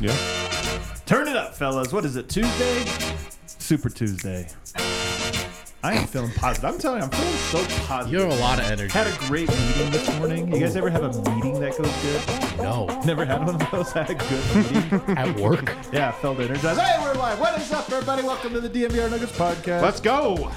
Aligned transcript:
Yeah. 0.00 0.14
Turn 1.06 1.28
it 1.28 1.36
up, 1.36 1.54
fellas. 1.54 1.92
What 1.92 2.04
is 2.04 2.16
it? 2.16 2.28
Tuesday? 2.28 2.84
Super 3.46 3.88
Tuesday. 3.88 4.46
I 5.82 5.94
am 5.94 6.06
feeling 6.06 6.32
positive. 6.32 6.68
I'm 6.70 6.78
telling 6.78 6.98
you, 6.98 7.04
I'm 7.04 7.10
feeling 7.10 7.34
so 7.34 7.64
positive. 7.86 8.12
You 8.12 8.20
have 8.26 8.38
a 8.38 8.40
lot 8.42 8.58
of 8.58 8.64
energy. 8.66 8.92
Had 8.92 9.06
a 9.06 9.16
great 9.28 9.48
meeting 9.48 9.90
this 9.92 10.18
morning. 10.18 10.52
You 10.52 10.60
guys 10.60 10.74
ever 10.76 10.90
have 10.90 11.04
a 11.04 11.30
meeting 11.34 11.60
that 11.60 11.78
goes 11.78 11.92
good? 12.02 12.58
No. 12.58 12.86
Never 13.04 13.24
had 13.24 13.46
one 13.46 13.54
of 13.60 13.70
those. 13.70 13.92
Had 13.92 14.10
a 14.10 14.14
good 14.14 14.56
meeting. 14.56 15.16
At 15.16 15.38
work? 15.38 15.74
yeah, 15.92 16.10
felt 16.10 16.40
energized. 16.40 16.80
Hey, 16.80 17.00
we're 17.02 17.14
live. 17.14 17.38
What 17.38 17.56
is 17.60 17.72
up, 17.72 17.90
everybody? 17.90 18.22
Welcome 18.22 18.52
to 18.54 18.60
the 18.60 18.68
DNVR 18.68 19.10
Nuggets 19.10 19.32
podcast. 19.32 19.82
Let's 19.82 20.00
go. 20.00 20.50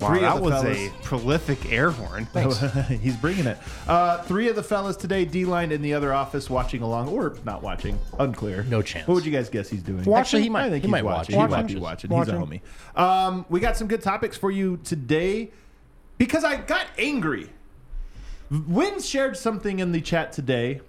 Wow, 0.00 0.08
Three 0.08 0.16
of 0.18 0.22
that 0.22 0.34
the 0.36 0.42
was 0.42 0.62
fellas. 0.62 0.78
a 0.78 0.90
prolific 1.04 1.72
air 1.72 1.90
horn. 1.90 2.26
He's 3.00 3.16
bringing 3.16 3.46
it. 3.46 3.56
Uh, 3.86 4.20
three 4.22 4.48
of 4.48 4.56
the 4.56 4.62
fellas 4.62 4.96
today, 4.96 5.24
D 5.24 5.44
line 5.44 5.70
in 5.70 5.80
the 5.82 5.94
other 5.94 6.12
office, 6.12 6.50
watching 6.50 6.82
along 6.82 7.08
or 7.08 7.36
not 7.44 7.62
watching, 7.62 7.98
unclear. 8.18 8.64
No 8.64 8.82
chance. 8.82 9.06
What 9.06 9.14
would 9.14 9.24
you 9.26 9.30
guys 9.32 9.48
guess 9.48 9.68
he's 9.68 9.82
doing? 9.82 10.00
Actually, 10.12 10.42
he 10.42 10.48
might- 10.48 10.64
I 10.66 10.70
think 10.70 10.82
he 10.82 10.88
he's 10.88 10.90
might 10.90 11.04
watching. 11.04 11.36
watch. 11.36 11.48
He 11.48 11.52
might 11.52 11.62
Watching. 11.62 11.76
be 11.76 11.82
watching. 11.82 12.10
He's 12.10 12.28
a 12.28 12.32
homie. 12.32 12.60
Um, 13.00 13.46
we 13.48 13.60
got 13.60 13.76
some 13.76 13.86
good 13.86 14.02
topics 14.02 14.36
for 14.36 14.50
you 14.50 14.78
today 14.82 15.50
because 16.18 16.42
I 16.42 16.56
got 16.56 16.86
angry. 16.98 17.50
Wind 18.50 19.02
shared 19.02 19.36
something 19.36 19.78
in 19.78 19.92
the 19.92 20.00
chat 20.00 20.32
today. 20.32 20.80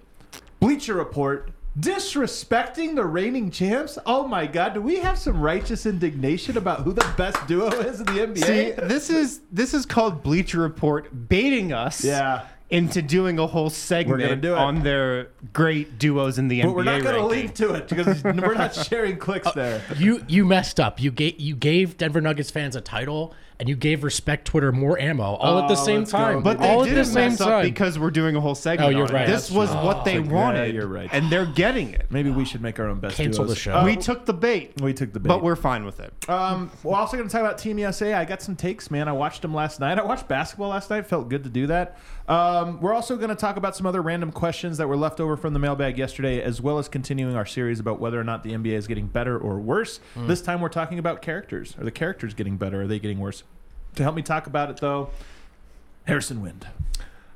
Bleacher 0.60 0.94
Report 0.94 1.50
disrespecting 1.78 2.94
the 2.94 3.04
reigning 3.04 3.50
champs. 3.50 3.98
Oh 4.06 4.26
my 4.28 4.46
God! 4.46 4.74
Do 4.74 4.80
we 4.80 4.96
have 4.96 5.18
some 5.18 5.40
righteous 5.40 5.86
indignation 5.86 6.56
about 6.56 6.80
who 6.80 6.92
the 6.92 7.06
best 7.16 7.46
duo 7.46 7.68
is 7.68 8.00
in 8.00 8.06
the 8.06 8.12
NBA? 8.12 8.38
See, 8.44 8.70
this 8.88 9.10
is 9.10 9.40
this 9.50 9.74
is 9.74 9.86
called 9.86 10.22
Bleacher 10.22 10.60
Report 10.60 11.28
baiting 11.28 11.72
us 11.72 12.04
Yeah. 12.04 12.46
into 12.70 13.02
doing 13.02 13.38
a 13.38 13.46
whole 13.46 13.64
gonna 13.64 13.70
segment 13.74 14.40
do 14.40 14.54
on 14.54 14.82
their 14.82 15.28
great 15.52 15.98
duos 15.98 16.38
in 16.38 16.48
the 16.48 16.62
but 16.62 16.68
NBA. 16.68 16.74
we're 16.74 16.84
not 16.84 17.02
going 17.02 17.14
to 17.14 17.20
ranking. 17.20 17.28
link 17.28 17.54
to 17.56 17.74
it 17.74 17.88
because 17.88 18.24
we're 18.24 18.54
not 18.54 18.74
sharing 18.74 19.16
clicks 19.18 19.46
uh, 19.46 19.52
there. 19.52 19.82
You 19.96 20.24
you 20.28 20.44
messed 20.44 20.80
up. 20.80 21.00
You 21.00 21.10
gave 21.10 21.38
you 21.40 21.56
gave 21.56 21.98
Denver 21.98 22.20
Nuggets 22.20 22.50
fans 22.50 22.74
a 22.76 22.80
title, 22.80 23.34
and 23.60 23.68
you 23.68 23.76
gave 23.76 24.02
Respect 24.04 24.46
Twitter 24.46 24.72
more 24.72 24.98
ammo, 24.98 25.22
all 25.34 25.58
at 25.60 25.68
the 25.68 25.74
Oh, 25.74 25.84
same 25.84 26.00
let's 26.00 26.12
go. 26.12 26.18
time. 26.18 26.42
But 26.42 26.58
they 26.58 26.68
all 26.68 26.82
at 26.82 26.86
didn't 26.88 26.98
the 26.98 27.04
same 27.04 27.32
up 27.32 27.38
time. 27.38 27.62
because 27.64 27.98
we're 27.98 28.10
doing 28.10 28.34
a 28.36 28.40
whole 28.40 28.54
segment. 28.54 28.86
Oh, 28.88 28.90
you're 28.90 29.04
on 29.06 29.10
it. 29.10 29.14
right. 29.14 29.26
This 29.26 29.50
was 29.50 29.70
true. 29.70 29.78
what 29.80 30.04
they 30.04 30.18
Oh, 30.18 30.22
yeah, 30.22 30.30
wanted. 30.32 30.74
you're 30.74 30.86
right. 30.88 31.08
and 31.12 31.30
they're 31.30 31.46
getting 31.46 31.90
it. 31.92 32.06
Maybe 32.10 32.30
we 32.30 32.44
should 32.44 32.60
make 32.62 32.80
our 32.80 32.88
own 32.88 32.98
best 33.00 33.16
Cancel 33.16 33.44
duos. 33.44 33.54
the 33.54 33.60
show. 33.60 33.74
Uh, 33.76 33.84
we 33.84 33.96
took 33.96 34.26
the 34.26 34.32
bait, 34.34 34.80
we 34.80 34.92
took 34.92 35.12
the 35.12 35.20
bait. 35.20 35.28
but 35.28 35.42
we're 35.42 35.54
fine 35.56 35.84
with 35.84 36.00
it. 36.00 36.12
Um, 36.28 36.70
we're 36.82 36.96
also 36.96 37.16
going 37.16 37.28
to 37.28 37.32
talk 37.32 37.42
about 37.42 37.58
Team 37.58 37.78
USA. 37.78 38.14
I 38.14 38.24
got 38.24 38.42
some 38.42 38.56
takes, 38.56 38.90
man. 38.90 39.08
I 39.08 39.12
watched 39.12 39.42
them 39.42 39.54
last 39.54 39.78
night. 39.80 39.98
I 39.98 40.02
watched 40.04 40.26
basketball 40.26 40.70
last 40.70 40.90
night. 40.90 41.06
Felt 41.06 41.28
good 41.28 41.44
to 41.44 41.50
do 41.50 41.66
that. 41.68 41.96
Um, 42.26 42.80
we're 42.80 42.94
also 42.94 43.16
going 43.16 43.28
to 43.28 43.34
talk 43.36 43.56
about 43.56 43.76
some 43.76 43.86
other 43.86 44.00
random 44.02 44.32
questions 44.32 44.78
that 44.78 44.88
were 44.88 44.96
left 44.96 45.20
over 45.20 45.36
from 45.36 45.52
the 45.52 45.58
mailbag 45.58 45.98
yesterday, 45.98 46.42
as 46.42 46.60
well 46.60 46.78
as 46.78 46.88
continuing 46.88 47.36
our 47.36 47.44
series 47.46 47.78
about 47.80 48.00
whether 48.00 48.18
or 48.18 48.24
not 48.24 48.42
the 48.42 48.52
NBA 48.52 48.72
is 48.72 48.86
getting 48.86 49.06
better 49.06 49.38
or 49.38 49.60
worse. 49.60 50.00
This 50.16 50.40
time 50.42 50.60
we're 50.60 50.70
talking 50.70 50.98
about 50.98 51.22
characters. 51.22 51.76
Are 51.78 51.84
the 51.84 51.90
characters 51.92 52.34
getting 52.34 52.56
better? 52.56 52.82
Are 52.82 52.86
they 52.86 52.98
getting 52.98 53.20
worse? 53.20 53.43
To 53.96 54.02
help 54.02 54.16
me 54.16 54.22
talk 54.22 54.46
about 54.46 54.70
it, 54.70 54.78
though, 54.78 55.10
Harrison 56.06 56.42
Wind. 56.42 56.66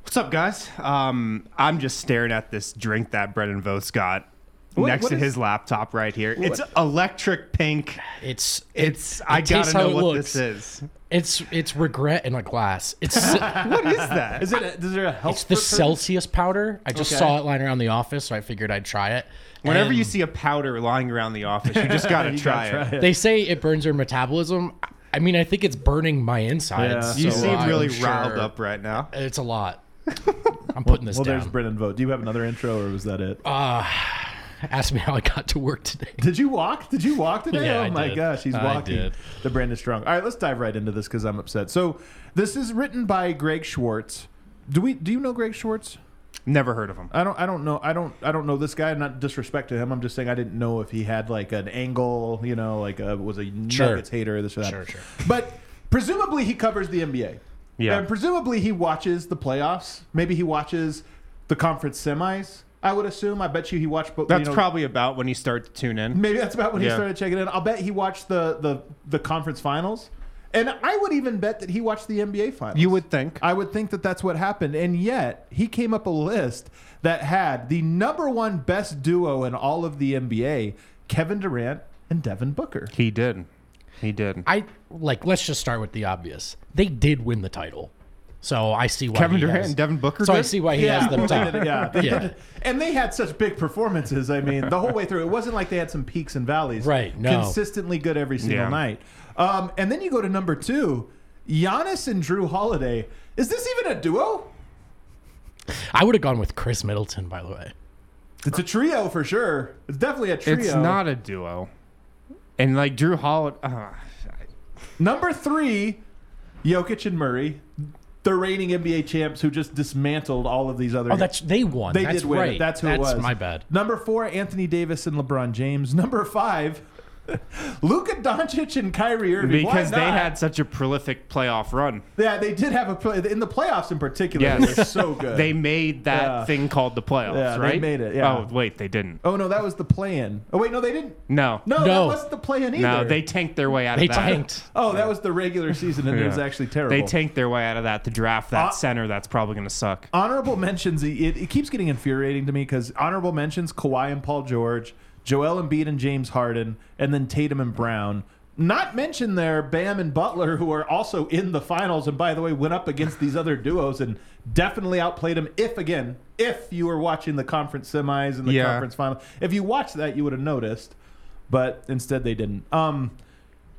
What's 0.02 0.16
up, 0.16 0.30
guys? 0.30 0.68
Um, 0.78 1.46
I'm 1.56 1.78
just 1.78 1.98
staring 1.98 2.32
at 2.32 2.50
this 2.50 2.72
drink 2.72 3.10
that 3.12 3.34
Brendan 3.34 3.60
Vogt 3.60 3.92
got 3.92 4.26
What- 4.74 4.88
next 4.88 5.02
what 5.04 5.08
to 5.10 5.14
is- 5.16 5.22
his 5.22 5.36
laptop 5.36 5.94
right 5.94 6.14
here. 6.14 6.34
It's 6.36 6.60
electric 6.76 7.52
pink. 7.52 7.98
it's 8.22 8.62
It's. 8.74 9.20
it 9.20 9.26
I 9.28 9.40
tastes 9.42 9.72
gotta 9.72 9.78
how 9.78 9.84
know 9.84 9.90
it 9.90 9.94
what 10.02 10.04
looks. 10.16 10.32
this 10.32 10.36
is. 10.80 10.82
It's 11.10 11.42
it's 11.50 11.76
regret 11.76 12.26
in 12.26 12.34
a 12.34 12.42
glass. 12.42 12.94
It's 13.00 13.16
What 13.34 13.86
is 13.86 13.96
that? 13.96 14.42
Is 14.42 14.52
it? 14.52 14.62
A, 14.62 14.66
is 14.78 14.92
there 14.92 15.06
a 15.06 15.12
health? 15.12 15.34
it's 15.36 15.44
the 15.44 15.54
purpose? 15.54 15.66
Celsius 15.66 16.26
powder. 16.26 16.80
I 16.84 16.92
just 16.92 17.12
Okay. 17.12 17.18
saw 17.18 17.38
it 17.38 17.44
lying 17.44 17.62
around 17.62 17.78
the 17.78 17.88
office, 17.88 18.24
so 18.26 18.34
I 18.34 18.40
figured 18.40 18.70
I'd 18.70 18.84
try 18.84 19.10
it. 19.10 19.26
Whenever 19.62 19.92
you 19.92 20.04
see 20.04 20.20
a 20.22 20.26
powder 20.26 20.80
lying 20.80 21.10
around 21.10 21.32
the 21.34 21.44
office, 21.44 21.76
you 21.76 21.88
just 21.88 22.08
gotta 22.10 22.32
You 22.32 22.38
try, 22.38 22.70
gotta 22.70 22.96
it. 22.96 23.00
they 23.00 23.12
say 23.12 23.42
it 23.42 23.60
burns 23.60 23.84
your 23.84 23.94
metabolism. 23.94 24.72
I 25.12 25.18
mean, 25.20 25.36
I 25.36 25.44
think 25.44 25.64
it's 25.64 25.76
burning 25.76 26.22
my 26.22 26.40
insides. 26.40 27.18
Yeah. 27.18 27.24
You 27.26 27.30
so 27.30 27.40
seem 27.42 27.50
I'm 27.56 27.68
really 27.68 27.88
sure 27.88 28.06
riled 28.06 28.38
up 28.38 28.58
right 28.58 28.80
now. 28.80 29.08
It's 29.12 29.38
a 29.38 29.42
lot. 29.42 29.82
I'm 30.76 30.84
putting 30.84 31.06
this 31.06 31.16
Well, 31.16 31.24
down. 31.24 31.38
there's 31.40 31.50
Brendan 31.50 31.78
Vogt. 31.78 31.96
Do 31.96 32.02
you 32.02 32.10
have 32.10 32.20
another 32.22 32.44
intro, 32.44 32.80
or 32.80 32.90
was 32.90 33.04
that 33.04 33.20
it? 33.20 33.40
Uh, 33.44 33.84
ask 34.70 34.92
me 34.92 35.00
how 35.00 35.14
I 35.14 35.20
got 35.20 35.48
to 35.48 35.58
work 35.58 35.82
today. 35.84 36.10
Did 36.18 36.38
you 36.38 36.48
walk? 36.48 36.90
Did 36.90 37.02
you 37.04 37.16
walk 37.16 37.44
today? 37.44 37.66
Yeah, 37.66 37.78
oh 37.78 37.82
I 37.82 37.90
my 37.90 38.08
did. 38.08 38.16
gosh, 38.16 38.42
he's 38.42 38.54
I 38.54 38.62
walking. 38.64 38.96
did. 38.96 39.14
The 39.42 39.50
brand 39.50 39.72
is 39.72 39.78
strong. 39.78 40.04
All 40.04 40.12
right, 40.12 40.22
let's 40.24 40.36
dive 40.36 40.60
right 40.60 40.74
into 40.74 40.92
this 40.92 41.06
because 41.08 41.24
I'm 41.24 41.38
upset. 41.38 41.70
So 41.70 41.98
this 42.34 42.54
is 42.56 42.72
written 42.72 43.04
by 43.06 43.32
Greg 43.32 43.64
Swartz. 43.64 44.28
Do 44.70 44.80
we? 44.80 44.94
Do 44.94 45.10
you 45.12 45.20
know 45.20 45.32
Greg 45.32 45.54
Swartz? 45.54 45.98
Never 46.46 46.74
heard 46.74 46.88
of 46.88 46.96
him. 46.96 47.10
I 47.12 47.24
don't. 47.24 47.38
I 47.38 47.46
don't 47.46 47.64
know. 47.64 47.78
I 47.82 47.92
don't. 47.92 48.14
I 48.22 48.32
don't 48.32 48.46
know 48.46 48.56
this 48.56 48.74
guy. 48.74 48.94
Not 48.94 49.20
disrespect 49.20 49.68
to 49.68 49.76
him. 49.76 49.92
I'm 49.92 50.00
just 50.00 50.14
saying 50.14 50.28
I 50.28 50.34
didn't 50.34 50.58
know 50.58 50.80
if 50.80 50.90
he 50.90 51.04
had 51.04 51.28
like 51.28 51.52
an 51.52 51.68
angle. 51.68 52.40
You 52.42 52.56
know, 52.56 52.80
like 52.80 53.00
a, 53.00 53.16
was 53.16 53.38
a 53.38 53.44
Sure. 53.68 53.90
Nuggets 53.90 54.08
hater. 54.08 54.40
This 54.40 54.56
or 54.56 54.62
that. 54.62 54.70
Sure, 54.70 54.86
sure. 54.86 55.00
But 55.26 55.58
presumably 55.90 56.44
he 56.44 56.54
covers 56.54 56.88
the 56.88 57.00
NBA. 57.00 57.40
Yeah. 57.76 57.98
And 57.98 58.08
presumably 58.08 58.60
he 58.60 58.72
watches 58.72 59.26
the 59.28 59.36
playoffs. 59.36 60.00
Maybe 60.12 60.34
he 60.34 60.42
watches 60.42 61.04
the 61.48 61.56
conference 61.56 62.00
semis. 62.00 62.62
I 62.82 62.92
would 62.92 63.06
assume. 63.06 63.42
I 63.42 63.48
bet 63.48 63.72
you 63.72 63.78
he 63.78 63.86
watched 63.86 64.14
both. 64.14 64.28
That's 64.28 64.40
you 64.40 64.46
know, 64.46 64.54
probably 64.54 64.84
about 64.84 65.16
when 65.16 65.26
he 65.26 65.34
started 65.34 65.66
to 65.66 65.80
tune 65.80 65.98
in. 65.98 66.20
Maybe 66.20 66.38
that's 66.38 66.54
about 66.54 66.72
when 66.72 66.82
he 66.82 66.88
started 66.88 67.16
checking 67.16 67.38
in. 67.38 67.48
I'll 67.48 67.60
bet 67.60 67.80
he 67.80 67.90
watched 67.90 68.28
the 68.28 68.58
the 68.60 68.82
the 69.06 69.18
conference 69.18 69.60
finals, 69.60 70.10
and 70.54 70.70
I 70.82 70.96
would 70.98 71.12
even 71.12 71.38
bet 71.38 71.60
that 71.60 71.70
he 71.70 71.80
watched 71.80 72.08
the 72.08 72.20
NBA 72.20 72.54
finals. 72.54 72.78
You 72.78 72.90
would 72.90 73.10
think. 73.10 73.38
I 73.42 73.52
would 73.52 73.72
think 73.72 73.90
that 73.90 74.02
that's 74.02 74.22
what 74.24 74.36
happened, 74.36 74.74
and 74.74 74.96
yet 74.96 75.46
he 75.50 75.66
came 75.66 75.92
up 75.92 76.06
a 76.06 76.10
list 76.10 76.70
that 77.02 77.22
had 77.22 77.68
the 77.68 77.82
number 77.82 78.28
one 78.28 78.58
best 78.58 79.02
duo 79.02 79.44
in 79.44 79.54
all 79.54 79.84
of 79.84 79.98
the 79.98 80.14
NBA: 80.14 80.74
Kevin 81.08 81.38
Durant 81.40 81.80
and 82.10 82.22
Devin 82.22 82.52
Booker. 82.52 82.88
He 82.94 83.10
did. 83.10 83.44
He 84.00 84.12
did. 84.12 84.42
I 84.46 84.64
like. 84.90 85.26
Let's 85.26 85.44
just 85.44 85.60
start 85.60 85.80
with 85.80 85.92
the 85.92 86.04
obvious. 86.04 86.56
They 86.74 86.86
did 86.86 87.24
win 87.24 87.42
the 87.42 87.48
title, 87.48 87.90
so 88.40 88.72
I 88.72 88.86
see 88.86 89.08
why 89.08 89.18
Kevin 89.18 89.36
he 89.38 89.40
Durant 89.40 89.58
has- 89.58 89.66
and 89.68 89.76
Devin 89.76 89.96
Booker 89.98 90.24
So 90.24 90.32
I 90.32 90.42
see 90.42 90.60
why 90.60 90.76
he 90.76 90.84
has 90.84 91.10
them 91.10 91.26
top. 91.26 91.52
they 91.52 91.64
yeah, 91.64 91.90
Yeah. 92.00 92.30
and 92.62 92.80
they 92.80 92.92
had 92.92 93.12
such 93.12 93.36
big 93.36 93.56
performances. 93.58 94.30
I 94.30 94.40
mean, 94.40 94.68
the 94.68 94.78
whole 94.80 94.92
way 94.92 95.04
through, 95.04 95.22
it 95.22 95.28
wasn't 95.28 95.56
like 95.56 95.68
they 95.68 95.76
had 95.78 95.90
some 95.90 96.04
peaks 96.04 96.36
and 96.36 96.46
valleys. 96.46 96.86
Right, 96.86 97.18
no. 97.18 97.42
consistently 97.42 97.98
good 97.98 98.16
every 98.16 98.38
single 98.38 98.58
Yeah. 98.60 98.68
night. 98.68 99.00
Um, 99.38 99.72
and 99.78 99.90
then 99.90 100.02
you 100.02 100.10
go 100.10 100.20
to 100.20 100.28
number 100.28 100.54
two, 100.54 101.08
Giannis 101.48 102.08
and 102.08 102.22
Jrue 102.22 102.50
Holiday. 102.50 103.08
Is 103.36 103.48
this 103.48 103.66
even 103.78 103.92
a 103.92 104.00
duo? 104.00 104.50
I 105.94 106.04
would 106.04 106.14
have 106.14 106.22
gone 106.22 106.38
with 106.38 106.54
Khris 106.54 106.84
Middleton, 106.84 107.28
by 107.28 107.42
the 107.42 107.48
way. 107.48 107.72
It's 108.44 108.58
a 108.58 108.62
trio 108.62 109.08
for 109.08 109.24
sure. 109.24 109.74
It's 109.88 109.98
definitely 109.98 110.30
a 110.30 110.36
trio. 110.36 110.56
It's 110.58 110.74
not 110.74 111.06
a 111.08 111.14
duo. 111.14 111.68
And 112.58 112.76
like 112.76 112.96
Jrue 112.96 113.18
Holiday. 113.18 113.56
Uh, 113.62 113.90
Number 114.98 115.32
three, 115.32 116.00
Jokic 116.64 117.06
and 117.06 117.16
Murray, 117.16 117.60
the 118.24 118.34
reigning 118.34 118.70
NBA 118.70 119.06
champs 119.06 119.40
who 119.40 119.50
just 119.50 119.74
dismantled 119.74 120.46
all 120.46 120.68
of 120.68 120.76
these 120.78 120.94
other. 120.94 121.12
Oh, 121.12 121.16
that's 121.16 121.40
they 121.40 121.64
won. 121.64 121.94
They 121.94 122.04
that's 122.04 122.22
did 122.22 122.28
win. 122.28 122.38
right. 122.40 122.58
That's 122.58 122.80
who 122.80 122.88
that's 122.88 122.98
it 122.98 123.14
was. 123.16 123.22
my 123.22 123.34
bad. 123.34 123.64
Number 123.70 123.96
four, 123.96 124.24
Anthony 124.26 124.66
Davis 124.66 125.06
and 125.06 125.16
LeBron 125.16 125.52
James. 125.52 125.94
Number 125.94 126.24
five, 126.24 126.82
Luka 127.82 128.16
Doncic 128.16 128.76
and 128.76 128.92
Kyrie 128.92 129.34
Irving. 129.36 129.50
Because 129.64 129.90
they 129.90 130.00
had 130.00 130.38
such 130.38 130.58
a 130.58 130.64
prolific 130.64 131.28
playoff 131.28 131.72
run. 131.72 132.02
Yeah, 132.16 132.38
they 132.38 132.54
did 132.54 132.72
have 132.72 132.88
a 132.88 132.94
play 132.94 133.18
in 133.30 133.38
the 133.38 133.46
playoffs 133.46 133.90
in 133.92 133.98
particular. 133.98 134.46
Yes. 134.46 134.60
They 134.74 134.80
were 134.80 134.84
so 134.84 135.14
good. 135.14 135.36
They 135.36 135.52
made 135.52 136.04
that 136.04 136.22
Yeah. 136.22 136.44
thing 136.44 136.68
called 136.68 136.94
the 136.94 137.02
playoffs, 137.02 137.34
Yeah, 137.36 137.58
they 137.58 137.78
made 137.78 138.00
it, 138.00 138.14
yeah. 138.14 138.32
Oh, 138.38 138.48
wait, 138.50 138.78
they 138.78 138.88
didn't. 138.88 139.20
oh 139.24 139.36
no, 139.36 139.48
that 139.48 139.62
was 139.62 139.74
the 139.74 139.84
play-in. 139.84 140.42
Oh 140.52 140.58
wait, 140.58 140.72
no, 140.72 140.80
they 140.80 140.92
didn't. 140.92 141.14
No. 141.28 141.60
No, 141.66 141.78
that 141.78 141.86
No. 141.86 142.06
wasn't 142.06 142.30
the 142.30 142.36
play-in 142.38 142.74
either. 142.74 142.82
No, 142.86 143.04
they 143.04 143.22
tanked 143.22 143.56
their 143.56 143.70
way 143.70 143.86
out 143.86 143.98
They 143.98 144.06
of 144.08 144.14
that. 144.14 144.26
They 144.26 144.32
tanked. 144.32 144.64
Oh, 144.76 144.92
that 144.92 145.08
was 145.08 145.20
the 145.20 145.32
regular 145.32 145.74
season, 145.74 146.06
and 146.08 146.18
it 146.18 146.26
was 146.26 146.38
actually 146.38 146.66
terrible. 146.68 146.96
They 146.96 147.02
tanked 147.02 147.34
their 147.34 147.48
way 147.48 147.64
out 147.64 147.76
of 147.76 147.84
that 147.84 148.04
to 148.04 148.10
draft 148.10 148.50
that 148.52 148.66
Uh, 148.68 148.70
center 148.70 149.06
that's 149.08 149.26
probably 149.26 149.54
going 149.54 149.66
to 149.66 149.74
suck. 149.74 150.08
honorable 150.12 150.56
mentions. 150.56 151.02
It, 151.02 151.36
it 151.36 151.50
keeps 151.50 151.68
getting 151.70 151.88
infuriating 151.88 152.46
to 152.46 152.52
me 152.52 152.62
because 152.62 152.92
honorable 152.96 153.32
mentions: 153.32 153.72
Kawhi 153.72 154.10
and 154.12 154.22
Paul 154.22 154.42
George, 154.42 154.94
Joel 155.28 155.62
Embiid 155.62 155.86
and 155.86 155.98
James 155.98 156.30
Harden, 156.30 156.78
and 156.98 157.12
then 157.12 157.26
Tatum 157.26 157.60
and 157.60 157.74
Brown. 157.74 158.24
Not 158.56 158.96
mention 158.96 159.34
there 159.34 159.60
Bam 159.62 160.00
and 160.00 160.14
Butler, 160.14 160.56
who 160.56 160.72
are 160.72 160.88
also 160.88 161.26
in 161.28 161.52
the 161.52 161.60
finals, 161.60 162.08
and 162.08 162.16
by 162.16 162.32
the 162.32 162.40
way, 162.40 162.54
went 162.54 162.72
up 162.72 162.88
against 162.88 163.20
these 163.20 163.36
other 163.36 163.54
duos 163.54 164.00
and 164.00 164.18
definitely 164.50 164.98
outplayed 164.98 165.36
them. 165.36 165.48
If 165.58 165.76
again, 165.76 166.16
if 166.38 166.68
you 166.70 166.86
were 166.86 166.96
watching 166.98 167.36
the 167.36 167.44
conference 167.44 167.92
semis 167.92 168.38
and 168.38 168.48
the 168.48 168.54
Yeah. 168.54 168.64
conference 168.64 168.94
final, 168.94 169.20
if 169.42 169.52
you 169.52 169.62
watched 169.62 169.96
that, 169.96 170.16
you 170.16 170.24
would 170.24 170.32
have 170.32 170.40
noticed. 170.40 170.94
But 171.50 171.84
instead, 171.88 172.24
they 172.24 172.34
didn't. 172.34 172.64
Um, 172.72 173.10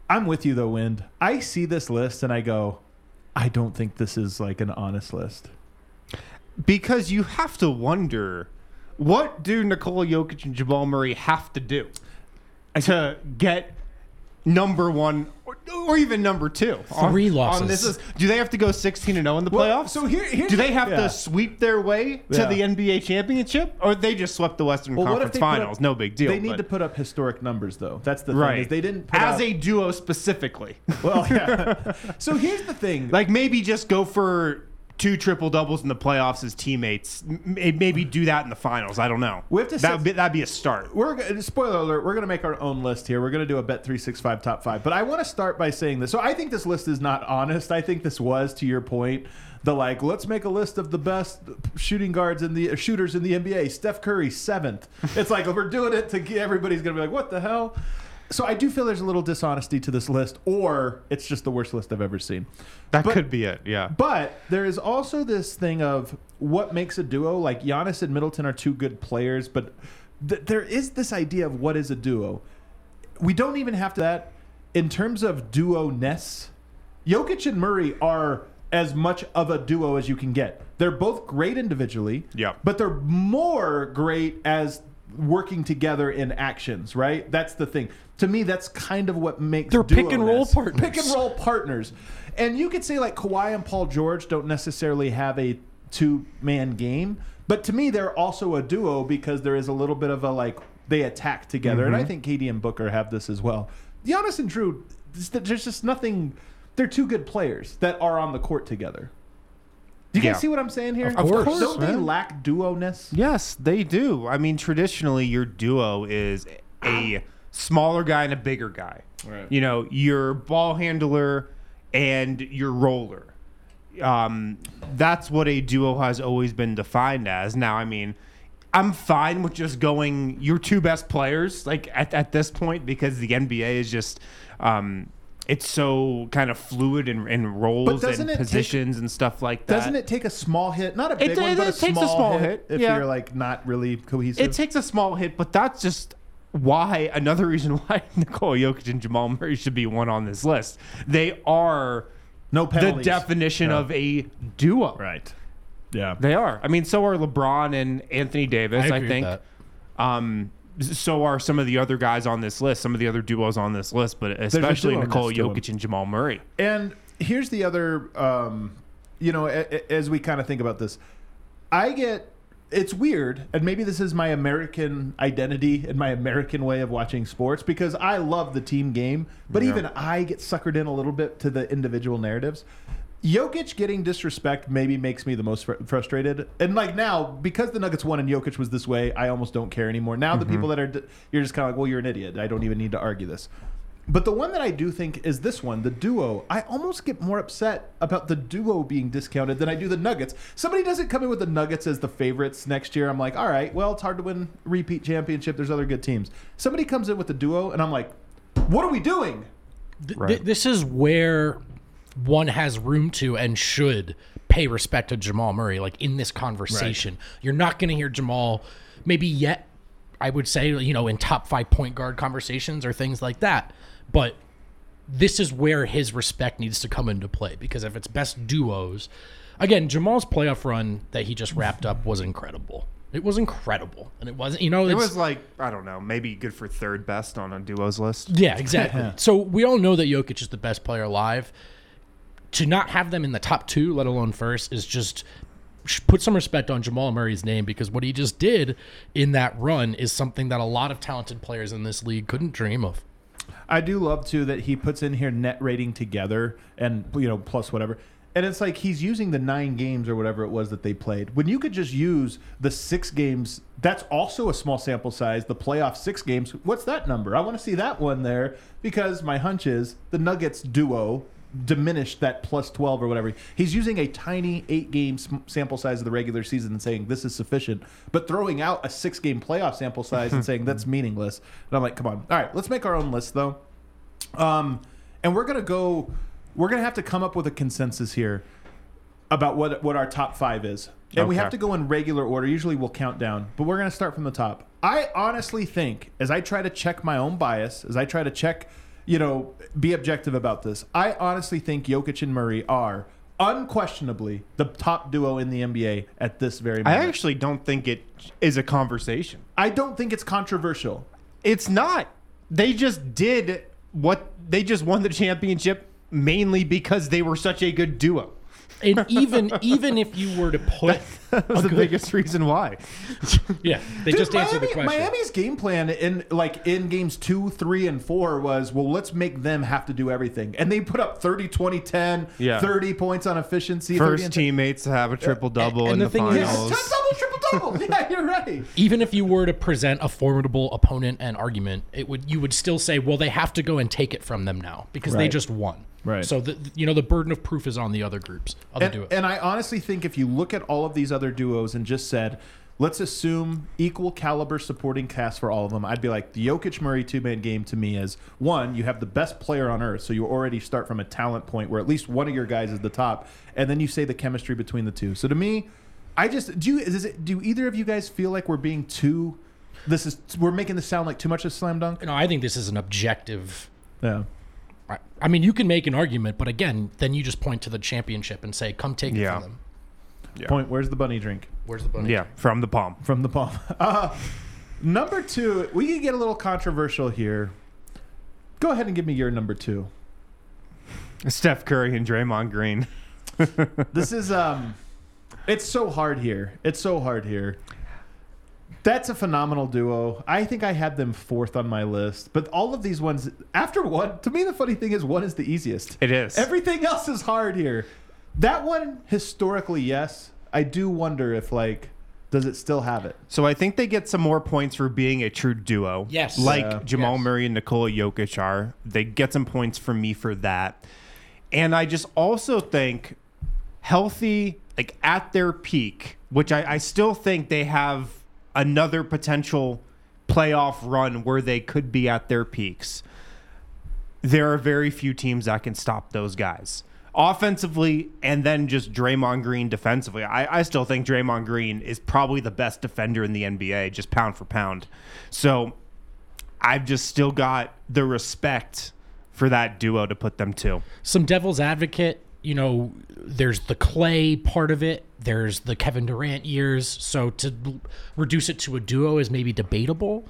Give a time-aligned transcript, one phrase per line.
[0.07, 1.04] I'm with you though, Wind.
[1.19, 2.78] I see this list and I go,
[3.36, 5.50] I don't think this is like an honest list.
[6.63, 8.50] Because you have to wonder
[9.00, 11.88] what do Nikola Jokic and Jamal Murray have to do
[12.81, 13.74] to get
[14.46, 15.57] number one or,
[15.88, 16.80] or even number two?
[16.92, 17.68] on- Three on losses.
[17.68, 18.01] this list?
[18.18, 19.90] do they have to go 16 and 0 in the Well, playoffs?
[19.90, 20.98] so here- here's do they the- have yeah.
[21.01, 22.46] to sweep their way to Yeah.
[22.48, 23.75] the NBA championship?
[23.81, 25.78] Or they just swept the Western Well, Conference Finals?
[25.78, 26.30] up- no big deal.
[26.30, 28.02] They need but- to put up historic numbers, though.
[28.04, 28.40] That's the thing.
[28.42, 28.60] right.
[28.60, 30.75] Is they didn't put as out- a duo specifically.
[31.04, 31.25] well.
[31.30, 31.94] Yeah.
[32.18, 33.10] so here's the thing.
[33.12, 34.66] like maybe just go for
[35.00, 37.24] two triple doubles in the playoffs as teammates.
[37.25, 39.00] Maybe do that in the finals.
[39.00, 39.44] I don't know.
[39.50, 40.94] We have to that set- would be, that'd be a start.
[40.94, 42.06] we're spoiler alert.
[42.06, 43.22] We're going to make our own list here.
[43.22, 44.84] We're going to do a bet three six five top five.
[44.84, 46.12] But I want to start by saying this.
[46.12, 47.72] So I think this list is not honest.
[47.72, 49.25] I think this was to your point.
[49.63, 51.40] The like, let's make a list of the best
[51.75, 53.72] shooting guards in the uh, shooters in the NBA.
[53.72, 54.88] Steph Curry seventh.
[55.16, 57.75] It's like we're doing it to get everybody's going to be like, what the hell?
[58.31, 61.52] So I do feel there's a little dishonesty to this list, or it's just the
[61.52, 62.46] worst list I've ever seen.
[62.92, 63.62] That But- could be it.
[63.66, 63.88] Yeah.
[63.90, 67.38] But there is also this thing of what makes a duo.
[67.38, 69.74] Like Giannis and Middleton are two good players, but
[70.28, 72.42] th- there is this idea of what is a duo.
[73.20, 74.31] We don't even have to that
[74.76, 76.52] in terms of duo ness.
[77.08, 80.62] Jokic and Murray are as much of a duo as you can get.
[80.78, 84.84] They're both great individually, yeah, but they're more great as
[85.18, 87.30] working together in actions, right?
[87.31, 87.90] That's the thing.
[88.19, 90.81] To me, that's kind of what makes They're pick and roll partners.
[90.81, 91.94] Pick and roll partners.
[92.38, 95.60] And you could say like Kawhi and Paul George don't necessarily have a
[95.92, 97.18] two man game,
[97.48, 100.31] but to me they're also a duo because there is a little bit of a
[100.31, 102.07] like they attack together, and I mm-hmm.
[102.07, 103.69] think KD and Booker have this as well.
[104.06, 106.33] Giannis and Drew, there's just nothing.
[106.75, 109.12] They're two good players that are on the court together.
[110.12, 111.10] Do you guys see what I'm saying here?
[111.10, 113.12] Of course, Don't they lack duo ness?
[113.13, 114.27] Yes, they do.
[114.27, 116.48] I mean, traditionally, your duo is
[116.83, 117.24] a
[117.59, 119.01] smaller guy and a bigger guy.
[119.27, 119.45] Right.
[119.50, 121.50] You know, your ball handler
[121.94, 123.33] and your roller.
[124.01, 124.57] Um,
[124.95, 127.56] that's what a duo has always been defined as.
[127.56, 128.15] Now, I mean,
[128.73, 133.17] I'm fine with just going your two best players like at, at this point because
[133.17, 134.19] the NBA is just
[134.59, 135.09] um,
[135.47, 139.65] it's so kind of fluid in, in roles and it take- positions and stuff like
[139.65, 139.73] that.
[139.77, 140.95] Doesn't it take a small hit?
[140.95, 142.65] Not a big It- one, it- but a it takes small, a small hit, hit,
[142.69, 142.95] if yeah.
[142.95, 144.45] you're like not really cohesive.
[144.45, 146.13] It takes a small hit, but that's just
[146.51, 150.80] why another reason why Nikola Jokic and Jamal Murray should be one on this list.
[151.07, 152.06] They are
[152.51, 153.78] no the definition Yeah.
[153.78, 154.22] of a
[154.57, 154.96] duo.
[154.98, 155.34] right.
[155.92, 156.16] Yeah.
[156.19, 156.60] They are.
[156.63, 158.92] I mean, so are LeBron and Anthony Davis.
[158.92, 159.28] I I, think.
[159.98, 162.81] Um, so are some of the other guys on this list.
[162.81, 165.56] Some of the other duos on this list, but especially Nicole Nikola next to him.
[165.56, 166.42] Jokic and Jamal Murray.
[166.57, 168.72] And here's the other, um,
[169.19, 170.98] you know, as we kind of think about this,
[171.72, 172.31] I get
[172.71, 177.26] it's weird, and maybe this is my American identity and my American way of watching
[177.26, 181.11] sports because I love the team game, but even I get suckered in a little
[181.11, 182.66] bit to the individual narratives.
[183.23, 186.47] Jokic getting disrespect maybe makes me the most fr- frustrated.
[186.59, 189.69] And like now, because the Nuggets won and Jokic was this way, I almost don't
[189.69, 190.16] care anymore.
[190.16, 190.54] Now the mm-hmm.
[190.54, 192.38] people that are, d- you're just kind of like, well, you're an idiot.
[192.38, 193.49] I don't even need to argue this.
[194.09, 196.44] But the one that I do think is this one, the duo.
[196.49, 200.33] I almost get more upset about the duo being discounted than I do the Nuggets.
[200.56, 203.07] Somebody doesn't come in with the Nuggets as the favorites next year.
[203.07, 205.56] I'm like, all right, well, it's hard to win repeat championship.
[205.56, 206.31] There's other good teams.
[206.57, 208.11] Somebody comes in with the duo, and I'm like,
[208.68, 209.45] what are we doing?
[210.07, 211.59] Th- th- this is where
[212.25, 214.16] one has room to and should
[214.47, 215.80] pay respect to Jamal Murray.
[215.80, 218.63] Like in this conversation, you're not going to hear Jamal
[219.06, 219.68] maybe yet.
[220.21, 223.71] I would say you know in top five point guard conversations or things like that,
[224.11, 224.35] but
[225.07, 229.09] this is where his respect needs to come into play because if it's best duos,
[229.59, 232.87] again, Jamal's playoff run that he just wrapped up was incredible.
[233.11, 234.61] It was incredible, and it wasn't.
[234.61, 237.59] You know, It was like I don't know, maybe good for third best on a
[237.59, 238.30] duos list.
[238.30, 239.11] yeah, exactly.
[239.16, 241.51] so we all know that Jokic is the best player alive.
[242.54, 245.23] To not have them in the top two, let alone first, is just
[246.06, 248.75] put some respect on Jamal Murray's name because what he just did
[249.16, 252.54] in that run is something that a lot of talented players in this league couldn't
[252.54, 253.04] dream of.
[253.69, 257.38] I do love too that he puts in here net rating together and you know
[257.38, 257.99] plus whatever.
[258.35, 261.35] And it's like he's using the nine games or whatever it was that they played.
[261.35, 265.45] When you could just use the six games, that's also a small sample size.
[265.45, 266.52] The playoff six games.
[266.64, 267.35] What's that number?
[267.35, 271.26] I want to see that one there because my hunch is the Nuggets duo
[271.65, 273.33] diminished that plus 12 or whatever.
[273.56, 277.25] He's using a tiny eight game sample size of the regular season and saying this
[277.25, 281.39] is sufficient, but throwing out a six game playoff sample size and saying that's meaningless.
[281.39, 282.25] And I'm like, come on.
[282.29, 283.57] All right, let's make our own list though.
[284.35, 284.81] Um,
[285.23, 286.11] and we're gonna go.
[286.56, 288.44] We're gonna have to come up with a consensus here
[289.31, 292.47] about what what our top five is, and we have to go in regular order.
[292.47, 294.68] Usually we'll count down, but we're gonna start from the top.
[294.81, 298.31] I honestly think, as I try to check my own bias, as I try to
[298.31, 298.69] check,
[299.09, 303.07] you know, be objective about this, I honestly think Jokic and Murray are
[303.39, 307.01] unquestionably the top duo in the NBA at this very moment.
[307.01, 308.04] I actually don't think it
[308.39, 309.42] is a conversation.
[309.57, 311.07] I don't think it's controversial.
[311.44, 312.07] It's not.
[312.51, 313.63] They just did
[313.94, 318.33] what they just won the championship mainly because they were such a good duo.
[318.81, 321.00] And even even if you were to put,
[321.31, 322.78] That's the biggest reason why.
[323.64, 324.86] yeah, they Dude, just answered the question.
[324.86, 329.42] Miami's game plan in like in games two, three, and four was well, let's make
[329.44, 330.56] them have to do everything.
[330.57, 332.59] And they put up 30, 20, 10, Yeah.
[332.59, 333.98] 30 points on efficiency.
[333.98, 336.69] First teammates to have a triple double and in the the, thing is- finals.
[336.71, 337.77] Yes, double, triple double.
[337.89, 338.63] yeah, you're right.
[338.75, 342.53] even if you were to present a formidable opponent and argument, it would you would
[342.53, 345.27] still say, well, they have to go and take it from them now because they
[345.27, 345.85] just won.
[346.06, 346.23] Right.
[346.23, 348.94] So the, you know the burden of proof is on the other groups, other And,
[348.94, 349.07] duos.
[349.11, 352.07] and I honestly think if you look at all of these other duos and just
[352.09, 352.39] said,
[352.77, 356.79] let's assume equal caliber supporting cast for all of them, I'd be like, the Jokic
[356.79, 360.01] Murray two man game to me is one, you have the best player on earth,
[360.01, 362.71] so you already start from a talent point where at least one of your guys
[362.71, 363.27] is the top,
[363.57, 365.15] and then you say the chemistry between the two.
[365.15, 365.68] So to me,
[366.19, 366.71] I just do.
[366.71, 369.38] You, is it, do either of you guys feel like we're being too?
[369.88, 372.04] This is we're making this sound like too much of a slam dunk.
[372.04, 373.69] no, I think this is an objective.
[374.02, 374.23] Yeah.
[374.90, 377.69] I- I mean, you can make an argument, but again, then you just point to
[377.69, 379.40] the championship and say, "Come take it Yeah.
[379.40, 380.69] from them." Point.
[380.69, 381.47] Where's the bunny drink?
[381.66, 382.11] Where's the bunny?
[382.11, 382.95] Yeah, from the palm.
[383.04, 383.57] from the palm.
[383.80, 384.16] Uh,
[384.81, 387.52] number two, we can get a little controversial here.
[388.59, 389.88] Go ahead and give me your number two.
[391.28, 392.88] Steph Curry and Draymond Green.
[393.94, 394.76] This is um,
[395.49, 396.53] it's so hard here.
[396.63, 397.57] It's so hard here.
[398.83, 400.23] That's a phenomenal duo.
[400.27, 403.83] I think I had them fourth on my list, but all of these ones after
[403.83, 405.97] one, to me the funny thing is one is the easiest.
[406.01, 406.37] It is.
[406.37, 407.85] Everything else is hard here.
[408.35, 410.31] That one historically, yes.
[410.53, 411.89] I do wonder if like
[412.31, 413.15] does it still have it?
[413.27, 416.06] So I think they get some more points for being a true duo.
[416.09, 416.37] Yes.
[416.37, 416.79] Like Yeah.
[416.85, 417.23] Jamal Yes.
[417.23, 418.75] Murray and Nikola Jokic are.
[418.85, 420.85] They get some points from me for that.
[421.51, 423.15] And I just also think
[423.90, 428.12] healthy, like at their peak, which I, I still think they have
[428.54, 429.81] another potential
[430.28, 433.02] playoff run where they could be at their peaks.
[434.22, 436.84] There are very few teams that can stop those guys.
[437.16, 440.24] Offensively, and then just Draymond Green defensively.
[440.24, 444.12] I, I still think Draymond Green is probably the best defender in the NBA, just
[444.12, 444.86] pound for pound.
[445.31, 445.74] So
[446.62, 448.92] I've just still got the respect
[449.31, 450.84] for that duo to put them to.
[451.02, 456.46] some devil's advocate you know there's the clay part of it there's the kevin durant
[456.46, 457.81] years so to l-
[458.16, 460.26] reduce it to a duo is maybe debatable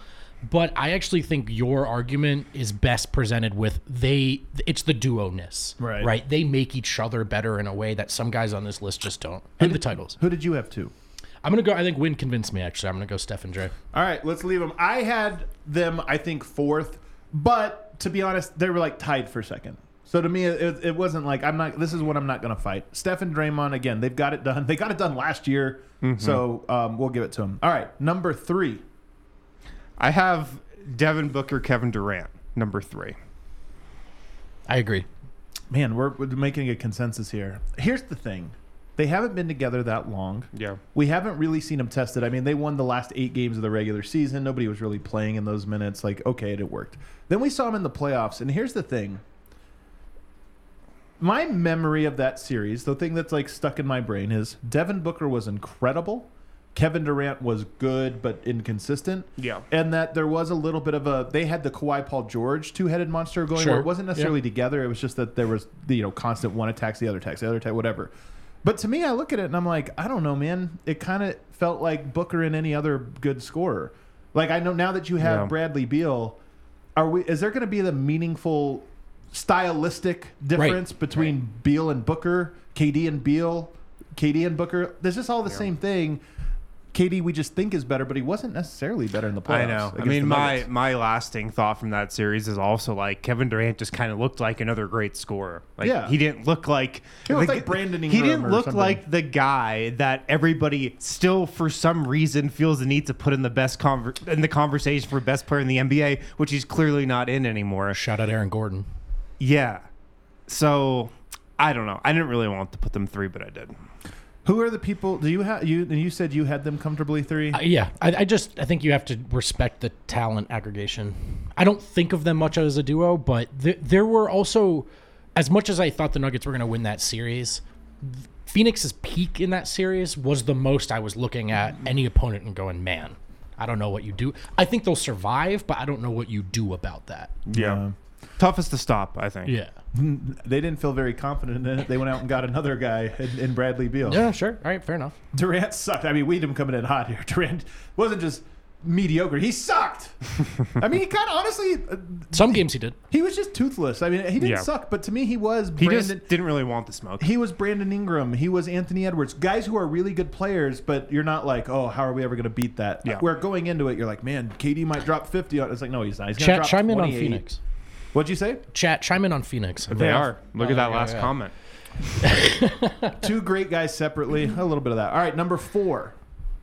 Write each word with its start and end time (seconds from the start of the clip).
but 0.49 0.71
i 0.75 0.91
actually 0.91 1.21
think 1.21 1.47
your 1.51 1.85
argument 1.85 2.47
is 2.53 2.71
best 2.71 3.11
presented 3.11 3.53
with 3.53 3.79
they 3.87 4.41
it's 4.65 4.81
the 4.81 4.93
duo-ness 4.93 5.75
Right. 5.79 6.03
right 6.03 6.27
they 6.29 6.43
make 6.43 6.75
each 6.75 6.99
other 6.99 7.23
better 7.23 7.59
in 7.59 7.67
a 7.67 7.73
way 7.73 7.93
that 7.93 8.09
some 8.09 8.31
guys 8.31 8.53
on 8.53 8.63
this 8.63 8.81
list 8.81 9.01
just 9.01 9.21
don't 9.21 9.43
and 9.59 9.71
the 9.71 9.79
titles 9.79 10.17
Who 10.21 10.29
did 10.29 10.43
you 10.43 10.53
have 10.53 10.69
two? 10.69 10.89
i'm 11.43 11.51
gonna 11.51 11.61
go 11.61 11.73
i 11.73 11.83
think 11.83 11.97
Wind 11.97 12.17
convinced 12.17 12.53
me 12.53 12.61
actually 12.61 12.89
i'm 12.89 12.95
gonna 12.95 13.05
go 13.05 13.17
steph 13.17 13.43
and 13.43 13.53
Dre. 13.53 13.69
All 13.93 14.03
right, 14.03 14.23
let's 14.25 14.43
leave 14.43 14.59
them. 14.61 14.73
I 14.79 15.03
had 15.03 15.45
them, 15.67 16.01
I 16.07 16.17
think, 16.17 16.43
fourth, 16.43 16.97
but 17.33 17.99
to 17.99 18.09
be 18.09 18.21
honest, 18.21 18.57
they 18.57 18.69
were 18.69 18.79
like 18.79 18.97
tied 18.99 19.29
for 19.29 19.41
second. 19.43 19.77
So 20.09 20.19
to 20.19 20.27
me, 20.27 20.45
it, 20.45 20.83
it 20.83 20.95
wasn't 20.95 21.27
like 21.27 21.43
I'm 21.43 21.55
not. 21.55 21.79
This 21.79 21.93
is 21.93 22.01
what 22.01 22.17
I'm 22.17 22.25
not 22.25 22.41
going 22.41 22.55
to 22.55 22.59
fight. 22.59 22.83
Steph 22.93 23.21
and 23.21 23.33
Draymond 23.33 23.73
again. 23.73 24.01
They've 24.01 24.15
got 24.15 24.33
it 24.33 24.43
done. 24.43 24.65
They 24.69 24.75
got 24.75 24.89
it 24.89 24.97
done 24.97 25.13
last 25.13 25.47
year, 25.47 25.83
so 26.17 26.65
um, 26.67 26.97
we'll 26.97 27.09
give 27.09 27.21
it 27.21 27.31
to 27.33 27.41
them. 27.41 27.59
All 27.61 27.69
right, 27.69 27.89
number 28.01 28.33
three. 28.33 28.79
I 29.99 30.09
have 30.09 30.61
Devin 30.95 31.29
Booker, 31.29 31.59
Kevin 31.59 31.91
Durant, 31.91 32.31
number 32.55 32.81
three. 32.81 33.13
i 34.67 34.77
agree 34.77 35.05
Man, 35.69 35.93
we're, 35.93 36.09
we're 36.09 36.25
making 36.25 36.71
a 36.71 36.75
consensus 36.75 37.29
here. 37.29 37.61
Here's 37.77 38.01
the 38.01 38.15
thing: 38.15 38.49
they 38.95 39.05
haven't 39.05 39.35
been 39.35 39.47
together 39.47 39.83
that 39.83 40.09
long. 40.09 40.43
Yeah. 40.53 40.77
We 40.95 41.05
haven't 41.05 41.37
really 41.37 41.61
seen 41.61 41.77
them 41.77 41.87
tested. 41.87 42.23
I 42.23 42.29
mean, 42.29 42.45
they 42.45 42.55
won 42.55 42.77
the 42.77 42.83
last 42.83 43.13
eight 43.15 43.33
games 43.33 43.57
of 43.57 43.61
the 43.61 43.69
regular 43.69 44.01
season. 44.01 44.43
Nobody 44.43 44.67
was 44.67 44.81
really 44.81 44.97
playing 44.97 45.35
in 45.35 45.45
those 45.45 45.67
minutes. 45.67 46.03
Like, 46.03 46.25
okay, 46.25 46.53
it 46.53 46.71
worked. 46.71 46.97
Then 47.27 47.39
we 47.41 47.51
saw 47.51 47.65
them 47.65 47.75
in 47.75 47.83
the 47.83 47.91
playoffs. 47.91 48.41
And 48.41 48.49
here's 48.49 48.73
the 48.73 48.81
thing 48.81 49.19
my 51.19 51.45
memory 51.45 52.05
of 52.05 52.17
that 52.17 52.39
series, 52.39 52.83
the 52.85 52.95
thing 52.95 53.13
that's 53.13 53.31
like 53.33 53.49
stuck 53.49 53.79
in 53.79 53.85
my 53.85 53.99
brain 54.01 54.31
is 54.31 54.55
Devin 54.67 55.01
Booker 55.01 55.27
was 55.27 55.47
incredible. 55.47 56.27
Kevin 56.75 57.03
Durant 57.03 57.41
was 57.41 57.65
good 57.79 58.21
but 58.21 58.39
inconsistent. 58.45 59.25
Yeah. 59.35 59.61
And 59.71 59.91
that 59.93 60.13
there 60.13 60.27
was 60.27 60.49
a 60.49 60.55
little 60.55 60.79
bit 60.79 60.93
of 60.93 61.07
a 61.07 61.27
they 61.29 61.45
had 61.45 61.63
the 61.63 61.71
Kawhi 61.71 62.05
Paul 62.05 62.23
George 62.23 62.71
two 62.73 62.87
headed 62.87 63.09
monster 63.09 63.45
going 63.45 63.61
Sure. 63.63 63.73
where 63.73 63.79
it 63.81 63.85
wasn't 63.85 64.07
necessarily 64.07 64.41
together. 64.41 64.83
It 64.83 64.87
was 64.87 65.01
just 65.01 65.15
that 65.17 65.35
there 65.35 65.47
was 65.47 65.67
the 65.87 65.97
you 65.97 66.03
know 66.03 66.11
constant 66.11 66.53
one 66.53 66.69
attacks 66.69 66.99
the 66.99 67.07
other 67.07 67.17
attacks, 67.17 67.41
the 67.41 67.47
other 67.47 67.57
attack, 67.57 67.73
whatever. 67.73 68.11
But 68.63 68.77
to 68.79 68.87
me, 68.87 69.03
I 69.03 69.11
look 69.11 69.33
at 69.33 69.39
it 69.39 69.45
and 69.45 69.55
I'm 69.57 69.65
like, 69.65 69.89
I 69.97 70.07
don't 70.07 70.21
know, 70.23 70.35
man. 70.35 70.79
It 70.85 70.99
kind 70.99 71.23
of 71.23 71.35
felt 71.51 71.81
like 71.81 72.13
Booker 72.13 72.43
and 72.43 72.55
any 72.55 72.73
other 72.75 72.97
good 72.97 73.41
scorer. 73.43 73.91
Like 74.33 74.51
I 74.51 74.59
know 74.59 74.73
now 74.73 74.91
that 74.93 75.09
you 75.09 75.17
have 75.17 75.39
Yeah. 75.41 75.45
Bradley 75.47 75.85
Beal, 75.85 76.37
are 76.95 77.09
we? 77.09 77.23
Is 77.23 77.39
there 77.41 77.51
going 77.51 77.61
to 77.61 77.67
be 77.67 77.81
the 77.81 77.91
meaningful 77.91 78.83
stylistic 79.31 80.27
difference 80.45 80.91
between 80.91 81.49
Beal 81.63 81.89
and 81.89 82.05
Booker, 82.05 82.53
KD 82.75 83.07
and 83.07 83.23
Beal, 83.23 83.71
KD 84.15 84.45
and 84.45 84.57
Booker? 84.57 84.95
There's 85.01 85.15
just 85.15 85.29
all 85.29 85.43
the 85.43 85.49
same 85.49 85.77
thing. 85.77 86.19
KD 86.91 87.21
we 87.21 87.31
just 87.33 87.53
think 87.53 87.75
is 87.75 87.85
better, 87.85 88.03
but 88.03 88.17
he 88.17 88.23
wasn't 88.23 88.55
necessarily 88.55 89.07
better 89.07 89.27
in 89.27 89.35
the 89.35 89.43
playoffs. 89.43 89.53
I 89.63 89.65
know. 89.67 89.93
I 89.99 90.05
mean, 90.05 90.27
my 90.27 90.65
my 90.67 90.95
lasting 90.95 91.51
thought 91.51 91.79
from 91.79 91.91
that 91.91 92.11
series 92.11 92.47
is 92.47 92.57
also 92.57 92.95
like 92.95 93.21
Kevin 93.21 93.47
Durant 93.47 93.77
just 93.77 93.93
kind 93.93 94.11
of 94.11 94.17
looked 94.19 94.39
like 94.39 94.59
another 94.59 94.87
great 94.87 95.15
scorer. 95.15 95.61
Like 95.77 95.87
Yeah. 95.87 96.09
he 96.09 96.17
didn't 96.17 96.47
look 96.47 96.67
like 96.67 97.03
He 97.27 97.35
looked 97.35 97.47
like 97.47 97.65
Brandon 97.67 98.01
He 98.01 98.21
didn't 98.23 98.43
or 98.43 98.49
look 98.49 98.65
something. 98.65 98.79
like 98.79 99.09
the 99.09 99.21
guy 99.21 99.91
that 99.91 100.23
everybody 100.27 100.95
still 100.97 101.45
for 101.45 101.69
some 101.69 102.07
reason 102.07 102.49
feels 102.49 102.79
the 102.79 102.87
need 102.87 103.05
to 103.05 103.13
put 103.13 103.33
in 103.33 103.43
the 103.43 103.51
best 103.51 103.79
conver- 103.79 104.27
in 104.27 104.41
the 104.41 104.47
conversation 104.47 105.07
for 105.07 105.19
best 105.19 105.45
player 105.45 105.61
in 105.61 105.67
the 105.67 105.77
NBA, 105.77 106.19
which 106.37 106.49
he's 106.49 106.65
clearly 106.65 107.05
not 107.05 107.29
in 107.29 107.45
anymore. 107.45 107.93
Shout 107.93 108.19
out 108.19 108.29
Aaron 108.29 108.49
Gordon. 108.49 108.85
Yeah. 109.39 109.79
So 110.47 111.09
I 111.57 111.73
don't 111.73 111.85
know. 111.85 111.99
I 112.03 112.13
didn't 112.13 112.29
really 112.29 112.47
want 112.47 112.71
to 112.71 112.77
put 112.77 112.93
them 112.93 113.07
three, 113.07 113.27
but 113.27 113.41
I 113.41 113.49
did. 113.49 113.75
Who 114.45 114.61
are 114.61 114.69
the 114.69 114.79
people? 114.79 115.17
Do 115.17 115.29
you 115.29 115.41
have 115.41 115.67
you? 115.67 115.85
You 115.85 116.09
said 116.09 116.33
you 116.33 116.45
had 116.45 116.63
them 116.63 116.77
comfortably 116.77 117.21
three. 117.21 117.51
Uh, 117.51 117.59
yeah, 117.59 117.89
I, 118.01 118.15
I 118.19 118.25
just 118.25 118.59
I 118.59 118.65
think 118.65 118.83
you 118.83 118.91
have 118.93 119.05
to 119.05 119.19
respect 119.31 119.81
the 119.81 119.89
talent 120.07 120.47
aggregation. 120.49 121.13
I 121.55 121.63
don't 121.63 121.81
think 121.81 122.13
of 122.13 122.23
them 122.23 122.37
much 122.37 122.57
as 122.57 122.77
a 122.77 122.81
duo, 122.81 123.15
but 123.17 123.47
th- 123.61 123.77
there 123.81 124.05
were 124.05 124.29
also, 124.29 124.87
as 125.35 125.51
much 125.51 125.69
as 125.69 125.79
I 125.79 125.91
thought 125.91 126.13
the 126.13 126.19
Nuggets 126.19 126.45
were 126.47 126.51
going 126.51 126.61
to 126.61 126.65
win 126.65 126.83
that 126.83 126.99
series, 126.99 127.61
Phoenix's 128.47 128.93
peak 128.93 129.39
in 129.39 129.51
that 129.51 129.67
series 129.67 130.17
was 130.17 130.43
the 130.43 130.55
most 130.55 130.91
I 130.91 130.97
was 130.99 131.15
looking 131.15 131.51
at 131.51 131.75
any 131.85 132.05
opponent 132.05 132.45
and 132.45 132.55
going, 132.55 132.83
man, 132.83 133.17
I 133.55 133.67
don't 133.67 133.77
know 133.77 133.89
what 133.89 134.03
you 134.03 134.13
do. 134.13 134.33
I 134.57 134.65
think 134.65 134.83
they'll 134.83 134.95
survive, 134.95 135.67
but 135.67 135.77
I 135.77 135.85
don't 135.85 136.01
know 136.01 136.09
what 136.09 136.29
you 136.29 136.41
do 136.41 136.73
about 136.73 137.05
that. 137.07 137.29
Yeah. 137.45 137.91
Toughest 138.37 138.71
to 138.71 138.77
stop, 138.77 139.17
I 139.19 139.29
think. 139.29 139.49
Yeah. 139.49 139.69
they 139.95 140.61
didn't 140.61 140.79
feel 140.79 140.93
very 140.93 141.13
confident 141.13 141.65
in 141.67 141.79
it. 141.79 141.87
They 141.87 141.97
went 141.97 142.09
out 142.09 142.19
and 142.19 142.29
got 142.29 142.43
another 142.45 142.75
guy 142.75 143.13
in, 143.17 143.39
in 143.39 143.53
Bradley 143.53 143.87
Beal. 143.87 144.13
Yeah, 144.13 144.31
sure. 144.31 144.57
All 144.63 144.71
right, 144.71 144.83
fair 144.83 144.95
enough. 144.95 145.13
Durant 145.35 145.73
sucked. 145.73 146.05
I 146.05 146.13
mean, 146.13 146.25
we 146.27 146.35
had 146.35 146.43
him 146.43 146.53
coming 146.53 146.75
in 146.75 146.85
hot 146.85 147.07
here. 147.07 147.19
Durant 147.27 147.65
wasn't 147.97 148.21
just 148.21 148.43
mediocre. 148.81 149.37
He 149.37 149.51
sucked. 149.51 150.09
I 150.75 150.87
mean, 150.87 151.01
he 151.01 151.05
kind 151.07 151.27
of 151.29 151.35
honestly, 151.35 151.73
uh, 151.91 151.97
Some 152.31 152.53
games 152.53 152.71
he 152.71 152.79
did. 152.79 152.93
he 153.09 153.21
was 153.21 153.35
just 153.35 153.53
toothless. 153.53 154.01
I 154.01 154.09
mean, 154.09 154.21
he 154.25 154.33
didn't 154.39 154.49
Yeah. 154.51 154.61
suck, 154.61 154.89
but 154.89 155.03
to 155.03 155.11
me, 155.11 155.25
he 155.25 155.35
was 155.35 155.67
He 155.77 155.87
Brandon. 155.87 156.17
just 156.19 156.29
didn't 156.29 156.45
really 156.45 156.63
want 156.63 156.87
the 156.87 156.93
smoke. 156.93 157.21
he 157.21 157.35
was 157.35 157.51
Brandon 157.51 157.91
Ingram. 157.91 158.31
He 158.31 158.47
was 158.47 158.69
Anthony 158.69 159.05
Edwards. 159.05 159.33
Guys 159.33 159.65
who 159.65 159.75
are 159.75 159.85
really 159.85 160.13
good 160.13 160.31
players, 160.31 160.79
but 160.79 161.11
you're 161.11 161.23
not 161.25 161.45
like, 161.45 161.67
oh, 161.67 161.87
how 161.89 162.03
are 162.03 162.13
we 162.13 162.23
ever 162.23 162.35
going 162.37 162.43
to 162.45 162.49
beat 162.49 162.77
that? 162.77 163.01
Yeah. 163.03 163.17
Where 163.19 163.35
going 163.35 163.67
into 163.67 163.89
it, 163.89 163.97
you're 163.97 164.07
like, 164.07 164.23
man, 164.23 164.53
KD 164.59 164.85
might 164.85 165.03
drop 165.03 165.27
50. 165.27 165.59
on 165.59 165.71
It's 165.73 165.81
like, 165.81 165.91
no, 165.91 166.03
he's 166.03 166.19
not. 166.19 166.29
He's 166.29 166.37
going 166.37 166.45
to 166.45 166.51
Chat, 166.53 166.55
drop 166.59 166.67
chime 166.69 166.89
in 166.89 166.99
on 167.01 167.07
28. 167.07 167.19
Phoenix. 167.19 167.59
What'd 168.13 168.29
you 168.29 168.35
say? 168.35 168.57
Chat, 168.73 169.01
chime 169.01 169.23
in 169.25 169.31
on 169.33 169.43
Phoenix. 169.43 169.85
They 169.85 170.07
Yeah. 170.07 170.17
are. 170.17 170.37
Look 170.53 170.69
Oh, 170.69 170.71
at 170.71 170.75
that 170.77 170.89
yeah, 170.91 170.95
last 170.97 171.13
yeah. 171.15 171.21
comment. 171.21 171.53
Two 173.21 173.41
great 173.41 173.69
guys 173.69 173.95
separately. 173.95 174.45
A 174.45 174.63
little 174.65 174.81
bit 174.81 174.91
of 174.91 174.97
that. 174.97 175.11
All 175.11 175.19
right, 175.19 175.35
number 175.35 175.57
four. 175.57 176.13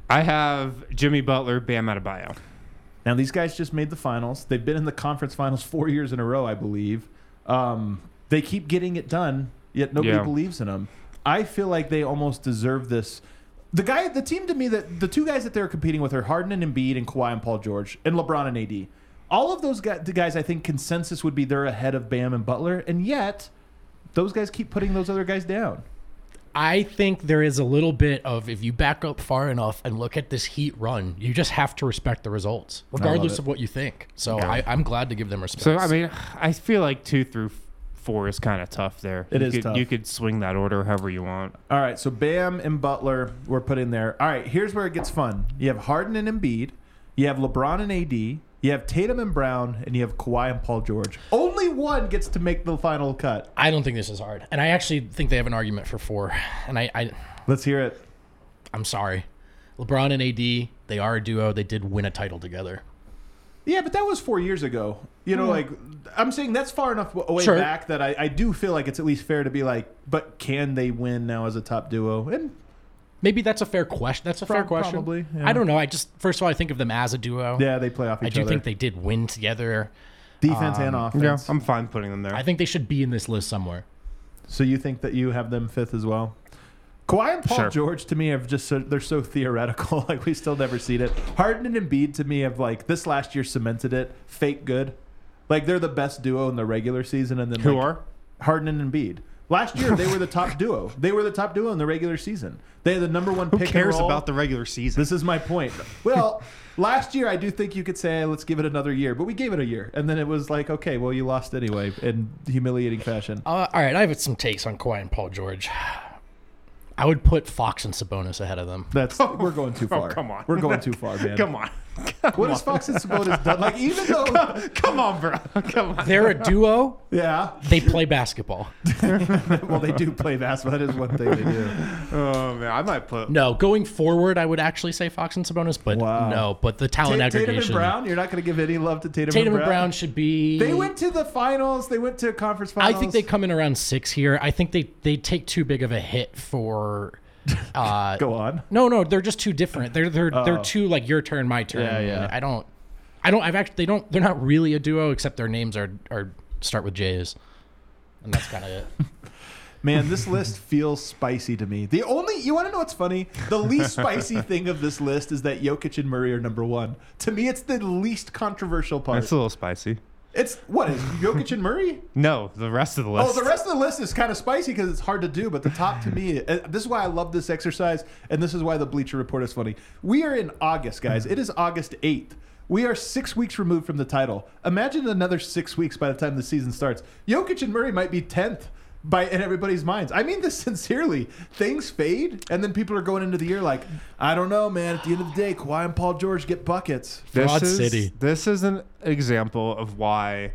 I 0.09 0.23
have 0.23 0.89
Jimmy 0.95 1.21
Butler, 1.21 1.61
Bam 1.61 1.87
Adebayo. 1.87 2.37
Now 3.05 3.15
these 3.15 3.31
guys 3.31 3.57
just 3.57 3.73
made 3.73 3.91
the 3.91 3.97
finals. 3.97 4.45
They've 4.45 4.65
been 4.65 4.77
in 4.77 4.85
the 4.85 4.93
conference 4.93 5.35
finals 5.35 5.63
four 5.65 5.89
years 5.89 6.13
in 6.13 6.21
a 6.21 6.25
row, 6.25 6.47
I 6.47 6.55
believe. 6.55 7.09
Um, 7.47 8.01
they 8.29 8.43
keep 8.43 8.67
getting 8.69 8.97
it 8.97 9.09
done, 9.09 9.51
yet 9.73 9.93
nobody 9.95 10.17
Yeah. 10.17 10.23
believes 10.23 10.61
in 10.61 10.67
them. 10.67 10.89
I 11.25 11.43
feel 11.45 11.69
like 11.69 11.89
they 11.89 12.03
almost 12.03 12.43
deserve 12.43 12.89
this. 12.89 13.21
The 13.73 13.83
guy, 13.83 14.09
the 14.09 14.23
team 14.23 14.47
to 14.47 14.55
me 14.55 14.69
that 14.69 15.01
the 15.01 15.09
two 15.09 15.27
guys 15.27 15.45
that 15.45 15.53
they're 15.55 15.69
competing 15.69 16.01
with 16.01 16.13
are 16.15 16.23
Harden 16.23 16.53
and 16.53 16.63
Embiid 16.75 16.97
and 16.97 17.07
Kawhi 17.07 17.33
and 17.33 17.43
Paul 17.43 17.59
George 17.59 17.99
and 18.05 18.15
LeBron 18.15 18.47
and 18.47 18.57
AD. 18.57 18.87
All 19.31 19.53
of 19.53 19.63
those 19.63 19.81
guys, 19.81 20.37
I 20.37 20.43
think 20.43 20.65
consensus 20.65 21.25
would 21.25 21.35
be 21.35 21.45
they're 21.45 21.65
ahead 21.65 21.95
of 21.95 22.09
Bam 22.09 22.33
and 22.33 22.47
Butler, 22.47 22.85
and 22.87 23.05
yet 23.05 23.49
those 24.15 24.33
guys 24.33 24.51
keep 24.51 24.71
putting 24.71 24.95
those 24.95 25.11
other 25.11 25.25
guys 25.25 25.45
down. 25.45 25.83
I 26.55 26.85
think 26.85 27.23
there 27.23 27.43
is 27.43 27.59
a 27.59 27.65
little 27.65 27.93
bit 27.93 28.25
of 28.25 28.49
if 28.49 28.65
you 28.65 28.73
back 28.73 29.05
up 29.05 29.21
far 29.21 29.51
enough 29.51 29.83
and 29.85 29.99
look 29.99 30.17
at 30.17 30.31
this 30.31 30.47
Heat 30.47 30.75
run, 30.79 31.15
you 31.19 31.35
just 31.35 31.51
have 31.51 31.77
to 31.77 31.87
respect 31.87 32.25
the 32.25 32.31
results, 32.31 32.85
regardless 32.93 33.39
of 33.39 33.47
what 33.47 33.59
you 33.59 33.67
think. 33.67 34.09
So 34.15 34.39
I, 34.39 34.63
I'm 34.67 34.83
glad 34.83 35.11
to 35.11 35.15
give 35.15 35.29
them 35.29 35.43
respect. 35.43 35.65
So 35.65 35.77
I 35.77 35.87
mean, 35.87 36.11
I 36.35 36.53
feel 36.53 36.81
like 36.81 37.05
two 37.05 37.25
through 37.25 37.51
four 37.93 38.27
is 38.27 38.39
kind 38.39 38.63
of 38.63 38.71
tough 38.71 39.03
there. 39.03 39.27
It 39.31 39.43
you 39.43 39.49
is 39.49 39.55
could, 39.55 39.63
tough. 39.65 39.77
You 39.77 39.85
could 39.85 40.07
swing 40.07 40.41
that 40.41 40.57
order 40.57 40.85
however 40.85 41.11
you 41.11 41.25
want. 41.25 41.55
All 41.71 41.81
right, 41.81 41.99
so 41.99 42.11
Bam 42.11 42.61
and 42.61 42.81
Butler 42.81 43.33
were 43.47 43.61
put 43.61 43.77
in 43.77 43.91
there. 43.91 44.17
All 44.23 44.29
right, 44.29 44.47
here's 44.47 44.73
where 44.73 44.87
it 44.87 44.95
gets 44.95 45.11
fun. 45.11 45.47
You 45.59 45.69
have 45.69 45.79
Harden 45.81 46.17
and 46.17 46.27
Embiid, 46.27 46.71
you 47.17 47.27
have 47.27 47.37
LeBron 47.37 47.81
and 47.83 47.93
AD, 47.93 48.41
you 48.67 48.73
have 48.73 48.87
Tatum 48.87 49.21
and 49.21 49.33
Brown, 49.33 49.83
and 49.87 49.95
you 49.95 50.03
have 50.03 50.17
Kawhi 50.17 50.51
and 50.51 50.63
Paul 50.63 50.81
George. 50.81 51.19
Only 51.31 51.69
one 51.69 52.09
gets 52.09 52.29
to 52.29 52.41
make 52.41 52.65
the 52.65 52.77
final 52.77 53.15
cut. 53.15 53.53
I 53.57 53.71
don't 53.71 53.83
think 53.83 53.97
this 53.97 54.11
is 54.11 54.19
hard, 54.19 54.47
and 54.51 54.61
I 54.61 54.69
actually 54.69 55.01
think 55.01 55.31
they 55.31 55.37
have 55.37 55.47
an 55.47 55.55
argument 55.55 55.87
for 55.87 55.99
four. 55.99 56.33
And 56.67 56.79
I, 56.79 56.91
I 56.95 57.11
Let's 57.47 57.65
hear 57.65 57.81
it. 57.81 58.01
I'm 58.75 58.85
sorry, 58.85 59.25
LeBron 59.79 60.13
and 60.13 60.23
AD, 60.23 60.69
they 60.89 60.99
are 60.99 61.17
a 61.17 61.21
duo. 61.23 61.53
They 61.53 61.63
did 61.63 61.91
win 61.91 62.05
a 62.05 62.11
title 62.11 62.41
together. 62.41 62.83
Yeah, 63.65 63.83
but 63.83 63.93
that 63.93 64.05
was 64.05 64.21
four 64.21 64.41
years 64.41 64.63
ago. 64.63 64.99
You 65.25 65.37
know, 65.37 65.45
hmm. 65.45 65.51
like 65.51 65.69
I'm 66.17 66.33
saying 66.33 66.53
that's 66.53 66.71
far 66.71 66.93
enough 66.93 67.15
away 67.15 67.45
Sure. 67.45 67.57
back 67.57 67.87
that 67.89 68.03
I, 68.03 68.15
I 68.19 68.29
do 68.29 68.53
feel 68.53 68.73
like 68.73 68.89
it's 68.89 68.99
at 68.99 69.05
least 69.05 69.25
fair 69.25 69.45
to 69.45 69.51
be 69.51 69.63
like, 69.63 69.89
but 70.09 70.39
can 70.39 70.75
they 70.75 70.91
win 70.91 71.27
now 71.27 71.47
as 71.47 71.57
a 71.57 71.61
top 71.61 71.91
duo? 71.91 72.29
And 72.29 72.51
Maybe 73.27 73.43
that's 73.43 73.61
a 73.61 73.67
fair 73.67 73.85
question. 73.85 74.23
That's 74.25 74.41
a 74.43 74.47
fair 74.47 74.59
Prob- 74.59 74.69
question. 74.69 74.93
probably, 74.93 75.27
yeah. 75.37 75.49
I 75.49 75.53
don't 75.53 75.67
know. 75.67 75.77
I 75.77 75.87
just 75.87 76.09
first 76.19 76.39
of 76.39 76.45
all, 76.45 76.49
I 76.49 76.55
think 76.55 76.71
of 76.71 76.79
them 76.79 76.93
as 76.93 77.13
a 77.13 77.19
duo. 77.19 77.59
yeah, 77.61 77.79
they 77.79 77.91
play 77.91 78.07
off 78.07 78.23
each 78.23 78.27
other. 78.27 78.27
I 78.27 78.31
do 78.31 78.41
other. 78.43 78.49
think 78.51 78.63
they 78.63 78.75
did 78.75 79.03
win 79.03 79.27
together. 79.27 79.91
defense 80.41 80.79
and 80.79 80.95
um, 80.95 81.07
offense. 81.07 81.49
I'm 81.49 81.61
fine 81.61 81.89
putting 81.89 82.11
them 82.13 82.23
there. 82.23 82.35
I 82.35 82.45
think 82.45 82.59
they 82.59 82.65
should 82.65 82.87
be 82.87 83.03
in 83.03 83.11
this 83.11 83.29
list 83.29 83.49
somewhere. 83.49 83.85
So 84.47 84.63
you 84.63 84.79
think 84.79 85.01
that 85.01 85.13
you 85.13 85.33
have 85.33 85.51
them 85.51 85.67
fifth 85.69 85.93
as 85.93 86.07
well? 86.07 86.37
Kawhi 87.09 87.35
and 87.35 87.45
Paul 87.45 87.57
Sure. 87.57 87.71
George 87.71 88.05
to 88.07 88.15
me 88.15 88.29
have 88.29 88.47
just 88.47 88.69
so, 88.69 88.79
they're 88.79 89.01
so 89.01 89.21
theoretical. 89.23 90.05
like 90.09 90.25
we 90.25 90.33
still 90.33 90.55
never 90.57 90.79
seen 90.79 91.01
it. 91.01 91.11
Harden 91.37 91.67
and 91.67 91.75
Embiid 91.91 92.15
to 92.15 92.25
me 92.25 92.41
have 92.41 92.61
like 92.61 92.87
this 92.87 93.07
last 93.09 93.35
year 93.35 93.43
cemented 93.43 93.93
it. 93.93 94.13
Fake 94.29 94.65
good. 94.65 94.95
Like 95.49 95.67
they're 95.67 95.81
the 95.81 95.89
best 95.89 96.23
duo 96.23 96.49
in 96.49 96.55
the 96.55 96.65
regular 96.65 97.03
season, 97.03 97.41
and 97.41 97.53
then 97.53 97.61
Who 97.61 97.75
like, 97.75 97.85
are? 97.85 98.01
Harden 98.43 98.69
and 98.69 98.93
Embiid. 98.93 99.19
Last 99.49 99.77
year 99.77 99.95
they 99.95 100.07
were 100.07 100.19
the 100.19 100.27
top 100.27 100.59
duo. 100.59 100.91
They 100.99 101.13
were 101.13 101.23
the 101.23 101.31
top 101.31 101.55
duo 101.55 101.71
in 101.73 101.79
the 101.79 101.87
regular 101.87 102.17
season. 102.17 102.59
They 102.83 102.95
had 102.95 103.03
the 103.03 103.09
number 103.09 103.33
one 103.33 103.49
Who 103.51 103.59
pick. 103.59 103.69
cares 103.69 103.95
and 103.95 104.03
roll. 104.03 104.11
about 104.11 104.27
the 104.27 104.33
regular 104.33 104.65
season? 104.65 105.01
This 105.01 105.13
is 105.13 105.23
my 105.25 105.39
point. 105.39 105.73
Well, 106.05 106.43
last 106.77 107.15
year 107.15 107.29
I 107.29 107.37
do 107.37 107.51
think 107.51 107.75
you 107.77 107.83
could 107.85 107.97
say 107.99 108.25
let's 108.25 108.45
give 108.45 108.59
it 108.59 108.65
another 108.65 108.93
year, 108.93 109.15
but 109.15 109.25
we 109.25 109.35
gave 109.35 109.53
it 109.53 109.61
a 109.61 109.65
year, 109.65 109.91
and 109.95 110.09
then 110.11 110.19
it 110.19 110.27
was 110.27 110.51
like 110.51 110.69
okay, 110.71 110.97
well 110.99 111.13
you 111.13 111.25
lost 111.25 111.55
anyway 111.55 111.93
in 112.03 112.29
humiliating 112.47 113.01
fashion. 113.01 113.43
Uh, 113.47 113.67
all 113.73 113.81
right, 113.83 113.95
I 113.95 114.07
have 114.07 114.21
some 114.21 114.37
takes 114.37 114.67
on 114.67 114.79
Kawhi 114.79 115.01
and 115.01 115.11
Paul 115.11 115.29
George. 115.31 115.69
I 116.99 117.05
would 117.05 117.23
put 117.25 117.47
Fox 117.47 117.85
and 117.85 117.93
Sabonis 117.93 118.41
ahead 118.41 118.59
of 118.59 118.67
them. 118.67 118.87
That's 118.93 119.19
we're 119.19 119.51
going 119.51 119.75
too 119.75 119.87
far. 119.89 120.11
Oh, 120.11 120.15
come 120.15 120.31
on. 120.31 120.45
we're 120.47 120.61
going 120.61 120.81
too 120.81 120.93
far, 120.95 121.17
man. 121.19 121.37
Come 121.37 121.55
on. 121.55 121.71
What 122.37 122.51
has 122.51 122.61
Fox 122.61 122.89
and 122.89 122.99
Sabonis 122.99 123.43
done? 123.45 123.61
Like 123.61 123.79
even 123.79 124.05
though, 124.13 124.25
Come 124.75 124.99
on, 125.01 125.21
bro. 125.21 125.33
Come 125.71 125.99
on. 125.99 126.07
They're 126.07 126.29
a 126.29 126.35
duo. 126.35 127.01
yeah, 127.11 127.53
They 127.69 127.81
play 127.81 128.05
basketball. 128.05 128.69
well 129.03 129.81
they 129.81 129.93
do 129.93 130.11
play 130.13 130.37
basketball. 130.37 130.79
That 130.79 130.89
is 130.91 130.95
one 130.97 131.17
thing 131.17 131.31
they 131.31 131.37
do. 131.45 131.71
Oh 132.13 132.55
man, 132.57 132.71
I 132.71 132.83
might 132.83 133.07
put. 133.09 133.31
No, 133.31 133.55
going 133.55 133.85
forward, 133.85 134.39
I 134.39 134.45
would 134.47 134.61
actually 134.61 134.93
say 134.93 135.09
Fox 135.09 135.37
and 135.37 135.45
Sabonis, 135.47 135.79
but 135.83 135.99
Wow. 135.99 136.29
no. 136.31 136.59
But 136.61 136.79
the 136.79 136.89
talent 136.89 137.21
Ta- 137.21 137.29
Tatum 137.31 137.41
and 137.41 137.49
aggregation. 137.51 137.75
Brown. 137.75 138.07
You're 138.07 138.17
not 138.17 138.31
going 138.31 138.43
to 138.43 138.47
give 138.47 138.59
any 138.59 138.79
love 138.79 139.01
to 139.03 139.09
Tatum, 139.09 139.33
Tatum 139.33 139.55
and 139.55 139.57
and 139.57 139.67
Brown. 139.67 139.69
Brown 139.69 139.93
should 139.93 140.15
be. 140.15 140.59
They 140.59 140.75
went 140.75 140.97
to 140.99 141.11
the 141.11 141.25
finals. 141.25 141.89
They 141.89 141.99
went 141.99 142.19
to 142.19 142.33
conference 142.33 142.73
finals. 142.73 142.95
I 142.95 142.99
think 142.99 143.13
they 143.13 143.23
come 143.23 143.45
in 143.45 143.51
around 143.53 143.79
six 143.79 144.11
here. 144.11 144.39
I 144.43 144.51
think 144.51 144.73
they 144.73 144.91
they 145.03 145.17
take 145.17 145.47
too 145.47 145.65
big 145.65 145.83
of 145.83 145.93
a 145.93 146.01
hit 146.01 146.37
for. 146.37 147.13
Uh, 147.75 148.17
go 148.17 148.33
on. 148.33 148.63
No, 148.71 148.89
no, 148.89 149.05
they're 149.05 149.21
just 149.21 149.39
too 149.39 149.53
different. 149.53 149.93
They're 149.93 150.09
they're 150.09 150.31
Oh. 150.33 150.45
they're 150.45 150.63
too 150.63 150.89
like 150.89 151.07
your 151.09 151.21
turn, 151.21 151.47
my 151.47 151.63
turn. 151.63 151.83
Yeah, 151.83 151.99
yeah. 152.01 152.29
I 152.33 152.41
don't, 152.41 152.67
I 153.23 153.31
don't. 153.31 153.43
I've 153.43 153.55
actually 153.55 153.75
they 153.77 153.87
don't. 153.87 154.11
They're 154.11 154.23
not 154.23 154.43
really 154.43 154.73
a 154.75 154.79
duo 154.79 155.11
except 155.11 155.37
their 155.37 155.49
names 155.49 155.77
are 155.77 155.91
are 156.11 156.33
start 156.63 156.85
with 156.85 156.95
J's, 156.95 157.37
and 158.25 158.33
that's 158.33 158.47
kind 158.49 158.65
of 158.65 158.71
it. 158.71 158.87
Man, 159.83 160.09
this 160.09 160.27
list 160.27 160.59
feels 160.59 161.05
spicy 161.05 161.57
to 161.59 161.67
me. 161.67 161.87
The 161.87 162.03
only 162.03 162.41
you 162.41 162.55
want 162.55 162.67
to 162.67 162.73
know 162.73 162.79
what's 162.79 162.95
funny? 162.95 163.29
The 163.51 163.59
least 163.59 163.93
spicy 163.93 164.41
thing 164.51 164.69
of 164.69 164.81
this 164.81 165.01
list 165.01 165.31
is 165.31 165.43
that 165.43 165.63
Jokic 165.63 165.99
and 165.99 166.09
Murray 166.09 166.33
are 166.33 166.41
number 166.41 166.65
one. 166.65 166.97
To 167.21 167.31
me, 167.31 167.47
it's 167.47 167.61
the 167.61 167.79
least 167.85 168.33
controversial 168.33 168.99
part. 169.01 169.23
It's 169.23 169.31
a 169.31 169.35
little 169.37 169.51
spicy. 169.51 169.99
It's 170.37 170.57
what 170.67 170.91
is 170.91 171.01
Jokic 171.21 171.51
and 171.53 171.63
Murray? 171.63 172.03
No, 172.15 172.51
the 172.55 172.71
rest 172.71 172.99
of 172.99 173.05
the 173.05 173.11
list. 173.11 173.31
Oh, 173.31 173.41
the 173.41 173.49
rest 173.49 173.65
of 173.65 173.73
the 173.73 173.79
list 173.79 174.01
is 174.01 174.13
kind 174.13 174.31
of 174.31 174.37
spicy 174.37 174.73
because 174.73 174.91
it's 174.91 175.01
hard 175.01 175.23
to 175.23 175.29
do. 175.29 175.49
But 175.49 175.63
the 175.63 175.71
top 175.71 176.03
to 176.03 176.11
me, 176.11 176.41
this 176.69 176.83
is 176.83 176.89
why 176.89 177.03
I 177.03 177.07
love 177.07 177.33
this 177.33 177.49
exercise, 177.49 178.05
and 178.29 178.43
this 178.43 178.53
is 178.53 178.63
why 178.63 178.77
the 178.77 178.85
Bleacher 178.85 179.17
Report 179.17 179.43
is 179.43 179.55
funny. 179.55 179.77
We 180.03 180.25
are 180.25 180.37
in 180.37 180.51
August, 180.61 181.01
guys. 181.01 181.25
Mm-hmm. 181.25 181.33
It 181.33 181.39
is 181.39 181.51
August 181.57 181.95
eighth. 182.03 182.37
We 182.69 182.85
are 182.85 182.95
six 182.95 183.35
weeks 183.35 183.59
removed 183.59 183.87
from 183.87 183.97
the 183.97 184.05
title. 184.05 184.47
Imagine 184.65 185.09
another 185.09 185.39
six 185.39 185.79
weeks 185.79 185.97
by 185.97 186.13
the 186.13 186.19
time 186.19 186.37
the 186.37 186.43
season 186.43 186.71
starts. 186.71 187.03
Jokic 187.27 187.63
and 187.63 187.73
Murray 187.73 187.93
might 187.93 188.11
be 188.11 188.21
tenth 188.21 188.69
by 189.09 189.29
in 189.29 189.41
everybody's 189.41 189.85
minds. 189.85 190.13
I 190.13 190.23
mean 190.23 190.41
this 190.41 190.59
sincerely. 190.59 191.25
Things 191.53 191.91
fade, 191.91 192.45
and 192.51 192.63
then 192.63 192.73
people 192.73 192.97
are 192.97 193.03
going 193.03 193.23
into 193.23 193.39
the 193.39 193.47
year 193.47 193.63
like, 193.63 193.83
I 194.19 194.35
don't 194.35 194.49
know, 194.49 194.69
man. 194.69 194.97
At 194.97 195.05
the 195.05 195.13
end 195.13 195.21
of 195.21 195.29
the 195.29 195.35
day, 195.35 195.55
Kawhi 195.55 195.85
and 195.85 195.97
Paul 195.97 196.15
George 196.15 196.47
get 196.47 196.65
buckets. 196.65 197.23
This 197.33 197.47
Fraud 197.47 197.63
is, 197.63 197.77
City. 197.77 198.13
This 198.19 198.47
is 198.47 198.63
an 198.63 198.83
example 199.03 199.77
of 199.77 199.99
why 199.99 200.53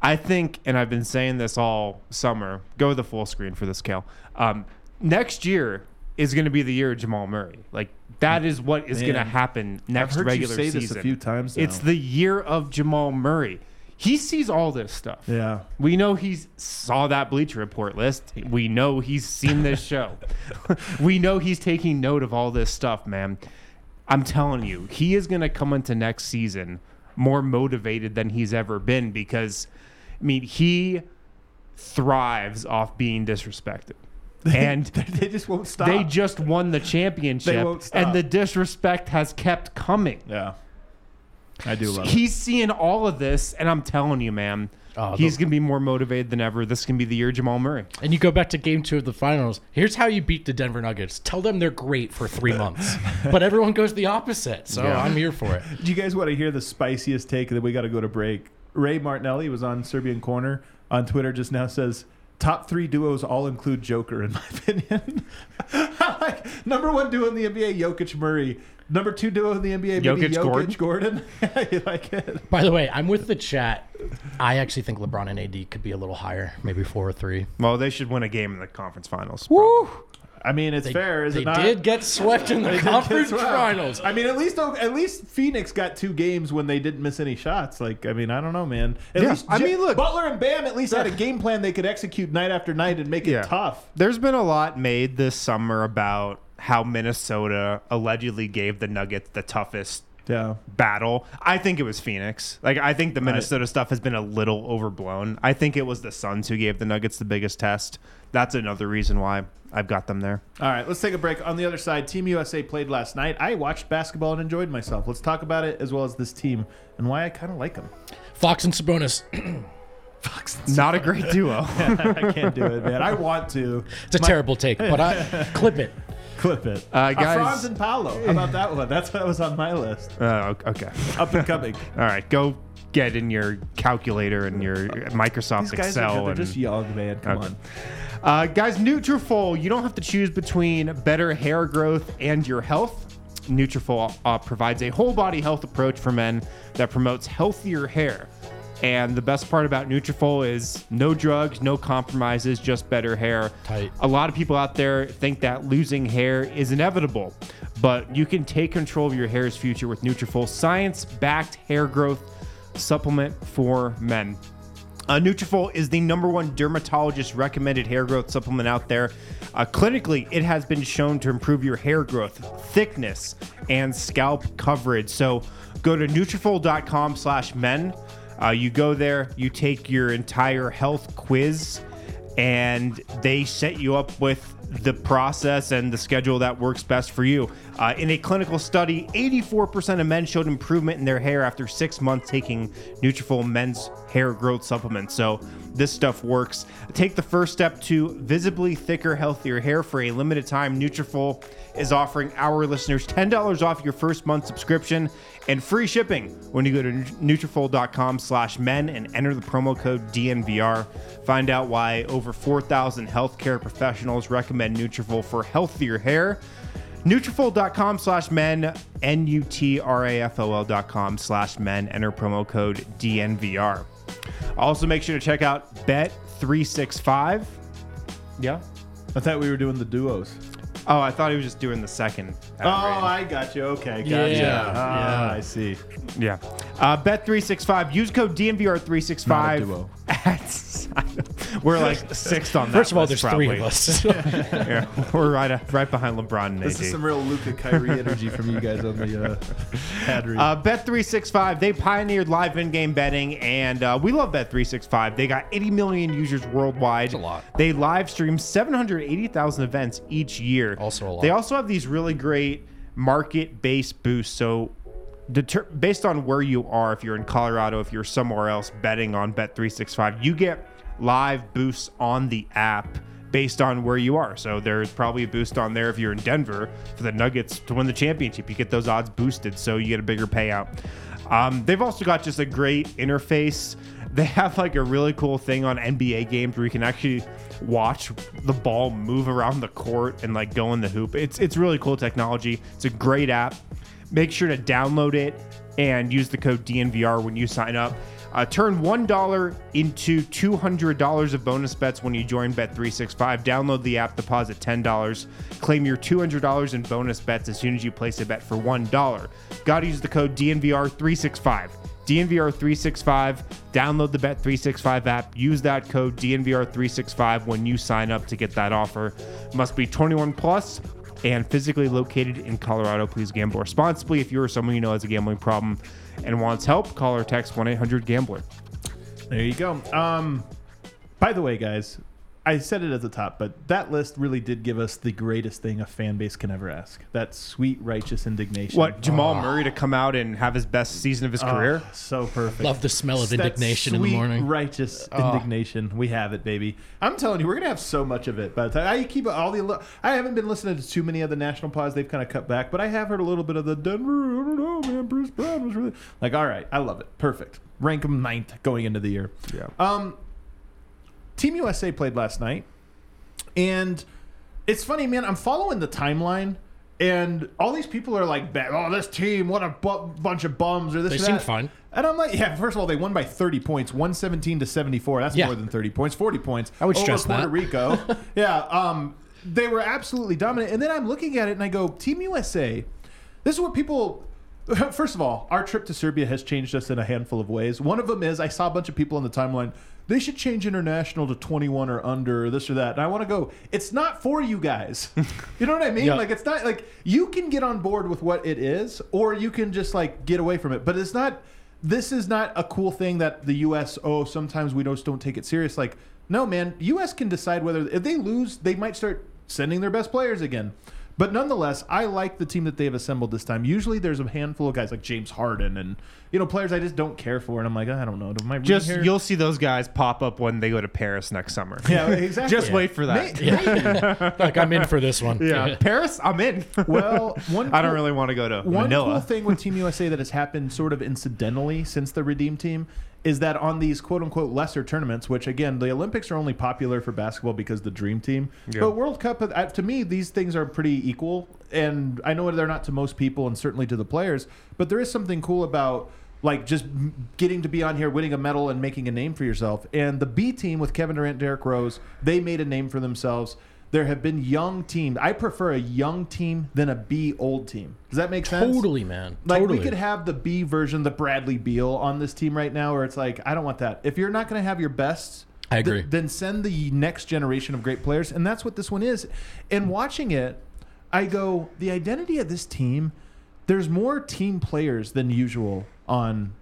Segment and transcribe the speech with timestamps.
[0.00, 2.60] I think, and I've been saying this all summer.
[2.78, 4.04] Go to the full screen for this, Cal.
[4.36, 4.66] Um,
[5.00, 7.58] next year, is going to be the year of Jamal Murray.
[7.72, 7.88] Like
[8.20, 11.02] that is what is going to happen next heard you regular say this a season.
[11.02, 13.60] few times It's the year of Jamal Murray.
[14.02, 15.20] He sees all this stuff.
[15.28, 15.60] Yeah.
[15.78, 18.32] We know he saw that Bleacher Report list.
[18.50, 20.18] We know he's seen this show.
[21.00, 23.38] we know he's taking note of all this stuff, man.
[24.08, 26.80] I'm telling you, he is going to come into next season
[27.14, 29.68] more motivated than he's ever been because,
[30.20, 31.02] I mean, he
[31.76, 33.92] thrives off being disrespected.
[34.44, 35.86] And they just won't stop.
[35.86, 38.04] they just won the championship, won't stop.
[38.04, 40.20] and the disrespect has kept coming.
[40.26, 40.54] yeah.
[41.64, 42.10] I do love it.
[42.10, 45.60] He's seeing all of this, and I'm telling you, man, Oh, he's the- gonna be
[45.60, 46.66] more motivated than ever.
[46.66, 47.84] This can be the year Jamal Murray.
[48.02, 49.60] And you go back to game two of the finals.
[49.70, 51.18] Here's how you beat the Denver Nuggets.
[51.20, 52.96] Tell them they're great for three months.
[53.30, 54.68] but everyone goes the opposite.
[54.68, 55.00] So Yeah.
[55.02, 55.62] I'm here for it.
[55.82, 58.08] Do you guys want to hear the spiciest take that we got to go to
[58.08, 58.48] break?
[58.74, 62.04] Ray Martinelli was on Serbian Corner on Twitter just now says
[62.42, 65.24] top three duos all include Joker in my opinion.
[66.20, 68.60] like number one duo in the NBA, Jokic Murray.
[68.90, 71.22] Number two duo in the NBA, maybe Jokic, Jokic Gordon?
[71.40, 71.68] Gordon.
[71.72, 72.50] you like it?
[72.50, 73.88] By the way, I'm with the chat.
[74.38, 77.46] I actually think LeBron and AD could be a little higher, maybe four or three.
[77.58, 79.48] Well, they should win a game in the conference finals.
[80.44, 81.62] I mean, it's fair, is they it not?
[81.62, 84.00] did get swept in the They did conference finals.
[84.02, 87.36] I mean, at least at least Phoenix got two games when they didn't miss any
[87.36, 87.80] shots.
[87.80, 88.96] Like, I mean, I don't know, man.
[89.14, 91.38] At Yeah, least I J- mean, look- Butler and Bam at least had a game
[91.38, 93.42] plan they could execute night after night and make it Yeah.
[93.42, 93.86] tough.
[93.94, 99.42] There's been a lot made this summer about how Minnesota allegedly gave the Nuggets the
[99.42, 100.54] toughest Yeah.
[100.76, 101.26] battle.
[101.40, 102.58] I think it was Phoenix.
[102.62, 105.38] Like I think the Minnesota stuff has been a little overblown.
[105.42, 107.98] I think it was the Suns who gave the Nuggets the biggest test.
[108.30, 110.42] That's another reason why I've got them there.
[110.60, 111.44] All right, let's take a break.
[111.46, 113.36] On the other side, Team USA played last night.
[113.40, 115.08] I watched basketball and enjoyed myself.
[115.08, 116.66] Let's talk about it as well as this team
[116.98, 117.88] and why I kind of like them.
[118.34, 119.22] Fox and Sabonis.
[120.20, 121.64] Fox not a great duo.
[121.68, 123.02] I can't do it, man.
[123.02, 123.84] I want to.
[124.06, 125.92] It's a terrible take, but I clip it.
[126.42, 126.84] Clip it.
[126.92, 128.10] Uh, guys- Franz and Paolo.
[128.26, 128.88] How about that one?
[128.88, 130.20] That's what was on my list.
[130.20, 130.90] Uh, okay.
[131.16, 131.74] Up and coming.
[131.96, 132.28] All right.
[132.30, 132.56] Go
[132.90, 136.10] get in your calculator and your Microsoft These guys Excel.
[136.10, 137.20] are they're and, just young, man.
[137.20, 137.46] Come Okay.
[137.46, 137.56] on.
[138.24, 143.06] Uh, guys, Nutrafol, you don't have to choose between better hair growth and your health.
[143.42, 146.42] Nutrafol uh, provides a whole body health approach for men
[146.74, 148.28] that promotes healthier hair.
[148.82, 153.52] And the best part about Nutrafol is no drugs, no compromises, just better hair.
[153.62, 153.92] Tight.
[154.00, 157.32] A lot of people out there think that losing hair is inevitable,
[157.80, 162.20] but you can take control of your hair's future with Nutrafol, science-backed hair growth
[162.74, 164.36] supplement for men.
[165.08, 169.10] Uh, Nutrafol is the number one dermatologist recommended hair growth supplement out there.
[169.54, 172.38] Uh, clinically, it has been shown to improve your hair growth,
[172.72, 173.34] thickness,
[173.68, 175.08] and scalp coverage.
[175.08, 175.42] So
[175.82, 177.92] go to Nutrafol.com slash men.
[178.42, 181.80] Uh, you go there, you take your entire health quiz,
[182.36, 187.24] and they set you up with the process and the schedule that works best for
[187.24, 187.50] you.
[187.78, 192.00] Uh, in a clinical study, 84% of men showed improvement in their hair after six
[192.00, 192.68] months taking
[193.02, 195.14] Nutrafol men's hair growth supplements.
[195.14, 195.40] So
[195.74, 196.66] this stuff works.
[196.92, 200.78] Take the first step to visibly thicker, healthier hair for a limited time.
[200.78, 201.42] Nutrafol
[201.76, 205.08] is offering our listeners $10 off your first month subscription
[205.48, 210.06] and free shipping when you go to Nutrafol.com slash men and enter the promo code
[210.12, 210.86] DNVR.
[211.24, 216.38] Find out why over 4,000 healthcare professionals recommend Nutrafol for healthier hair.
[217.04, 223.84] Nutrafol.com slash men, N-U-T-R-A-F-O-L dot com slash men, enter promo code DNVR.
[224.56, 227.44] Also, make sure to check out Bet365.
[228.40, 228.60] Yeah?
[229.16, 230.34] I thought we were doing the duos.
[230.86, 232.34] Oh, I thought he was just doing the second.
[232.60, 233.64] Oh, I got you.
[233.64, 234.32] Okay, Yeah, gotcha.
[234.40, 234.72] yeah.
[234.74, 235.76] Ah, I see.
[236.18, 236.38] Yeah.
[236.80, 237.94] Uh, Bet365.
[237.94, 239.28] Use code DNVR365.
[239.28, 239.90] Not a duo.
[240.08, 240.40] At,
[241.62, 242.78] we're like sixth on that.
[242.78, 244.04] First of all, list, there's three of us.
[244.62, 246.82] Yeah, we're right, right behind LeBron and This AD.
[246.82, 249.36] is some real Luka Kyrie energy from you guys on the uh,
[250.06, 250.38] ad read.
[250.38, 255.16] Uh, Bet365, they pioneered live in-game betting, and uh, we love Bet365.
[255.16, 257.08] They got 80 million users worldwide.
[257.08, 257.44] That's a lot.
[257.58, 260.76] They live stream 780,000 events each year.
[260.78, 261.22] Also a lot.
[261.22, 264.34] They also have these really great market-based boosts.
[264.34, 264.72] So,
[265.30, 269.14] deter- based on where you are, if you're in Colorado, if you're somewhere else betting
[269.14, 270.68] on Bet365, you get
[271.02, 272.98] live boosts on the app
[273.32, 274.36] based on where you are.
[274.36, 277.74] So there's probably a boost on there if you're in Denver for the Nuggets to
[277.74, 278.48] win the championship.
[278.48, 280.68] You get those odds boosted, so you get a bigger payout.
[281.30, 283.76] Um, they've also got just a great interface.
[284.12, 287.24] They have like a really cool thing on NBA games where you can actually
[287.62, 288.12] watch
[288.44, 291.14] the ball move around the court and like go in the hoop.
[291.14, 292.60] It's it's really cool technology.
[292.74, 293.54] It's a great app.
[294.10, 295.34] Make sure to download it
[295.78, 297.94] and use the code DNVR when you sign up.
[298.34, 303.44] Uh, turn $1 into $200 of bonus bets when you join Bet365.
[303.44, 305.26] Download the app, deposit $10.
[305.60, 309.28] Claim your $200 in bonus bets as soon as you place a bet for $1.
[309.64, 311.70] Gotta use the code DNVR365.
[312.06, 313.42] DNVR365.
[313.72, 315.36] Download the Bet365 app.
[315.36, 319.14] Use that code DNVR365 when you sign up to get that offer.
[319.54, 320.80] Must be 21 plus
[321.24, 323.06] and physically located in Colorado.
[323.06, 324.20] Please gamble responsibly.
[324.20, 325.78] If you or someone you know has a gambling problem
[326.24, 328.42] and wants help, call or text 1 800 Gambler.
[329.28, 329.80] There you go.
[329.92, 330.44] Um,
[331.18, 331.98] by the way, guys,
[332.44, 335.62] I said it at the top, but that list really did give us the greatest
[335.62, 337.00] thing a fan base can ever ask.
[337.12, 338.76] That sweet, righteous indignation.
[338.76, 339.42] What, Jamal ah.
[339.42, 341.82] Murray to come out and have his best season of his Oh, career?
[341.92, 342.64] so perfect.
[342.64, 344.44] Love the smell of That indignation in the morning.
[344.46, 345.34] Righteous Oh.
[345.34, 345.96] indignation.
[345.96, 346.76] We have it, baby.
[347.00, 348.56] I'm telling you, we're gonna have so much of it.
[348.56, 349.80] But I keep all the.
[350.02, 351.94] I haven't been listening to too many of the national pods.
[351.94, 354.40] They've kind of cut back, but I have heard a little bit of the Denver.
[354.40, 355.06] I don't know, man.
[355.06, 357.06] Bruce Brown was really like, all right, I love it.
[357.18, 357.60] Perfect.
[357.78, 359.30] Rank them ninth going into the year.
[359.54, 359.68] Yeah.
[359.78, 360.14] Um,
[361.36, 362.64] Team USA played last night,
[363.56, 364.04] and
[364.66, 365.24] it's funny, man.
[365.24, 366.56] I'm following the timeline,
[367.00, 370.94] and all these people are like, "Oh, this team, what a bu- bunch of bums!"
[370.94, 371.10] Or this.
[371.10, 371.42] They or seem that.
[371.42, 371.70] fine.
[371.94, 372.54] And I'm like, yeah.
[372.54, 375.20] First of all, they won by 30 points, 117 to 74.
[375.20, 375.44] That's Yeah.
[375.46, 376.14] more than 30 points.
[376.14, 376.72] 40 points.
[376.80, 377.50] I would over stress Puerto that.
[377.50, 377.98] Rico.
[378.34, 378.60] yeah.
[378.60, 379.14] Um,
[379.44, 380.72] they were absolutely dominant.
[380.72, 382.82] And then I'm looking at it and I go, Team USA.
[383.44, 384.24] This is what people.
[384.92, 387.78] First of all, our trip to Serbia has changed us in a handful of ways.
[387.78, 389.72] One of them is I saw a bunch of people on the timeline.
[390.08, 392.92] They should change international to 21 or under, or this or that.
[392.92, 393.52] And I want to go.
[393.70, 395.10] It's not for you guys.
[395.58, 396.06] you know what I mean?
[396.06, 396.14] Yeah.
[396.14, 399.50] Like it's not like you can get on board with what it is, or you
[399.50, 400.84] can just like get away from it.
[400.84, 401.42] But it's not.
[401.84, 403.98] This is not a cool thing that the U.S.
[404.04, 405.76] Oh, sometimes we just don't take it serious.
[405.76, 405.96] Like
[406.28, 406.74] no, man.
[406.78, 407.12] U.S.
[407.12, 410.72] can decide whether if they lose, they might start sending their best players again.
[411.22, 413.64] But nonetheless, I like the team that they've assembled this time.
[413.64, 415.94] Usually, there's a handful of guys like James Harden and
[416.32, 418.34] you know players I just don't care for, and I'm like, I don't know.
[418.40, 419.04] Am I Just here?
[419.04, 421.80] you'll see those guys pop up when they go to Paris next summer.
[421.88, 422.50] yeah, exactly.
[422.50, 423.40] Just wait for that.
[423.40, 424.34] May- maybe.
[424.42, 425.38] like I'm in for this one.
[425.40, 426.64] Yeah, Paris, I'm in.
[426.88, 429.12] Well, one I don't really want to go to One Manila.
[429.12, 432.88] cool thing with Team USA that has happened sort of incidentally since the Redeem Team
[433.24, 437.00] is that on these quote unquote lesser tournaments, which again, the Olympics are only popular
[437.00, 440.66] for basketball because the Dream Team, but World Cup, uh, to me, these things are
[440.66, 441.48] pretty equal.
[441.70, 445.00] And I know they're not to most people and certainly to the players, but there
[445.00, 446.10] is something cool about
[446.42, 446.84] like just
[447.36, 449.86] getting to be on here, winning a medal, and making a name for yourself.
[449.92, 453.56] And the B team with Kevin Durant, Derrick Rose, they made a name for themselves.
[453.92, 455.18] There have been young teams.
[455.18, 457.96] I prefer a young team than a B old team.
[458.08, 458.74] Does that make sense?
[458.74, 459.36] Totally, man.
[459.44, 459.78] Like totally.
[459.78, 463.04] we could have the B version, the Bradley Beal on this team right now, where
[463.04, 464.00] it's like, I don't want that.
[464.02, 466.02] If you're not going to have your best, I th- agree.
[466.08, 469.28] then send the next generation of great players, and that's what this one is.
[469.70, 470.58] And watching it,
[471.12, 473.12] I go, the identity of this team.
[473.66, 476.54] There's more team players than usual on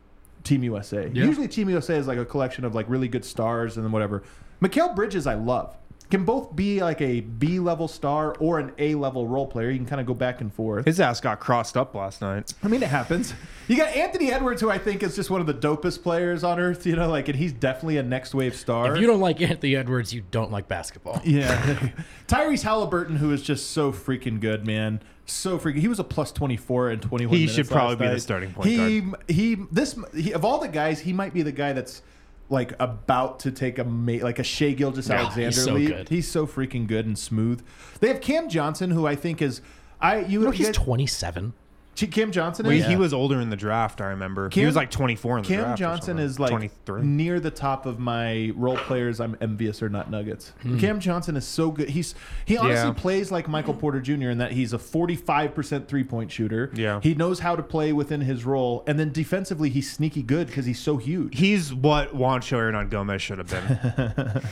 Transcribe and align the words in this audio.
Team 0.42 0.64
USA. 0.64 1.10
Yeah. 1.12 1.24
Usually, 1.24 1.48
Team 1.48 1.68
USA 1.70 1.96
is 1.96 2.06
like 2.06 2.18
a 2.18 2.24
collection 2.24 2.64
of 2.64 2.74
like 2.74 2.88
really 2.88 3.08
good 3.08 3.24
stars 3.24 3.76
and 3.76 3.84
then 3.84 3.92
whatever. 3.92 4.22
Mikal 4.60 4.94
Bridges, 4.94 5.26
I 5.26 5.34
love. 5.34 5.76
Can 6.10 6.24
both 6.24 6.56
be 6.56 6.82
like 6.82 7.00
a 7.00 7.20
B 7.20 7.60
level 7.60 7.86
star 7.86 8.34
or 8.40 8.58
an 8.58 8.72
A 8.78 8.96
level 8.96 9.28
role 9.28 9.46
player. 9.46 9.70
You 9.70 9.78
can 9.78 9.86
kind 9.86 10.00
of 10.00 10.06
go 10.06 10.14
back 10.14 10.40
and 10.40 10.52
forth. 10.52 10.84
His 10.84 10.98
ass 10.98 11.20
got 11.20 11.38
crossed 11.38 11.76
up 11.76 11.94
last 11.94 12.20
night. 12.20 12.52
I 12.64 12.68
mean, 12.68 12.82
it 12.82 12.88
happens. 12.88 13.32
You 13.68 13.76
got 13.76 13.94
Anthony 13.94 14.32
Edwards, 14.32 14.60
who 14.60 14.68
I 14.68 14.78
think 14.78 15.04
is 15.04 15.14
just 15.14 15.30
one 15.30 15.40
of 15.40 15.46
the 15.46 15.54
dopest 15.54 16.02
players 16.02 16.42
on 16.42 16.58
earth. 16.58 16.84
You 16.84 16.96
know, 16.96 17.08
like, 17.08 17.28
and 17.28 17.38
he's 17.38 17.52
definitely 17.52 17.98
a 17.98 18.02
next 18.02 18.34
wave 18.34 18.56
star. 18.56 18.94
If 18.94 19.00
you 19.00 19.06
don't 19.06 19.20
like 19.20 19.40
Anthony 19.40 19.76
Edwards, 19.76 20.12
you 20.12 20.24
don't 20.32 20.50
like 20.50 20.66
basketball. 20.66 21.20
yeah, 21.24 21.90
Tyrese 22.26 22.62
Halliburton, 22.62 23.16
who 23.16 23.32
is 23.32 23.42
just 23.42 23.70
so 23.70 23.92
freaking 23.92 24.40
good, 24.40 24.66
man. 24.66 25.00
So 25.26 25.60
freaking. 25.60 25.78
He 25.78 25.86
was 25.86 26.00
a 26.00 26.04
plus 26.04 26.32
twenty 26.32 26.56
four 26.56 26.90
and 26.90 27.00
twenty 27.00 27.26
one. 27.26 27.36
He 27.36 27.46
should 27.46 27.68
probably 27.68 27.94
be 27.94 28.12
the 28.12 28.18
starting 28.18 28.52
point 28.52 28.68
he, 28.68 29.04
He 29.28 29.54
this 29.70 29.96
he, 30.12 30.32
of 30.32 30.44
all 30.44 30.58
the 30.58 30.66
guys, 30.66 30.98
he 30.98 31.12
might 31.12 31.32
be 31.32 31.42
the 31.42 31.52
guy 31.52 31.72
that's 31.72 32.02
like 32.50 32.72
about 32.80 33.40
to 33.40 33.50
take 33.52 33.78
a 33.78 33.84
ma- 33.84 34.22
like 34.22 34.38
a 34.38 34.42
Shai 34.44 34.72
Gilgeous 34.72 35.08
Yeah, 35.08 35.20
Alexander 35.20 35.46
he's 35.50 35.64
so 35.64 35.72
lead. 35.74 35.86
good. 35.88 36.08
He's 36.08 36.28
so 36.28 36.46
freaking 36.46 36.86
good 36.86 37.06
and 37.06 37.18
smooth. 37.18 37.62
They 38.00 38.08
have 38.08 38.20
Cam 38.20 38.48
Johnson, 38.48 38.90
who 38.90 39.06
I 39.06 39.14
think 39.14 39.40
is 39.40 39.60
I 40.00 40.18
you 40.20 40.40
You 40.40 40.44
know, 40.46 40.50
he's 40.50 40.66
guys- 40.66 40.76
27. 40.76 41.52
Cam 41.96 42.32
Johnson. 42.32 42.66
Wait, 42.66 42.80
is? 42.80 42.86
he 42.86 42.96
was 42.96 43.12
older 43.12 43.40
in 43.40 43.50
the 43.50 43.56
draft. 43.56 44.00
I 44.00 44.06
remember. 44.06 44.48
Cam- 44.48 44.60
he 44.62 44.66
was 44.66 44.74
like 44.76 44.90
24 44.90 45.38
in 45.38 45.42
the 45.42 45.48
Cam 45.48 45.58
draft. 45.60 45.72
or 45.74 45.76
Johnson 45.76 46.06
something. 46.06 46.24
is 46.24 46.38
like 46.40 46.50
23. 46.50 47.02
near 47.02 47.40
the 47.40 47.50
top 47.50 47.84
of 47.84 47.98
my 47.98 48.52
role 48.56 48.76
players. 48.78 49.20
I'm 49.20 49.36
envious 49.42 49.82
or 49.82 49.90
not 49.90 50.10
Nuggets. 50.10 50.54
Hmm. 50.62 50.78
Cam 50.78 50.98
Johnson 50.98 51.36
is 51.36 51.46
so 51.46 51.70
good. 51.70 51.90
He's 51.90 52.14
he 52.46 52.56
honestly 52.56 52.88
Yeah. 52.88 52.94
plays 52.94 53.30
like 53.30 53.48
Michael 53.48 53.74
Porter 53.74 54.00
Jr. 54.00 54.30
in 54.30 54.38
that 54.38 54.52
he's 54.52 54.72
a 54.72 54.78
45 54.78 55.54
percent 55.54 55.88
three 55.88 56.04
point 56.04 56.30
shooter. 56.32 56.70
Yeah. 56.74 57.00
he 57.02 57.14
knows 57.14 57.38
how 57.40 57.54
to 57.54 57.62
play 57.62 57.92
within 57.92 58.22
his 58.22 58.44
role, 58.44 58.82
and 58.86 58.98
then 58.98 59.12
defensively 59.12 59.68
he's 59.68 59.90
sneaky 59.92 60.22
good 60.22 60.46
because 60.46 60.64
he's 60.64 60.78
so 60.80 60.96
huge. 60.96 61.38
He's 61.38 61.72
what 61.74 62.14
Juancho 62.14 62.56
Hernangomez 62.72 63.20
should 63.20 63.38
have 63.38 63.48
been. 63.48 64.42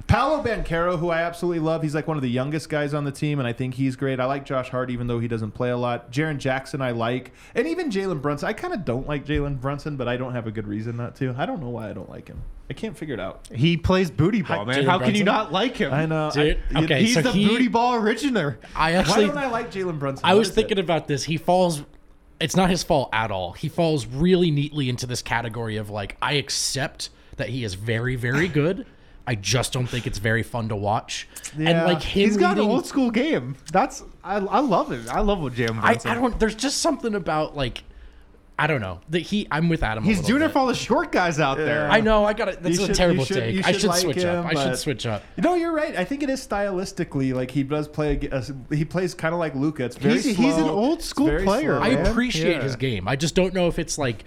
Paolo 0.06 0.42
Banchero, 0.42 0.98
who 0.98 1.10
I 1.10 1.22
absolutely 1.22 1.60
love, 1.60 1.82
he's 1.82 1.94
like 1.94 2.06
one 2.08 2.16
of 2.16 2.22
the 2.22 2.30
youngest 2.30 2.68
guys 2.68 2.94
on 2.94 3.04
the 3.04 3.12
team, 3.12 3.38
and 3.38 3.46
I 3.46 3.52
think 3.52 3.74
he's 3.74 3.96
great. 3.96 4.18
I 4.20 4.24
like 4.26 4.44
Josh 4.44 4.68
Hart, 4.70 4.90
even 4.90 5.06
though 5.06 5.18
he 5.20 5.28
doesn't 5.28 5.52
play 5.52 5.70
a 5.70 5.76
lot. 5.76 6.10
Jaren 6.12 6.38
Jackson, 6.38 6.69
I 6.80 6.90
like, 6.92 7.32
and 7.54 7.66
even 7.66 7.90
Jalen 7.90 8.22
Brunson. 8.22 8.48
I 8.48 8.52
kind 8.52 8.72
of 8.72 8.84
don't 8.84 9.08
like 9.08 9.26
Jalen 9.26 9.60
Brunson, 9.60 9.96
but 9.96 10.06
I 10.06 10.16
don't 10.16 10.32
have 10.34 10.46
a 10.46 10.50
good 10.52 10.68
reason 10.68 10.96
not 10.96 11.16
to. 11.16 11.34
I 11.36 11.46
don't 11.46 11.60
know 11.60 11.70
why 11.70 11.90
I 11.90 11.92
don't 11.92 12.08
like 12.08 12.28
him. 12.28 12.42
I 12.68 12.72
can't 12.74 12.96
figure 12.96 13.14
it 13.14 13.20
out. 13.20 13.48
he 13.52 13.76
plays 13.76 14.10
booty 14.12 14.42
ball, 14.42 14.64
man. 14.64 14.84
Jalen 14.84 14.86
How 14.86 14.98
can 15.00 15.14
you 15.16 15.24
not 15.24 15.50
like 15.50 15.76
him? 15.76 15.92
I 15.92 16.06
know. 16.06 16.30
Dude, 16.32 16.60
I, 16.72 16.84
okay, 16.84 17.00
He's 17.00 17.14
so 17.14 17.22
the 17.22 17.32
he- 17.32 17.48
booty 17.48 17.66
ball 17.66 17.96
originator. 17.96 18.60
I 18.76 18.92
Why 18.92 18.98
actually, 18.98 19.26
don't 19.26 19.38
I 19.38 19.48
like 19.48 19.72
Jalen 19.72 19.98
Brunson? 19.98 20.24
I 20.24 20.34
What 20.34 20.38
was 20.40 20.48
is 20.50 20.54
thinking 20.54 20.78
it? 20.78 20.84
about 20.84 21.08
this. 21.08 21.24
He 21.24 21.36
falls. 21.36 21.82
It's 22.38 22.54
not 22.56 22.70
his 22.70 22.82
fault 22.82 23.10
at 23.12 23.30
all. 23.30 23.52
He 23.52 23.68
falls 23.68 24.06
really 24.06 24.50
neatly 24.50 24.88
into 24.88 25.06
this 25.06 25.20
category 25.20 25.76
of 25.76 25.90
like 25.90 26.16
I 26.22 26.34
accept 26.34 27.10
that 27.36 27.48
he 27.48 27.64
is 27.64 27.74
very, 27.74 28.16
very 28.16 28.48
good. 28.48 28.86
I 29.30 29.36
just 29.36 29.72
don't 29.72 29.86
think 29.86 30.08
it's 30.08 30.18
very 30.18 30.42
fun 30.42 30.68
to 30.70 30.76
watch. 30.76 31.28
And 31.54 31.62
Yeah. 31.68 31.84
like 31.84 32.02
him, 32.02 32.26
He's 32.26 32.36
got 32.36 32.58
an 32.58 32.64
old 32.64 32.84
school 32.84 33.12
game. 33.12 33.54
That's 33.70 34.02
I, 34.24 34.38
I 34.38 34.58
love 34.58 34.90
it. 34.90 35.08
I 35.08 35.20
love 35.20 35.38
what 35.40 35.52
Jalen 35.54 35.78
I, 35.80 35.92
I 36.10 36.14
don't. 36.14 36.36
There's 36.40 36.56
just 36.56 36.78
something 36.78 37.14
about 37.14 37.54
like 37.56 37.84
I 38.58 38.66
don't 38.66 38.80
know 38.80 39.00
that 39.10 39.20
he. 39.20 39.46
I'm 39.52 39.68
with 39.68 39.84
Adam. 39.84 40.02
He's 40.02 40.16
little 40.18 40.30
doing 40.38 40.42
it 40.42 40.52
for 40.52 40.58
all 40.58 40.66
the 40.66 40.74
short 40.74 41.12
guys 41.12 41.38
out 41.38 41.58
there. 41.58 41.88
I 41.88 42.00
know. 42.00 42.24
I 42.24 42.32
got 42.32 42.48
it. 42.48 42.60
That's 42.60 42.76
You 42.76 42.82
a 42.82 42.86
should- 42.88 42.96
terrible 42.96 43.24
should- 43.24 43.36
take. 43.36 43.54
you 43.54 43.62
I 43.64 43.70
should 43.70 43.80
should 43.82 43.90
like 43.90 44.00
switch 44.00 44.16
him, 44.16 44.38
up. 44.40 44.46
I 44.46 44.54
should 44.54 44.76
switch 44.78 45.06
up. 45.06 45.22
No, 45.38 45.54
you're 45.54 45.72
right. 45.72 45.96
I 45.96 46.04
think 46.04 46.24
it 46.24 46.28
is 46.28 46.44
stylistically 46.46 47.32
like 47.32 47.52
he 47.52 47.62
does 47.62 47.86
play. 47.86 48.12
ag- 48.14 48.28
uh, 48.32 48.42
He 48.70 48.84
plays 48.84 49.14
kind 49.14 49.32
of 49.32 49.38
like 49.38 49.54
Luka. 49.54 49.84
It's 49.84 49.96
very 49.96 50.20
He's- 50.20 50.36
he's 50.36 50.56
an 50.56 50.64
old 50.64 51.02
school 51.02 51.28
player, 51.44 51.76
slow. 51.78 51.80
I 51.80 51.88
appreciate 51.90 52.56
Yeah. 52.56 52.62
his 52.64 52.74
game. 52.76 53.06
I 53.06 53.14
just 53.16 53.34
don't 53.36 53.54
know 53.54 53.68
if 53.68 53.78
it's 53.78 53.96
like 53.96 54.24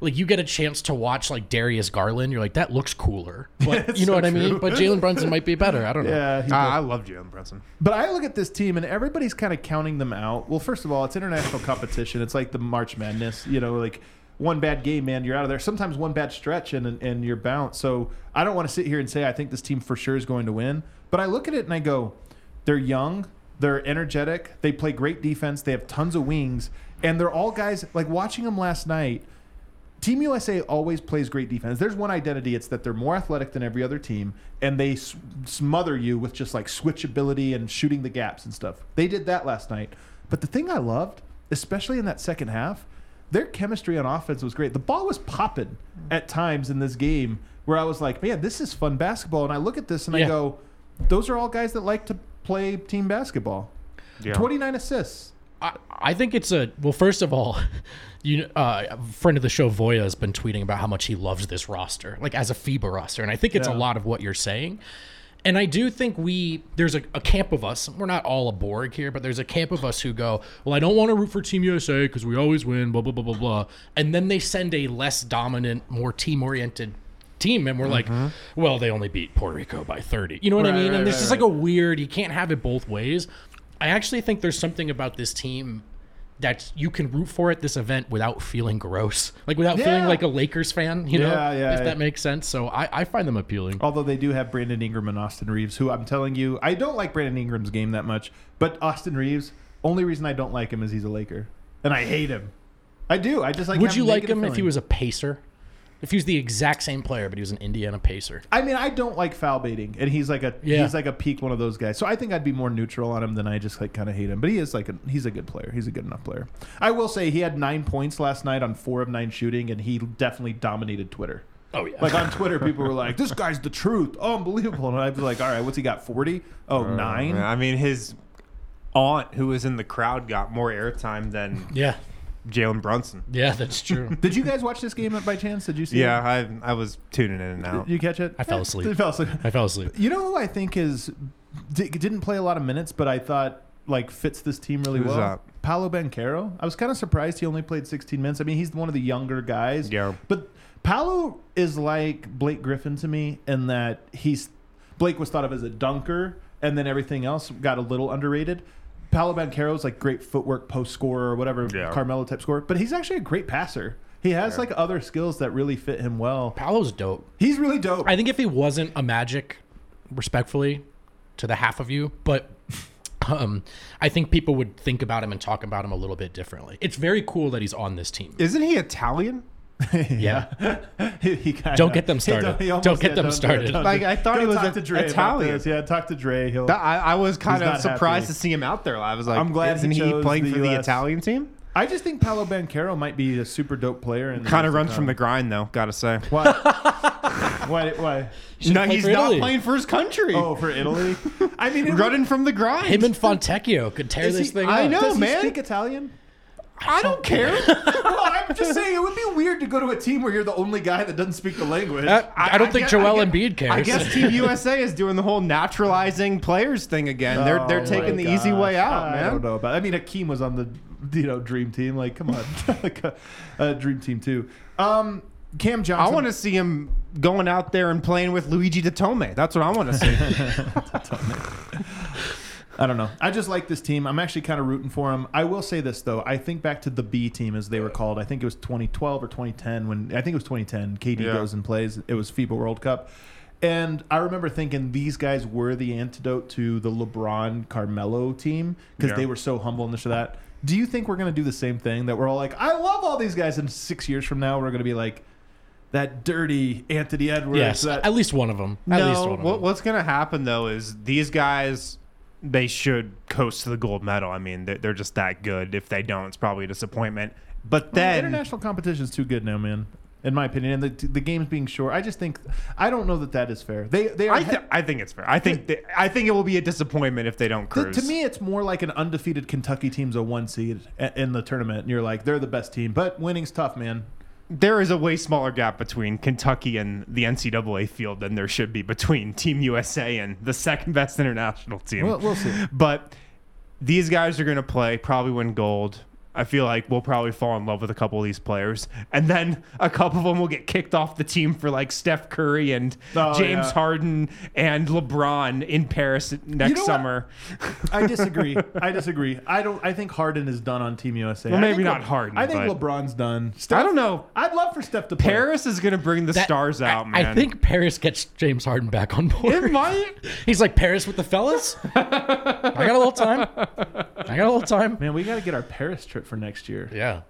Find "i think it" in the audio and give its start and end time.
238.18-238.46, 240.14-240.34, 275.96-276.32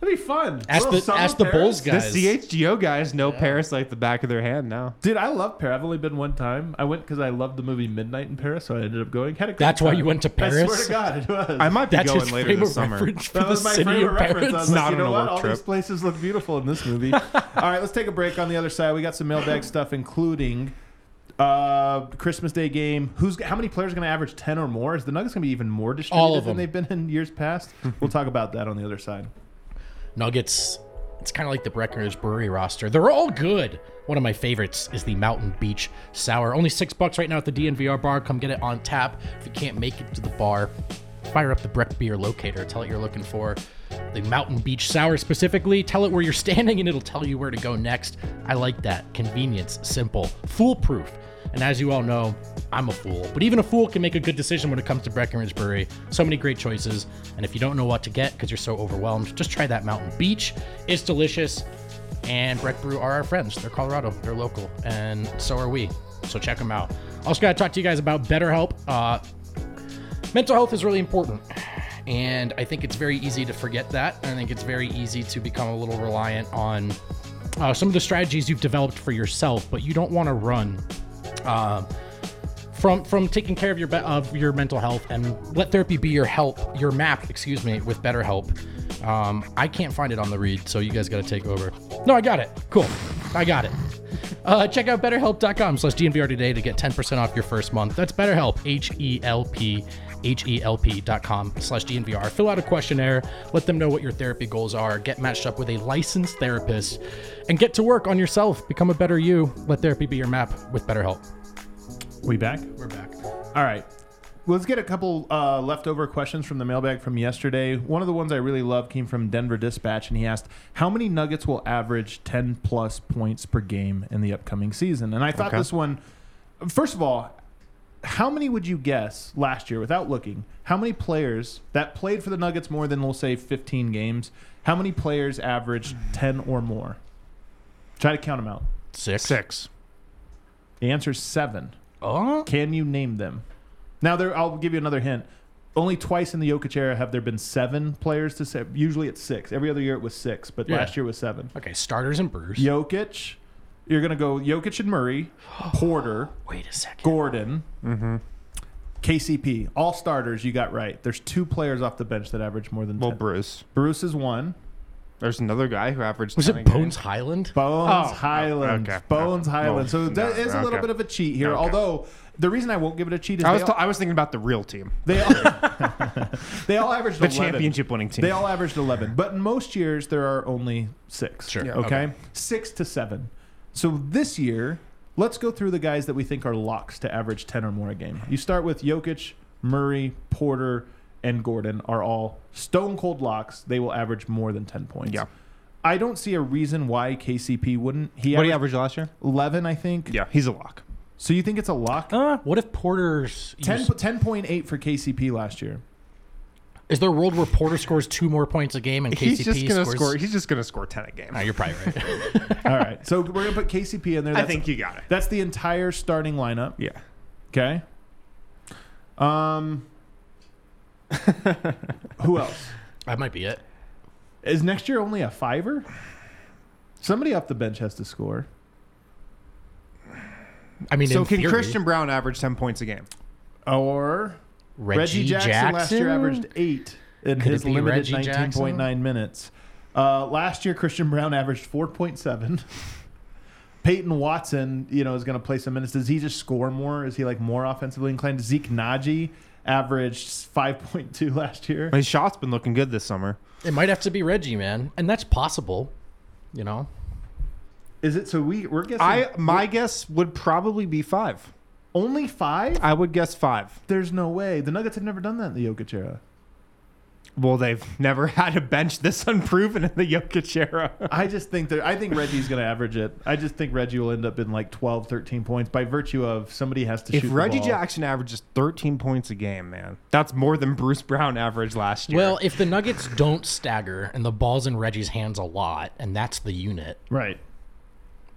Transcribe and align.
That'd 0.00 0.18
be 0.18 0.22
fun. 0.22 0.60
Ask 0.68 0.84
Little 0.84 0.92
the 0.92 1.00
summer 1.00 1.18
ask 1.18 1.36
the 1.38 1.44
Paris. 1.44 1.58
Bulls 1.62 1.80
guys. 1.80 2.12
The. 2.12 2.36
CHGO 2.38 2.78
guys 2.78 3.14
know 3.14 3.32
Paris 3.32 3.72
like 3.72 3.88
the 3.88 3.96
back 3.96 4.22
of 4.22 4.28
their 4.28 4.42
hand 4.42 4.68
now. 4.68 4.96
Dude, 5.00 5.16
I 5.16 5.28
love 5.28 5.58
Paris. 5.58 5.76
I've 5.76 5.84
only 5.84 5.96
been 5.96 6.18
one 6.18 6.34
time. 6.34 6.74
I 6.78 6.84
went 6.84 7.02
because 7.02 7.18
I 7.20 7.30
loved 7.30 7.56
the 7.56 7.62
movie 7.62 7.88
Midnight 7.88 8.26
in 8.28 8.36
Paris, 8.36 8.66
so 8.66 8.76
I 8.76 8.82
ended 8.82 9.00
up 9.00 9.10
going. 9.10 9.36
Had 9.36 9.48
a 9.48 9.52
great 9.52 9.58
That's 9.60 9.80
why 9.80 9.90
time. 9.92 9.98
you 10.00 10.04
went 10.04 10.20
to 10.22 10.28
Paris? 10.28 10.54
I 10.56 10.66
swear 10.66 10.66
Paris? 10.66 10.86
to 10.86 10.92
God, 10.92 11.16
it 11.46 11.48
was. 11.48 11.60
I 11.60 11.68
might 11.70 11.90
be 11.90 11.96
That's 11.96 12.12
going 12.12 12.30
later 12.32 12.48
frame 12.48 12.60
this 12.60 12.74
summer. 12.74 12.96
reference 12.96 13.26
for 13.28 13.38
That 13.38 13.44
the 13.44 13.50
was 13.50 13.64
my 13.64 13.70
city 13.72 13.84
favorite 13.84 14.06
of 14.08 14.14
reference. 14.20 14.36
I 14.36 14.50
Paris. 14.50 14.52
was 14.52 14.70
like, 14.70 14.74
Not 14.74 14.90
you 14.90 14.96
on 14.96 14.98
know 14.98 15.06
a 15.06 15.10
what? 15.12 15.22
work 15.22 15.30
All 15.30 15.40
trip. 15.40 15.52
these 15.54 15.62
places 15.62 16.04
look 16.04 16.20
beautiful 16.20 16.58
in 16.58 16.66
this 16.66 16.84
movie. 16.84 17.12
All 17.14 17.20
right, 17.56 17.80
let's 17.80 17.92
take 17.92 18.06
a 18.08 18.12
break. 18.12 18.38
On 18.38 18.48
the 18.50 18.56
other 18.56 18.70
side, 18.70 18.92
we 18.92 19.00
got 19.00 19.16
some 19.16 19.28
mailbag 19.28 19.64
stuff, 19.64 19.94
including 19.94 20.72
uh, 21.38 22.06
Christmas 22.18 22.52
Day 22.52 22.68
game. 22.68 23.12
Who's 23.16 23.40
how 23.42 23.56
many 23.56 23.68
players 23.68 23.92
are 23.92 23.96
going 23.96 24.06
to 24.06 24.08
average 24.08 24.36
ten 24.36 24.58
or 24.58 24.68
more? 24.68 24.94
Is 24.94 25.04
the 25.04 25.12
Nuggets 25.12 25.34
going 25.34 25.42
to 25.42 25.46
be 25.46 25.52
even 25.52 25.68
more 25.68 25.94
distributed 25.94 26.44
than 26.44 26.56
they've 26.56 26.70
been 26.70 26.86
in 26.90 27.08
years 27.08 27.30
past? 27.30 27.70
we'll 28.00 28.10
talk 28.10 28.26
about 28.26 28.52
that 28.52 28.68
on 28.68 28.76
the 28.76 28.84
other 28.84 28.98
side. 28.98 29.26
Nuggets. 30.16 30.78
It's 31.20 31.32
kind 31.32 31.46
of 31.46 31.50
like 31.52 31.64
the 31.64 31.70
Breckenridge 31.70 32.20
Brewery 32.20 32.50
roster. 32.50 32.90
They're 32.90 33.10
all 33.10 33.30
good. 33.30 33.80
One 34.06 34.18
of 34.18 34.22
my 34.22 34.34
favorites 34.34 34.90
is 34.92 35.04
the 35.04 35.14
Mountain 35.14 35.54
Beach 35.58 35.88
Sour. 36.12 36.54
Only 36.54 36.68
six 36.68 36.92
bucks 36.92 37.16
right 37.16 37.30
now 37.30 37.38
at 37.38 37.46
the 37.46 37.52
DNVR 37.52 38.02
bar. 38.02 38.20
Come 38.20 38.38
get 38.38 38.50
it 38.50 38.62
on 38.62 38.80
tap. 38.80 39.22
If 39.40 39.46
you 39.46 39.52
can't 39.52 39.78
make 39.78 39.98
it 40.00 40.12
to 40.14 40.20
the 40.20 40.28
bar, 40.30 40.68
fire 41.32 41.50
up 41.50 41.60
the 41.60 41.68
Breck 41.68 41.98
Beer 41.98 42.18
locator. 42.18 42.66
Tell 42.66 42.82
it 42.82 42.90
you're 42.90 42.98
looking 42.98 43.22
for 43.22 43.56
the 44.12 44.22
Mountain 44.22 44.58
Beach 44.58 44.88
Sour 44.88 45.16
specifically. 45.16 45.82
Tell 45.82 46.04
it 46.04 46.12
where 46.12 46.22
you're 46.22 46.32
standing 46.44 46.80
and 46.80 46.88
it'll 46.88 47.00
tell 47.00 47.26
you 47.26 47.38
where 47.38 47.50
to 47.50 47.56
go 47.56 47.76
next. 47.76 48.16
I 48.46 48.54
like 48.54 48.82
that. 48.82 49.12
Convenience, 49.14 49.78
simple, 49.82 50.26
foolproof. 50.46 51.10
And 51.52 51.62
as 51.62 51.80
you 51.80 51.92
all 51.92 52.02
know, 52.02 52.34
I'm 52.72 52.88
a 52.88 52.92
fool. 52.92 53.28
But 53.32 53.44
even 53.44 53.60
a 53.60 53.62
fool 53.62 53.86
can 53.86 54.02
make 54.02 54.16
a 54.16 54.20
good 54.20 54.34
decision 54.34 54.70
when 54.70 54.78
it 54.78 54.86
comes 54.86 55.02
to 55.02 55.10
Breckenridge 55.10 55.54
Brewery. 55.54 55.86
So 56.10 56.24
many 56.24 56.36
great 56.36 56.58
choices. 56.58 57.06
And 57.36 57.44
if 57.44 57.54
you 57.54 57.60
don't 57.60 57.76
know 57.76 57.84
what 57.84 58.02
to 58.02 58.10
get 58.10 58.32
because 58.32 58.50
you're 58.50 58.58
so 58.58 58.76
overwhelmed, 58.76 59.36
just 59.36 59.50
try 59.50 59.66
that 59.68 59.84
Mountain 59.84 60.18
Beach. 60.18 60.52
It's 60.88 61.02
delicious. 61.02 61.62
And 62.24 62.60
Breck 62.60 62.80
Brew 62.82 62.98
are 62.98 63.12
our 63.12 63.22
friends. 63.24 63.54
They're 63.54 63.70
Colorado, 63.70 64.10
they're 64.22 64.34
local, 64.34 64.70
and 64.84 65.30
so 65.38 65.58
are 65.58 65.68
we. 65.68 65.90
So 66.24 66.38
check 66.38 66.56
them 66.56 66.72
out. 66.72 66.90
Also, 67.26 67.40
got 67.40 67.56
to 67.56 67.62
talk 67.62 67.72
to 67.72 67.80
you 67.80 67.84
guys 67.84 67.98
about 67.98 68.24
BetterHelp. 68.24 68.72
Uh, 68.88 69.18
mental 70.32 70.54
health 70.54 70.72
is 70.72 70.84
really 70.84 70.98
important. 70.98 71.40
And 72.06 72.52
I 72.58 72.64
think 72.64 72.84
it's 72.84 72.96
very 72.96 73.18
easy 73.18 73.44
to 73.44 73.52
forget 73.52 73.88
that. 73.90 74.16
I 74.22 74.34
think 74.34 74.50
it's 74.50 74.62
very 74.62 74.88
easy 74.88 75.22
to 75.22 75.40
become 75.40 75.68
a 75.68 75.76
little 75.76 75.98
reliant 75.98 76.52
on 76.52 76.92
uh, 77.58 77.72
some 77.72 77.88
of 77.88 77.94
the 77.94 78.00
strategies 78.00 78.48
you've 78.48 78.60
developed 78.60 78.98
for 78.98 79.12
yourself, 79.12 79.70
but 79.70 79.82
you 79.82 79.94
don't 79.94 80.10
want 80.10 80.26
to 80.26 80.34
run 80.34 80.78
uh, 81.44 81.82
from 82.72 83.04
from 83.04 83.28
taking 83.28 83.54
care 83.54 83.70
of 83.70 83.78
your 83.78 83.92
of 83.96 84.36
your 84.36 84.52
mental 84.52 84.78
health 84.78 85.06
and 85.08 85.56
let 85.56 85.72
therapy 85.72 85.96
be 85.96 86.10
your 86.10 86.26
help, 86.26 86.78
your 86.78 86.90
map, 86.90 87.30
excuse 87.30 87.64
me, 87.64 87.80
with 87.80 88.02
BetterHelp. 88.02 89.04
Um, 89.04 89.44
I 89.56 89.68
can't 89.68 89.92
find 89.92 90.12
it 90.12 90.18
on 90.18 90.30
the 90.30 90.38
read, 90.38 90.68
so 90.68 90.80
you 90.80 90.90
guys 90.90 91.08
got 91.08 91.22
to 91.22 91.28
take 91.28 91.46
over. 91.46 91.72
No, 92.06 92.14
I 92.14 92.20
got 92.20 92.40
it. 92.40 92.50
Cool, 92.70 92.86
I 93.34 93.44
got 93.44 93.64
it. 93.64 93.70
Uh, 94.44 94.66
check 94.68 94.88
out 94.88 95.00
betterhelp.com 95.00 95.78
slash 95.78 95.94
DNVR 95.94 96.28
today 96.28 96.52
to 96.52 96.60
get 96.60 96.76
10% 96.76 97.16
off 97.16 97.34
your 97.34 97.42
first 97.42 97.72
month. 97.72 97.96
That's 97.96 98.12
BetterHelp, 98.12 98.60
H 98.66 98.90
E 98.98 99.20
L 99.22 99.44
P, 99.46 99.84
H 100.24 100.46
E 100.46 100.62
L 100.62 100.76
P 100.76 101.00
dot 101.00 101.22
com 101.22 101.52
slash 101.58 101.84
DNVR. 101.84 102.28
Fill 102.30 102.48
out 102.48 102.58
a 102.58 102.62
questionnaire, 102.62 103.22
let 103.52 103.66
them 103.66 103.78
know 103.78 103.88
what 103.88 104.02
your 104.02 104.12
therapy 104.12 104.46
goals 104.46 104.74
are, 104.74 104.98
get 104.98 105.18
matched 105.20 105.46
up 105.46 105.58
with 105.58 105.70
a 105.70 105.76
licensed 105.78 106.38
therapist, 106.38 107.00
and 107.48 107.58
get 107.58 107.74
to 107.74 107.82
work 107.82 108.06
on 108.06 108.18
yourself. 108.18 108.66
Become 108.68 108.90
a 108.90 108.94
better 108.94 109.18
you. 109.18 109.52
Let 109.68 109.80
therapy 109.80 110.06
be 110.06 110.16
your 110.16 110.26
map 110.28 110.52
with 110.72 110.86
BetterHelp. 110.86 111.24
We 112.24 112.36
back? 112.36 112.60
We're 112.76 112.88
back. 112.88 113.12
All 113.54 113.64
right. 113.64 113.84
Let's 114.46 114.66
get 114.66 114.78
a 114.78 114.82
couple 114.82 115.26
uh, 115.30 115.58
leftover 115.62 116.06
questions 116.06 116.44
from 116.44 116.58
the 116.58 116.66
mailbag 116.66 117.00
from 117.00 117.16
yesterday. 117.16 117.76
One 117.78 118.02
of 118.02 118.06
the 118.06 118.12
ones 118.12 118.30
I 118.30 118.36
really 118.36 118.60
love 118.60 118.90
came 118.90 119.06
from 119.06 119.30
Denver 119.30 119.56
Dispatch, 119.56 120.10
and 120.10 120.18
he 120.18 120.26
asked, 120.26 120.48
How 120.74 120.90
many 120.90 121.08
Nuggets 121.08 121.46
will 121.46 121.62
average 121.64 122.22
10 122.24 122.56
plus 122.56 123.00
points 123.00 123.46
per 123.46 123.60
game 123.60 124.04
in 124.10 124.20
the 124.20 124.34
upcoming 124.34 124.74
season? 124.74 125.14
And 125.14 125.24
I 125.24 125.32
thought 125.32 125.48
Okay. 125.48 125.56
this 125.56 125.72
one, 125.72 125.98
first 126.68 126.94
of 126.94 127.00
all, 127.00 127.34
how 128.04 128.30
many 128.30 128.48
would 128.48 128.66
you 128.66 128.78
guess 128.78 129.32
last 129.36 129.70
year, 129.70 129.80
without 129.80 130.08
looking, 130.08 130.44
how 130.64 130.76
many 130.76 130.92
players 130.92 131.60
that 131.72 131.94
played 131.94 132.22
for 132.22 132.30
the 132.30 132.36
Nuggets 132.36 132.70
more 132.70 132.86
than, 132.86 133.02
we'll 133.02 133.12
say, 133.14 133.36
15 133.36 133.92
games, 133.92 134.30
how 134.64 134.74
many 134.76 134.92
players 134.92 135.38
averaged 135.38 135.96
10 136.12 136.40
or 136.40 136.60
more? 136.62 136.96
Try 137.98 138.12
to 138.12 138.18
count 138.18 138.40
them 138.42 138.48
out. 138.48 138.64
Six. 138.92 139.22
Six. 139.24 139.68
The 140.80 140.90
answer 140.90 141.10
is 141.12 141.18
seven. 141.18 141.74
Oh, 142.02 142.42
Can 142.46 142.72
you 142.74 142.84
name 142.84 143.16
them? 143.16 143.42
Now, 144.02 144.16
there. 144.16 144.36
I'll 144.36 144.56
give 144.58 144.72
you 144.72 144.78
another 144.78 145.00
hint. 145.00 145.24
Only 145.76 145.96
twice 145.96 146.34
in 146.34 146.40
the 146.40 146.50
Jokic 146.50 146.76
era 146.76 146.94
have 146.94 147.10
there 147.10 147.20
been 147.22 147.38
seven 147.38 147.94
players 147.94 148.34
to 148.36 148.44
say. 148.44 148.64
Usually 148.74 149.08
it's 149.08 149.20
six. 149.22 149.50
Every 149.52 149.70
other 149.70 149.80
year 149.80 149.94
it 149.94 150.02
was 150.02 150.14
six, 150.14 150.50
but 150.50 150.68
Yeah. 150.68 150.76
last 150.76 150.96
year 150.96 151.04
was 151.04 151.16
seven. 151.18 151.50
okay. 151.56 151.72
Starters 151.72 152.20
and 152.20 152.30
Bruce. 152.30 152.58
Jokic, 152.60 153.34
you're 153.86 154.00
gonna 154.00 154.16
go 154.16 154.38
Jokic 154.38 154.80
and 154.80 154.88
Murray, 154.88 155.30
Porter, 155.48 156.30
Wait 156.48 156.66
a 156.66 156.72
second. 156.72 157.02
Gordon, 157.04 157.62
mm-hmm. 157.84 158.16
KCP, 159.02 159.68
all 159.76 159.92
starters. 159.92 160.44
You 160.44 160.52
got 160.52 160.72
right. 160.72 161.02
There's 161.02 161.20
two 161.20 161.44
players 161.44 161.82
off 161.82 161.96
the 161.98 162.04
bench 162.04 162.30
that 162.30 162.40
average 162.40 162.72
more 162.72 162.86
than 162.86 162.98
Well, 162.98 163.10
10. 163.10 163.18
Bruce. 163.18 163.64
Bruce 163.74 164.02
is 164.02 164.14
one. 164.14 164.54
There's 165.20 165.40
another 165.40 165.68
guy 165.68 165.92
who 165.92 166.02
averaged. 166.02 166.36
Was 166.36 166.46
10 166.46 166.56
it 166.56 166.60
a 166.60 166.64
game. 166.64 166.74
Bones 166.74 166.96
Hyland? 166.96 167.52
Bones 167.54 167.90
Oh, 167.92 168.14
Hyland. 168.14 168.88
okay. 168.88 169.02
Bones 169.08 169.46
Hyland. 169.46 169.88
So 169.88 170.04
no, 170.04 170.08
that 170.10 170.38
is 170.38 170.52
a 170.54 170.58
little 170.58 170.72
okay. 170.74 170.80
bit 170.80 170.90
of 170.90 171.00
a 171.00 171.04
cheat 171.04 171.36
here. 171.36 171.50
Okay. 171.52 171.56
Although 171.58 172.06
the 172.38 172.50
reason 172.50 172.68
I 172.70 172.76
won't 172.76 172.96
give 172.96 173.06
it 173.06 173.12
a 173.12 173.18
cheat 173.18 173.38
is 173.38 173.44
I 173.44 173.52
was, 173.52 173.62
they, 173.62 173.66
t- 173.66 173.72
all, 173.72 173.78
I 173.78 173.86
was 173.86 173.96
thinking 173.96 174.12
about 174.12 174.32
the 174.32 174.38
real 174.38 174.64
team, 174.64 174.90
they 175.06 175.22
all 175.22 175.30
they 176.66 176.76
all 176.78 176.92
averaged 176.92 177.20
the 177.20 177.26
11. 177.26 177.30
championship 177.36 177.90
winning 177.90 178.08
team. 178.08 178.22
They 178.22 178.32
all 178.32 178.46
averaged 178.46 178.76
11. 178.76 179.14
But 179.14 179.32
in 179.32 179.40
most 179.40 179.76
years, 179.76 180.08
there 180.08 180.26
are 180.26 180.44
only 180.46 180.88
six. 181.08 181.48
Sure. 181.48 181.64
Yeah, 181.64 181.74
okay? 181.74 182.04
okay. 182.04 182.12
Six 182.32 182.70
to 182.72 182.84
seven. 182.84 183.30
So 183.74 184.00
this 184.08 184.38
year, 184.38 184.78
let's 185.16 185.36
go 185.36 185.50
through 185.50 185.72
the 185.72 185.78
guys 185.78 186.06
that 186.06 186.14
we 186.14 186.24
think 186.24 186.46
are 186.46 186.54
locks 186.54 186.98
to 187.00 187.12
average 187.14 187.46
10 187.46 187.64
or 187.64 187.72
more 187.72 187.90
a 187.90 187.94
game. 187.94 188.22
You 188.30 188.36
start 188.36 188.64
with 188.64 188.82
Jokic, 188.82 189.32
Murray, 189.62 190.14
Porter, 190.30 190.86
and 191.22 191.42
Gordon 191.42 191.80
are 191.86 192.02
all 192.02 192.38
stone 192.52 192.96
cold 192.96 193.20
locks. 193.20 193.60
They 193.60 193.80
will 193.80 193.92
average 193.92 194.28
more 194.28 194.52
than 194.52 194.64
10 194.64 194.86
points. 194.86 195.12
Yeah. 195.12 195.24
I 195.82 195.98
don't 195.98 196.16
see 196.16 196.34
a 196.34 196.40
reason 196.40 196.86
why 196.88 197.14
KCP 197.16 197.76
wouldn't. 197.76 198.12
He 198.14 198.34
what 198.36 198.42
did 198.44 198.48
he 198.48 198.52
average 198.54 198.72
last 198.74 198.96
year? 198.96 199.10
11, 199.22 199.66
I 199.66 199.74
think. 199.74 200.10
Yeah, 200.14 200.26
he's 200.30 200.46
a 200.46 200.52
lock. 200.52 200.82
So 201.16 201.32
you 201.32 201.42
think 201.42 201.58
it's 201.58 201.68
a 201.68 201.74
lock? 201.74 202.12
Uh, 202.12 202.38
what 202.44 202.58
if 202.58 202.72
Porter's 202.72 203.54
10, 203.60 203.78
used- 203.80 203.90
10.8 203.92 204.66
for 204.66 204.78
KCP 204.78 205.30
last 205.30 205.60
year. 205.60 205.80
Is 206.94 207.00
there 207.00 207.08
a 207.08 207.12
world 207.12 207.34
where 207.34 207.44
Porter 207.44 207.76
scores 207.76 208.06
two 208.06 208.30
more 208.30 208.46
points 208.46 208.74
a 208.76 208.80
game 208.80 209.04
and 209.04 209.14
KCP 209.14 209.18
He's 209.18 209.38
just 209.44 209.66
gonna 209.68 209.84
scores? 209.84 209.96
score. 209.96 210.16
He's 210.16 210.32
just 210.32 210.46
gonna 210.48 210.64
score 210.64 210.86
ten 210.86 211.04
a 211.06 211.10
game. 211.10 211.30
Ah, 211.34 211.40
you're 211.40 211.52
probably 211.52 211.74
right. 211.84 212.64
All 212.66 212.76
right. 212.78 213.06
So 213.06 213.20
we're 213.20 213.32
going 213.32 213.48
to 213.48 213.52
put 213.52 213.66
KCP 213.68 214.16
in 214.16 214.24
there. 214.24 214.32
I 214.34 214.36
That's- 214.42 214.46
think 214.48 214.68
you 214.68 214.76
got 214.76 214.96
it. 214.98 215.04
That's 215.08 215.26
the 215.26 215.40
entire 215.40 215.90
starting 215.92 216.36
lineup. 216.36 216.74
Yeah. 216.78 216.90
Okay. 217.48 217.82
Um. 219.18 219.86
who 222.22 222.38
else? 222.38 222.68
that 223.06 223.18
might 223.18 223.32
be 223.32 223.44
it. 223.44 223.60
Is 224.44 224.62
next 224.62 224.88
year 224.88 225.00
only 225.00 225.20
a 225.20 225.30
fiver? 225.30 225.84
Somebody 227.00 227.34
off 227.34 227.48
the 227.48 227.54
bench 227.54 227.78
has 227.80 227.94
to 227.96 228.04
score. 228.04 228.46
I 230.90 230.96
mean, 230.96 231.08
So 231.08 231.20
in 231.20 231.26
can 231.26 231.38
theory, 231.38 231.50
Christian 231.52 231.82
Braun 231.84 232.08
average 232.10 232.40
ten 232.40 232.54
points 232.56 232.80
a 232.80 232.86
game? 232.86 233.04
Or 233.66 234.36
Reggie, 234.76 235.00
Reggie, 235.20 235.24
Jackson, 235.26 235.72
last 235.72 235.92
year 235.92 236.08
averaged 236.08 236.46
eight 236.56 236.96
in 237.22 237.40
Could 237.40 237.52
his 237.52 237.64
limited 237.64 237.84
Reggie 237.84 238.12
nineteen 238.12 238.52
point 238.52 238.76
nine 238.76 238.96
Jackson? 238.96 239.02
minutes. 239.02 239.50
Uh, 239.96 240.26
last 240.26 240.64
year, 240.64 240.74
Christian 240.74 241.10
Braun 241.10 241.32
averaged 241.32 241.64
four 241.66 241.86
point 241.86 242.18
seven. 242.18 242.60
Peyton 243.84 244.18
Watson, 244.18 244.86
you 244.90 245.04
know, 245.04 245.14
is 245.14 245.24
going 245.24 245.38
to 245.38 245.44
play 245.44 245.58
some 245.58 245.74
minutes. 245.74 245.92
Does 245.92 246.08
he 246.08 246.18
just 246.18 246.38
score 246.38 246.70
more? 246.70 247.04
Is 247.04 247.16
he 247.16 247.24
like 247.24 247.38
more 247.38 247.64
offensively 247.66 248.10
inclined? 248.10 248.40
Zeke 248.40 248.70
Nnaji 248.70 249.28
averaged 249.66 250.46
five 250.46 250.78
point 250.78 251.14
two 251.14 251.32
last 251.32 251.68
year. 251.68 251.90
His 251.92 252.06
shot's 252.06 252.36
been 252.36 252.50
looking 252.50 252.74
good 252.74 252.90
this 252.90 253.04
summer. 253.04 253.38
It 253.64 253.72
might 253.72 253.88
have 253.88 254.00
to 254.00 254.10
be 254.10 254.22
Reggie, 254.22 254.56
man, 254.56 254.90
and 254.96 255.08
that's 255.08 255.24
possible. 255.24 255.92
You 256.52 256.64
know, 256.64 256.88
Is 258.02 258.16
it 258.16 258.28
so? 258.28 258.40
We 258.42 258.66
we're 258.66 258.82
guessing. 258.84 259.00
I 259.00 259.30
my 259.38 259.66
guess 259.66 260.08
would 260.08 260.34
probably 260.34 260.86
be 260.86 261.02
five. 261.02 261.52
Only 261.94 262.26
five. 262.26 262.78
I 262.82 262.92
would 262.92 263.12
guess 263.12 263.34
five. 263.34 263.80
There's 263.86 264.12
no 264.12 264.28
way. 264.28 264.60
The 264.60 264.70
Nuggets 264.72 264.96
have 264.96 265.04
never 265.04 265.20
done 265.20 265.38
that 265.38 265.48
in 265.48 265.54
the 265.54 265.66
Jokic 265.66 265.92
era. 265.94 266.20
Well, 267.36 267.56
they've 267.56 267.82
never 267.98 268.28
had 268.28 268.56
a 268.56 268.60
bench 268.60 269.00
this 269.00 269.24
unproven 269.26 269.84
in 269.84 269.90
the 269.96 270.06
Jokic 270.06 270.56
era. 270.56 270.92
I 271.10 271.26
just 271.26 271.50
think 271.50 271.68
that 271.70 271.80
I 271.84 271.96
think 271.96 272.14
Reggie's 272.14 272.46
going 272.48 272.60
to 272.60 272.64
average 272.66 272.96
it. 272.96 273.16
I 273.26 273.34
just 273.36 273.56
think 273.56 273.72
Reggie 273.74 273.98
will 273.98 274.12
end 274.12 274.24
up 274.24 274.38
in 274.38 274.52
like 274.52 274.70
12, 274.70 275.08
13 275.08 275.42
points 275.42 275.70
by 275.70 275.84
virtue 275.84 276.24
of 276.24 276.52
somebody 276.52 276.84
has 276.84 277.02
to 277.04 277.16
if 277.16 277.22
shoot. 277.22 277.28
the 277.28 277.34
Reggie 277.34 277.58
ball. 277.58 277.68
Jackson 277.68 278.04
averages 278.04 278.42
13 278.54 278.98
points 278.98 279.30
a 279.30 279.34
game, 279.34 279.70
man, 279.70 279.96
that's 280.12 280.32
more 280.32 280.56
than 280.56 280.74
Bruce 280.74 281.02
Brown 281.02 281.36
averaged 281.36 281.74
last 281.74 282.08
year. 282.08 282.18
Well, 282.18 282.38
if 282.40 282.56
the 282.56 282.66
Nuggets 282.66 283.08
don't 283.16 283.44
stagger 283.44 284.10
and 284.14 284.24
the 284.24 284.32
ball's 284.32 284.66
in 284.68 284.76
Reggie's 284.76 285.08
hands 285.08 285.38
a 285.38 285.44
lot, 285.44 285.92
and 285.98 286.14
that's 286.14 286.38
the 286.38 286.52
unit, 286.52 287.00
right? 287.10 287.38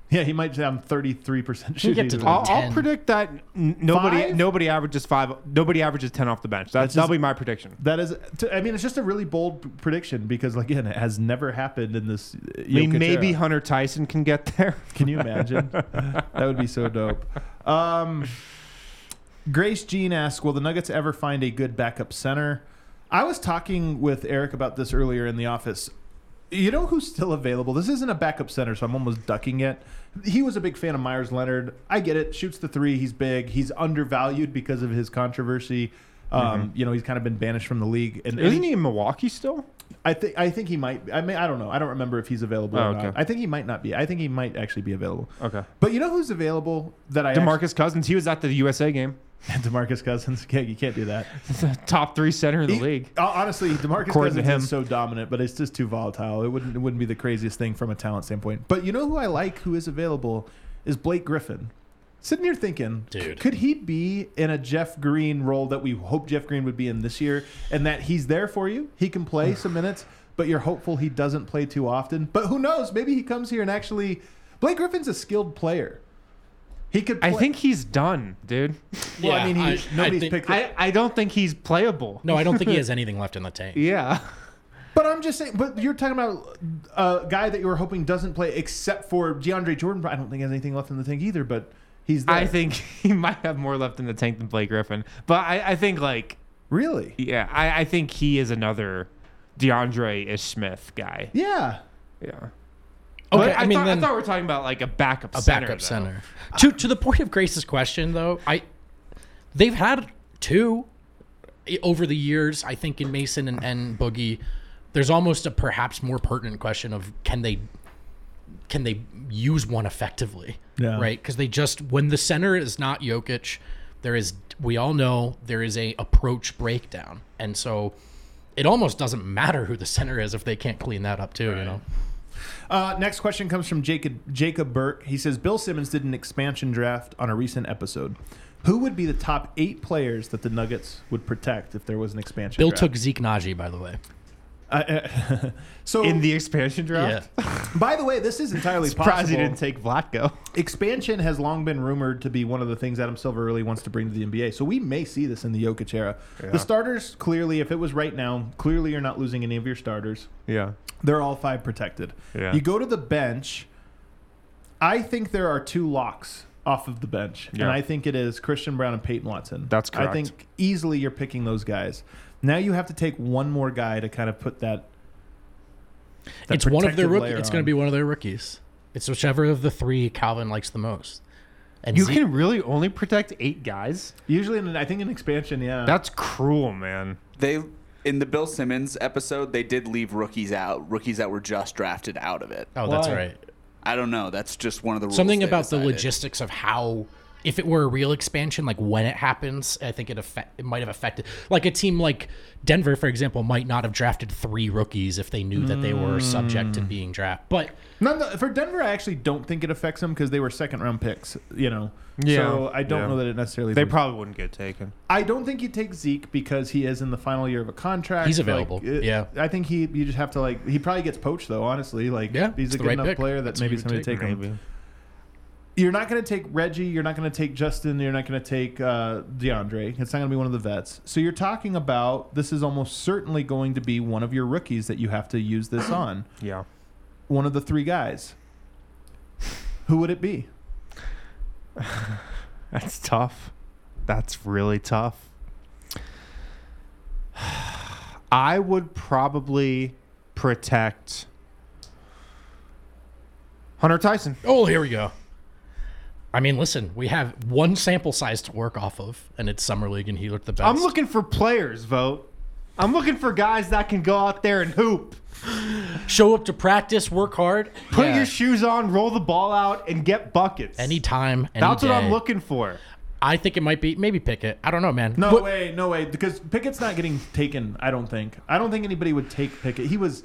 Yeah, 0.10 0.24
he 0.24 0.32
might 0.32 0.55
have 0.55 0.86
thirty 0.86 1.12
three 1.14 1.41
percent 1.41 1.74
He'll 1.80 1.91
shooting. 1.91 2.05
get 2.05 2.12
to 2.12 2.18
today. 2.18 2.30
I'll, 2.30 2.39
I'll 2.47 2.62
10. 2.62 2.74
predict 2.74 3.08
that 3.08 3.30
n- 3.55 3.76
nobody 3.82 4.22
Five? 4.22 4.36
nobody 4.38 4.70
averages 4.70 5.05
five. 5.05 5.34
Nobody 5.45 5.82
averages 5.82 6.12
10 6.12 6.30
off 6.30 6.41
the 6.41 6.47
bench. 6.47 6.68
That's, 6.72 6.93
That's 6.93 6.95
that'll 6.95 7.08
just- 7.10 7.12
be 7.12 7.18
my 7.18 7.34
prediction. 7.34 7.76
That 7.82 7.99
is, 7.99 8.16
t- 8.38 8.49
I 8.49 8.62
mean, 8.62 8.74
it's 8.74 8.82
just 8.84 8.97
a 8.97 9.03
really 9.03 9.26
bold 9.26 9.64
p- 9.64 9.70
prediction 9.82 10.26
because, 10.26 10.55
again, 10.55 10.88
it 10.88 10.95
has 10.95 11.20
never 11.20 11.51
happened 11.51 11.93
in 11.95 12.08
this. 12.08 12.36
uh, 12.36 12.62
I 12.62 12.68
mean, 12.68 12.91
Jokic 12.93 12.99
maybe 12.99 13.28
era. 13.32 13.38
Hunter 13.39 13.60
Tyson 13.60 14.05
can 14.08 14.24
get 14.24 14.45
there. 14.58 14.78
Can 14.95 15.10
you 15.10 15.20
imagine? 15.20 15.70
that 15.74 16.26
would 16.36 16.58
be 16.58 16.68
so 16.68 16.88
dope. 16.88 17.26
Um, 17.68 18.26
Grace 19.51 19.84
Jean 19.84 20.14
asks, 20.14 20.43
"Will 20.43 20.53
the 20.53 20.62
Nuggets 20.62 20.89
ever 20.89 21.14
find 21.14 21.43
a 21.43 21.51
good 21.51 21.76
backup 21.76 22.12
center?" 22.14 22.64
I 23.10 23.24
was 23.24 23.39
talking 23.39 24.01
with 24.01 24.26
Eric 24.26 24.53
about 24.53 24.76
this 24.76 24.93
earlier 24.93 25.26
in 25.26 25.38
the 25.38 25.45
office. 25.45 25.89
You 26.51 26.72
know 26.72 26.86
who's 26.88 27.08
still 27.08 27.34
available? 27.34 27.74
This 27.74 27.89
isn't 27.89 28.10
a 28.10 28.16
backup 28.16 28.49
center, 28.49 28.76
so 28.76 28.86
I'm 28.86 28.93
almost 28.93 29.26
ducking 29.26 29.60
it. 29.62 29.82
He 30.26 30.41
was 30.41 30.55
a 30.55 30.61
big 30.61 30.78
fan 30.78 30.95
of 30.95 31.01
Meyers 31.01 31.32
Leonard. 31.32 31.74
I 31.89 31.99
get 31.99 32.15
it. 32.18 32.34
Shoots 32.36 32.57
the 32.57 32.68
three. 32.68 32.97
He's 32.97 33.13
big. 33.13 33.49
He's 33.49 33.72
undervalued 33.78 34.53
because 34.53 34.82
of 34.84 34.89
his 34.91 35.09
controversy. 35.09 35.91
Um, 36.32 36.72
You 36.76 36.86
know, 36.86 36.91
he's 36.91 37.03
kind 37.03 37.18
of 37.18 37.24
been 37.24 37.38
banished 37.38 37.68
from 37.68 37.80
the 37.80 37.86
league. 37.86 38.22
And 38.26 38.39
Isn't 38.39 38.63
he 38.63 38.72
in 38.74 38.82
Milwaukee 38.82 39.30
still? 39.30 39.65
I 40.03 40.13
think 40.13 40.34
I 40.38 40.49
think 40.49 40.68
he 40.68 40.76
might. 40.78 41.01
I 41.13 41.22
mean, 41.22 41.38
I 41.38 41.47
don't 41.47 41.59
know. 41.59 41.70
I 41.70 41.80
don't 41.80 41.89
remember 41.89 42.20
if 42.20 42.28
he's 42.28 42.41
available 42.41 42.78
Oh, 42.78 42.89
or 42.89 42.93
not. 42.93 43.05
okay. 43.05 43.20
I 43.20 43.24
think 43.24 43.39
he 43.39 43.47
might 43.47 43.65
not 43.65 43.82
be. 43.84 43.95
I 43.95 44.05
think 44.05 44.20
he 44.20 44.28
might 44.28 44.57
actually 44.57 44.82
be 44.82 44.91
available. 44.91 45.30
Okay. 45.41 45.63
But 45.80 45.93
you 45.93 45.99
know 46.01 46.09
who's 46.09 46.30
available 46.30 46.93
that 47.11 47.26
I 47.26 47.34
Demarcus 47.34 47.74
Cousins. 47.76 48.07
He 48.07 48.15
was 48.15 48.28
at 48.28 48.41
the 48.41 48.51
USA 48.53 48.91
game. 48.91 49.15
actually, 49.49 49.69
Demarcus 49.71 50.03
Cousins. 50.03 50.45
Yeah, 50.51 50.61
you 50.61 50.75
can't 50.75 50.95
do 50.95 51.05
that. 51.05 51.27
Top 51.88 52.15
three 52.15 52.31
center 52.31 52.61
in 52.61 52.67
the 52.69 52.75
He- 52.75 52.81
league. 52.81 53.09
uh, 53.17 53.25
honestly, 53.27 53.69
Demarcus 53.69 54.09
According 54.09 54.35
to 54.35 54.41
Cousins 54.41 54.47
him. 54.47 54.61
is 54.61 54.69
so 54.69 54.83
dominant, 54.83 55.29
but 55.29 55.39
it's 55.41 55.53
just 55.53 55.73
too 55.75 55.88
volatile. 55.88 56.43
It 56.43 56.47
wouldn't 56.49 56.75
it 56.75 56.79
wouldn't 56.79 56.99
be 56.99 57.05
the 57.05 57.15
craziest 57.15 57.57
thing 57.57 57.73
from 57.73 57.89
a 57.89 57.95
talent 57.95 58.25
standpoint. 58.25 58.67
But 58.67 58.83
you 58.83 58.91
know 58.91 59.07
who 59.07 59.17
I 59.17 59.27
like 59.27 59.59
who 59.59 59.75
is 59.75 59.88
available 59.88 60.49
is 60.85 60.97
Blake 60.97 61.25
Griffin. 61.25 61.71
Sitting 62.19 62.43
here 62.45 62.55
thinking, 62.55 63.05
Dude. 63.11 63.39
could 63.39 63.53
he 63.55 63.73
be 63.75 64.27
in 64.35 64.49
a 64.49 64.57
Jeff 64.57 64.99
Green 64.99 65.43
role 65.43 65.67
that 65.67 65.83
we 65.83 65.91
hope 65.91 66.27
Jeff 66.27 66.47
Green 66.47 66.63
would 66.65 66.75
be 66.75 66.88
in 66.88 67.01
this 67.01 67.21
year, 67.21 67.45
and 67.71 67.85
that 67.85 68.01
he's 68.01 68.27
there 68.27 68.47
for 68.47 68.67
you? 68.67 68.89
He 68.95 69.07
can 69.07 69.23
play 69.23 69.53
some 69.53 69.71
minutes, 69.73 70.03
but 70.35 70.47
you're 70.47 70.59
hopeful 70.59 70.97
he 70.97 71.09
doesn't 71.09 71.45
play 71.45 71.65
too 71.67 71.88
often. 71.88 72.27
But 72.33 72.47
who 72.47 72.57
knows? 72.59 72.91
Maybe 72.91 73.13
he 73.13 73.21
comes 73.23 73.49
here 73.51 73.61
and 73.61 73.69
actually. 73.71 74.21
Blake 74.59 74.77
Griffin's 74.77 75.07
a 75.07 75.13
skilled 75.13 75.55
player. 75.55 76.01
He 76.97 77.03
could. 77.03 77.21
Play, 77.21 77.29
I 77.29 77.33
think 77.33 77.55
he's 77.57 77.83
done, 77.85 78.35
dude. 78.45 78.75
Well, 79.21 79.31
I 79.33 79.45
mean, 79.45 79.55
he, 79.55 79.61
I- 79.63 80.05
I 80.05 80.09
think- 80.19 80.31
picked. 80.31 80.49
I, 80.49 80.71
I 80.77 80.91
don't 80.91 81.15
think 81.15 81.31
he's 81.31 81.53
playable. 81.53 82.21
no, 82.23 82.35
I 82.35 82.43
don't 82.43 82.57
think 82.57 82.69
he 82.71 82.77
has 82.83 82.89
anything 82.89 83.17
left 83.19 83.35
in 83.35 83.43
the 83.43 83.51
tank. 83.51 83.75
Yeah. 83.75 84.19
But 84.93 85.05
I'm 85.05 85.21
just 85.21 85.37
saying. 85.37 85.53
But 85.55 85.77
you're 85.79 85.93
talking 85.93 86.13
about 86.13 86.57
a 86.95 87.25
guy 87.29 87.49
that 87.49 87.59
you 87.59 87.67
were 87.67 87.75
hoping 87.75 88.03
doesn't 88.03 88.33
play, 88.33 88.55
except 88.55 89.09
for 89.09 89.35
DeAndre 89.35 89.77
Jordan. 89.77 90.03
I 90.05 90.15
don't 90.15 90.29
think 90.29 90.41
has 90.41 90.51
anything 90.51 90.73
left 90.75 90.89
in 90.89 90.97
the 90.97 91.03
tank 91.03 91.21
either. 91.21 91.43
But 91.43 91.71
he's 92.05 92.25
there. 92.25 92.35
I 92.35 92.45
think 92.47 92.73
he 93.03 93.13
might 93.13 93.37
have 93.37 93.57
more 93.57 93.77
left 93.77 93.99
in 93.99 94.05
the 94.07 94.13
tank 94.15 94.39
than 94.39 94.47
Blake 94.47 94.69
Griffin. 94.69 95.03
But 95.27 95.41
I, 95.45 95.71
I 95.71 95.75
think 95.75 95.99
like 95.99 96.37
really. 96.71 97.13
yeah, 97.17 97.47
I, 97.51 97.81
I 97.81 97.85
think 97.85 98.09
he 98.11 98.39
is 98.39 98.49
another 98.51 99.07
DeAndre 99.59 100.27
Ish 100.27 100.41
Smith 100.41 100.91
guy. 100.95 101.29
Yeah. 101.33 101.79
Yeah. 102.21 102.49
Okay, 103.32 103.47
But 103.47 103.59
I 103.59 103.65
mean, 103.65 103.78
thought, 103.78 103.86
then 103.86 103.97
I 103.97 104.01
thought 104.01 104.11
we 104.11 104.15
were 104.15 104.25
talking 104.25 104.45
about 104.45 104.63
like 104.63 104.82
a 104.82 104.88
backup 104.88 105.36
center. 105.36 105.39
a 105.39 105.41
center. 105.41 105.67
backup 105.67 105.80
though. 105.80 105.86
center. 105.86 106.23
To 106.59 106.71
to 106.71 106.88
the 106.88 106.95
point 106.95 107.19
of 107.19 107.30
Grace's 107.30 107.65
question, 107.65 108.13
though, 108.13 108.39
I 108.47 108.63
they've 109.53 109.73
had 109.73 110.09
two 110.39 110.86
over 111.84 112.07
the 112.07 112.15
years. 112.15 112.63
I 112.63 112.75
think 112.75 113.01
in 113.01 113.11
Mason 113.11 113.47
and, 113.47 113.63
and 113.63 113.99
Boogie, 113.99 114.39
there's 114.93 115.09
almost 115.09 115.45
a 115.45 115.51
perhaps 115.51 116.01
more 116.01 116.19
pertinent 116.19 116.59
question 116.59 116.93
of 116.93 117.11
can 117.23 117.41
they 117.41 117.59
can 118.69 118.84
they 118.84 119.01
use 119.30 119.67
one 119.67 119.86
effectively? 119.86 120.57
Yeah. 120.78 120.99
Right? 120.99 121.21
Because 121.21 121.36
they 121.36 121.47
just 121.47 121.82
when 121.82 122.07
the 122.07 122.17
center 122.17 122.55
is 122.55 122.80
not 122.80 123.01
Jokic, 123.01 123.57
there 124.03 124.15
is 124.15 124.34
we 124.61 124.78
all 124.78 124.93
know 124.93 125.38
there 125.45 125.61
is 125.61 125.78
a 125.78 125.95
approach 125.99 126.57
breakdown, 126.57 127.21
and 127.38 127.57
so 127.57 127.93
it 128.55 128.65
almost 128.65 128.97
doesn't 128.97 129.25
matter 129.25 129.65
who 129.65 129.75
the 129.75 129.86
center 129.86 130.19
is 130.19 130.34
if 130.34 130.43
they 130.43 130.55
can't 130.55 130.80
clean 130.80 131.01
that 131.03 131.19
up 131.19 131.34
too. 131.34 131.49
You 131.49 131.65
know. 131.65 131.82
Uh, 132.69 132.95
next 132.99 133.19
question 133.19 133.47
comes 133.49 133.67
from 133.67 133.81
Jacob 133.81 134.19
Jacob 134.31 134.73
Burke. 134.73 135.03
He 135.03 135.17
says 135.17 135.38
Bill 135.38 135.57
Simmons 135.57 135.89
did 135.89 136.03
an 136.03 136.13
expansion 136.13 136.71
draft 136.71 137.15
on 137.17 137.29
a 137.29 137.35
recent 137.35 137.67
episode. 137.69 138.15
Who 138.65 138.79
would 138.79 138.95
be 138.95 139.05
the 139.05 139.13
top 139.13 139.53
eight 139.57 139.81
players 139.81 140.29
that 140.29 140.41
the 140.41 140.49
Nuggets 140.49 141.01
would 141.09 141.25
protect 141.25 141.75
if 141.75 141.85
there 141.85 141.97
was 141.97 142.13
an 142.13 142.19
expansion? 142.19 142.59
Bill 142.59 142.69
draft? 142.69 142.79
took 142.81 142.95
Zeke 142.97 143.19
Nnaji, 143.19 143.55
by 143.55 143.69
the 143.69 143.77
way. 143.77 143.95
Uh, 144.70 145.49
so, 145.86 146.03
In 146.03 146.20
the 146.20 146.34
expansion 146.34 146.86
draft. 146.86 147.30
Yeah. 147.38 147.70
by 147.76 147.95
the 147.95 148.03
way, 148.03 148.20
this 148.20 148.39
is 148.39 148.53
entirely 148.53 148.89
Surprised 148.89 149.11
possible. 149.11 149.30
he 149.30 149.36
didn't 149.38 149.57
take 149.57 149.82
Vlatko. 149.82 150.32
Expansion 150.55 151.20
has 151.20 151.39
long 151.39 151.63
been 151.63 151.80
rumored 151.80 152.22
to 152.24 152.30
be 152.30 152.43
one 152.43 152.61
of 152.61 152.68
the 152.68 152.76
things 152.76 152.99
Adam 152.99 153.15
Silver 153.15 153.45
really 153.45 153.63
wants 153.63 153.82
to 153.84 153.89
bring 153.89 154.11
to 154.11 154.13
the 154.13 154.26
NBA. 154.26 154.53
So 154.53 154.65
we 154.65 154.80
may 154.80 155.05
see 155.05 155.26
this 155.26 155.45
in 155.45 155.51
the 155.51 155.63
Jokic 155.63 155.93
era. 155.93 156.18
The 156.39 156.59
starters, 156.59 157.15
clearly, 157.15 157.59
if 157.59 157.72
it 157.72 157.78
was 157.78 157.93
right 157.93 158.13
now, 158.13 158.49
clearly 158.57 158.91
you're 158.91 159.01
not 159.01 159.20
losing 159.20 159.43
any 159.43 159.55
of 159.55 159.65
your 159.65 159.76
starters. 159.76 160.28
Yeah. 160.47 160.74
They're 161.03 161.22
all 161.22 161.36
five 161.36 161.63
protected. 161.63 162.13
Yeah. 162.36 162.53
You 162.53 162.61
go 162.61 162.80
to 162.80 162.86
the 162.86 162.97
bench. 162.97 163.68
I 164.82 165.01
think 165.01 165.32
there 165.32 165.47
are 165.47 165.59
two 165.59 165.89
locks 165.89 166.45
off 166.68 166.89
of 166.89 166.99
the 166.99 167.07
bench, 167.07 167.49
and 167.53 167.63
I 167.63 167.82
think 167.82 168.05
it 168.05 168.13
is 168.13 168.41
Christian 168.41 168.76
Braun 168.76 168.93
and 168.93 169.01
Peyton 169.01 169.28
Watson. 169.28 169.68
That's 169.70 169.89
correct. 169.89 170.09
I 170.09 170.13
think 170.13 170.47
easily 170.57 170.99
you're 170.99 171.11
picking 171.11 171.45
those 171.45 171.63
guys. 171.63 172.03
Now 172.41 172.57
you 172.57 172.73
have 172.73 172.85
to 172.88 172.93
take 172.93 173.15
one 173.17 173.49
more 173.51 173.71
guy 173.71 173.99
to 173.99 174.09
kind 174.09 174.29
of 174.29 174.39
put 174.39 174.59
that. 174.59 174.85
that 176.47 176.55
it's 176.55 176.65
one 176.65 176.85
of 176.85 176.95
their 176.95 177.07
protective 177.07 177.11
rookies. 177.11 177.21
layer 177.23 177.38
It's 177.38 177.49
going 177.49 177.63
to 177.63 177.65
be 177.65 177.73
one 177.73 177.88
of 177.88 177.93
their 177.93 178.05
rookies. 178.05 178.59
It's 178.93 179.07
whichever 179.09 179.45
of 179.45 179.61
the 179.61 179.71
three 179.71 180.09
Calvin 180.09 180.49
likes 180.49 180.69
the 180.69 180.79
most. 180.79 181.21
And 181.83 181.97
You 181.97 182.05
Zeke- 182.05 182.15
can 182.17 182.31
really 182.31 182.61
only 182.61 182.89
protect 182.89 183.33
eight 183.39 183.63
guys? 183.63 184.13
usually. 184.25 184.57
In, 184.57 184.75
I 184.75 184.85
think 184.85 185.01
in 185.01 185.09
expansion, 185.09 185.61
yeah. 185.61 185.85
That's 185.85 186.09
cruel, 186.09 186.73
man. 186.73 187.17
They 187.39 187.63
in 188.03 188.19
the 188.19 188.25
Bill 188.25 188.47
Simmons 188.47 188.97
episode, 189.01 189.51
they 189.51 189.63
did 189.63 189.88
leave 189.88 190.13
rookies 190.13 190.51
out, 190.51 190.89
rookies 190.89 191.17
that 191.17 191.29
were 191.29 191.41
just 191.41 191.75
drafted 191.75 192.17
out 192.17 192.41
of 192.41 192.51
it. 192.51 192.67
oh, 192.75 192.89
that's 192.89 193.09
right. 193.09 193.38
I 193.83 193.95
don't 193.95 194.11
know. 194.11 194.29
That's 194.29 194.55
just 194.55 194.83
one 194.83 194.95
of 194.95 195.01
the 195.01 195.07
rules. 195.07 195.15
Something 195.17 195.39
they 195.39 195.45
about 195.45 195.69
the 195.69 195.77
logistics 195.77 196.41
of 196.41 196.49
how, 196.49 197.05
if 197.47 197.59
it 197.59 197.65
were 197.65 197.83
a 197.83 197.87
real 197.87 198.11
expansion, 198.11 198.65
like 198.65 198.75
when 198.77 199.05
it 199.05 199.15
happens, 199.15 199.77
I 199.81 199.93
think 199.93 200.09
it 200.09 200.17
affect, 200.17 200.59
it 200.59 200.65
might 200.65 200.79
have 200.81 200.89
affected. 200.89 201.25
Like 201.49 201.65
a 201.65 201.71
team 201.71 201.97
like 201.99 202.27
Denver, 202.65 202.97
for 202.97 203.07
example, 203.07 203.41
might 203.41 203.65
not 203.65 203.85
have 203.85 203.93
drafted 203.93 204.29
three 204.31 204.69
rookies 204.69 205.17
if 205.17 205.29
they 205.29 205.43
knew 205.43 205.65
that 205.65 205.81
they 205.81 205.93
were 205.93 206.19
subject 206.19 206.71
Mm. 206.71 206.73
to 206.73 206.81
being 206.81 207.11
drafted. 207.13 207.45
But 207.49 207.69
None 208.01 208.19
the, 208.19 208.25
for 208.37 208.49
Denver, 208.49 208.83
I 208.83 208.89
actually 208.89 209.15
don't 209.15 209.45
think 209.45 209.63
it 209.63 209.71
affects 209.71 210.01
them 210.01 210.13
because 210.13 210.29
they 210.29 210.39
were 210.41 210.49
second 210.49 210.81
round 210.81 210.99
picks. 210.99 211.37
You 211.55 211.69
know, 211.69 211.91
Yeah. 212.23 212.35
so 212.37 212.71
I 212.73 212.83
don't 212.83 212.99
Yeah. 213.01 213.07
know 213.07 213.17
that 213.17 213.27
it 213.27 213.35
necessarily. 213.37 213.73
They 213.73 213.83
boosts- 213.85 213.93
probably 213.93 214.19
wouldn't 214.19 214.37
get 214.37 214.51
taken. 214.51 214.91
I 215.09 215.23
don't 215.23 215.45
think 215.45 215.61
you 215.61 215.69
take 215.69 215.93
Zeke 215.93 216.29
because 216.31 216.71
he 216.71 216.85
is 216.85 217.01
in 217.01 217.11
the 217.11 217.17
final 217.17 217.47
year 217.47 217.61
of 217.61 217.69
a 217.69 217.73
contract. 217.73 218.27
He's 218.27 218.39
Like, 218.39 218.47
available. 218.47 218.81
it- 218.83 219.03
Yeah. 219.05 219.25
I 219.37 219.47
think 219.47 219.67
he. 219.67 219.87
You 219.93 220.03
just 220.03 220.17
have 220.17 220.31
to 220.31 220.41
like. 220.41 220.67
He 220.67 220.79
probably 220.79 221.03
gets 221.03 221.17
poached 221.17 221.47
though. 221.47 221.63
Honestly, 221.63 222.09
like 222.09 222.33
Yeah, 222.33 222.51
he's 222.57 222.65
it's 222.67 222.75
a 222.75 222.77
the 222.77 222.83
good 222.83 222.87
right 222.89 222.93
enough 222.93 223.07
pick. 223.07 223.17
player 223.17 223.37
that 223.37 223.43
That's 223.45 223.61
maybe 223.61 223.75
who 223.75 223.75
you 223.77 223.81
somebody 223.83 224.03
take, 224.03 224.19
take 224.19 224.27
him. 224.27 224.59
You're 225.78 225.91
not 225.91 226.09
going 226.09 226.21
to 226.21 226.28
take 226.28 226.43
Reggie. 226.51 226.88
You're 226.88 227.03
not 227.03 227.15
going 227.15 227.30
to 227.30 227.38
take 227.38 227.53
Justin. 227.53 227.99
You're 227.99 228.11
not 228.11 228.25
going 228.25 228.41
to 228.41 228.49
take 228.49 228.82
uh, 228.82 229.21
DeAndre. 229.38 229.89
It's 229.99 230.11
not 230.11 230.19
going 230.19 230.23
to 230.23 230.30
be 230.30 230.36
one 230.36 230.47
of 230.47 230.51
the 230.51 230.57
vets. 230.57 231.01
So 231.05 231.19
you're 231.19 231.32
talking 231.32 231.75
about 231.75 232.34
this 232.34 232.51
is 232.51 232.63
almost 232.63 232.97
certainly 232.97 233.43
going 233.43 233.75
to 233.75 233.82
be 233.82 233.99
one 233.99 234.23
of 234.23 234.34
your 234.34 234.47
rookies 234.47 234.88
that 234.88 234.97
you 234.97 235.09
have 235.09 235.30
to 235.30 235.39
use 235.39 235.69
this 235.69 235.88
on. 235.91 236.25
Yeah. 236.41 236.63
One 237.28 237.45
of 237.45 237.53
the 237.53 237.61
three 237.61 237.84
guys. 237.84 238.34
Who 239.86 239.97
would 239.97 240.09
it 240.09 240.19
be? 240.19 240.47
That's 242.71 242.97
tough. 242.97 243.51
That's 244.07 244.47
really 244.47 244.80
tough. 244.80 245.30
I 248.32 248.57
would 248.57 248.95
probably 248.95 249.93
protect 250.34 251.28
Hunter 253.78 253.99
Tyson. 253.99 254.38
oh, 254.43 254.65
here 254.65 254.82
we 254.82 254.89
go. 254.89 255.11
I 256.34 256.39
mean, 256.39 256.57
listen, 256.57 256.91
we 256.93 257.07
have 257.07 257.34
one 257.45 257.75
sample 257.75 258.11
size 258.11 258.41
to 258.43 258.51
work 258.51 258.78
off 258.78 258.99
of, 258.99 259.23
and 259.38 259.49
it's 259.49 259.63
summer 259.63 259.89
league, 259.89 260.09
and 260.09 260.17
he 260.19 260.30
looked 260.30 260.45
the 260.45 260.53
best. 260.53 260.67
I'm 260.67 260.82
looking 260.82 261.07
for 261.07 261.23
players, 261.23 261.84
vote. 261.86 262.32
I'm 262.78 262.93
looking 262.93 263.15
for 263.15 263.34
guys 263.34 263.69
that 263.69 263.89
can 263.89 264.01
go 264.03 264.17
out 264.17 264.43
there 264.43 264.61
and 264.61 264.71
hoop. 264.71 265.15
show 266.07 266.34
up 266.34 266.45
to 266.45 266.53
practice, 266.53 267.11
work 267.11 267.36
hard, 267.36 267.69
Put 267.91 268.07
Yeah. 268.07 268.17
your 268.17 268.25
shoes 268.25 268.63
on, 268.63 268.91
roll 268.91 269.11
the 269.11 269.19
ball 269.19 269.51
out, 269.53 269.88
and 269.88 270.03
get 270.03 270.34
buckets. 270.34 270.78
anytime. 270.80 271.47
Any 271.55 271.61
That's 271.65 271.84
what 271.84 271.91
I'm 271.91 272.09
looking 272.11 272.39
for. 272.39 272.78
I 273.21 273.38
think 273.38 273.57
it 273.57 273.61
might 273.61 273.82
be 273.82 273.95
maybe 273.95 274.19
Pickett. 274.19 274.59
I 274.63 274.69
don't 274.71 274.82
know, 274.84 274.91
man. 274.91 275.15
No 275.17 275.32
What- 275.34 275.43
way, 275.43 275.73
no 275.75 275.89
way. 275.89 276.05
Because 276.05 276.39
Pickett's 276.39 276.80
not 276.80 276.95
getting 276.95 277.19
taken. 277.34 277.75
I 277.80 277.89
don't 277.89 278.07
think. 278.07 278.38
I 278.47 278.57
don't 278.59 278.69
think 278.69 278.84
anybody 278.86 279.11
would 279.13 279.30
take 279.30 279.59
Pickett. 279.63 279.88
He 279.88 279.97
was 279.97 280.23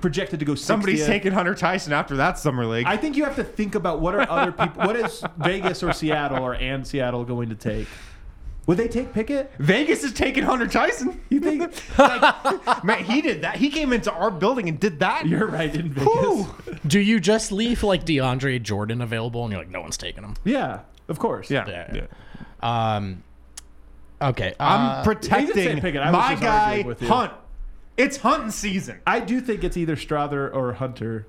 projected 0.00 0.38
to 0.40 0.44
go. 0.44 0.52
60th. 0.52 0.58
Somebody's 0.58 1.06
taking 1.06 1.32
Hunter 1.32 1.54
Tyson 1.54 1.92
after 1.92 2.16
that 2.16 2.38
summer 2.38 2.66
league. 2.66 2.86
I 2.86 2.96
think 2.96 3.16
you 3.16 3.24
have 3.24 3.36
to 3.36 3.44
think 3.44 3.74
about 3.74 4.00
what 4.00 4.14
are 4.14 4.28
other 4.28 4.52
people. 4.52 4.84
What 4.84 4.96
is 4.96 5.22
Vegas 5.38 5.82
or 5.82 5.92
Seattle 5.92 6.44
or 6.44 6.54
and 6.54 6.86
Seattle 6.86 7.24
going 7.24 7.48
to 7.48 7.54
take? 7.54 7.88
Would 8.68 8.76
they 8.76 8.86
take 8.86 9.14
Pickett? 9.14 9.50
Vegas 9.58 10.04
is 10.04 10.12
taking 10.12 10.44
Hunter 10.44 10.66
Tyson. 10.66 11.18
You 11.30 11.40
think? 11.40 11.62
Man, 12.84 13.02
he 13.02 13.22
did 13.22 13.40
that. 13.40 13.56
He 13.56 13.70
came 13.70 13.94
into 13.94 14.12
our 14.12 14.30
building 14.30 14.68
and 14.68 14.78
did 14.78 14.98
that. 14.98 15.26
You're 15.26 15.46
right 15.46 15.74
in 15.74 15.90
Vegas. 15.90 16.06
Whew. 16.06 16.46
Do 16.86 17.00
you 17.00 17.18
just 17.18 17.50
leave 17.50 17.82
like 17.82 18.04
DeAndre 18.04 18.62
Jordan 18.62 19.00
available 19.00 19.42
and 19.44 19.52
you're 19.52 19.62
like, 19.62 19.70
no 19.70 19.80
one's 19.80 19.96
taking 19.96 20.22
him? 20.22 20.34
Yeah, 20.44 20.80
of 21.08 21.18
course. 21.18 21.50
Yeah. 21.50 21.94
Yeah. 21.94 22.06
Um. 22.62 23.22
Okay. 24.20 24.54
I'm 24.60 24.80
uh, 24.80 25.02
protecting 25.04 25.54
didn't 25.54 25.76
say 25.76 25.80
Pickett. 25.80 26.02
I 26.02 26.10
was 26.10 26.18
my 26.18 26.34
guy 26.34 26.64
arguing 26.64 26.86
with 26.88 27.02
you. 27.02 27.08
Hunt. 27.08 27.32
It's 27.98 28.16
hunting 28.18 28.50
season. 28.52 29.00
I 29.06 29.20
do 29.20 29.40
think 29.40 29.62
it's 29.64 29.76
either 29.76 29.96
Strawther 29.96 30.54
or 30.54 30.72
Hunter. 30.74 31.26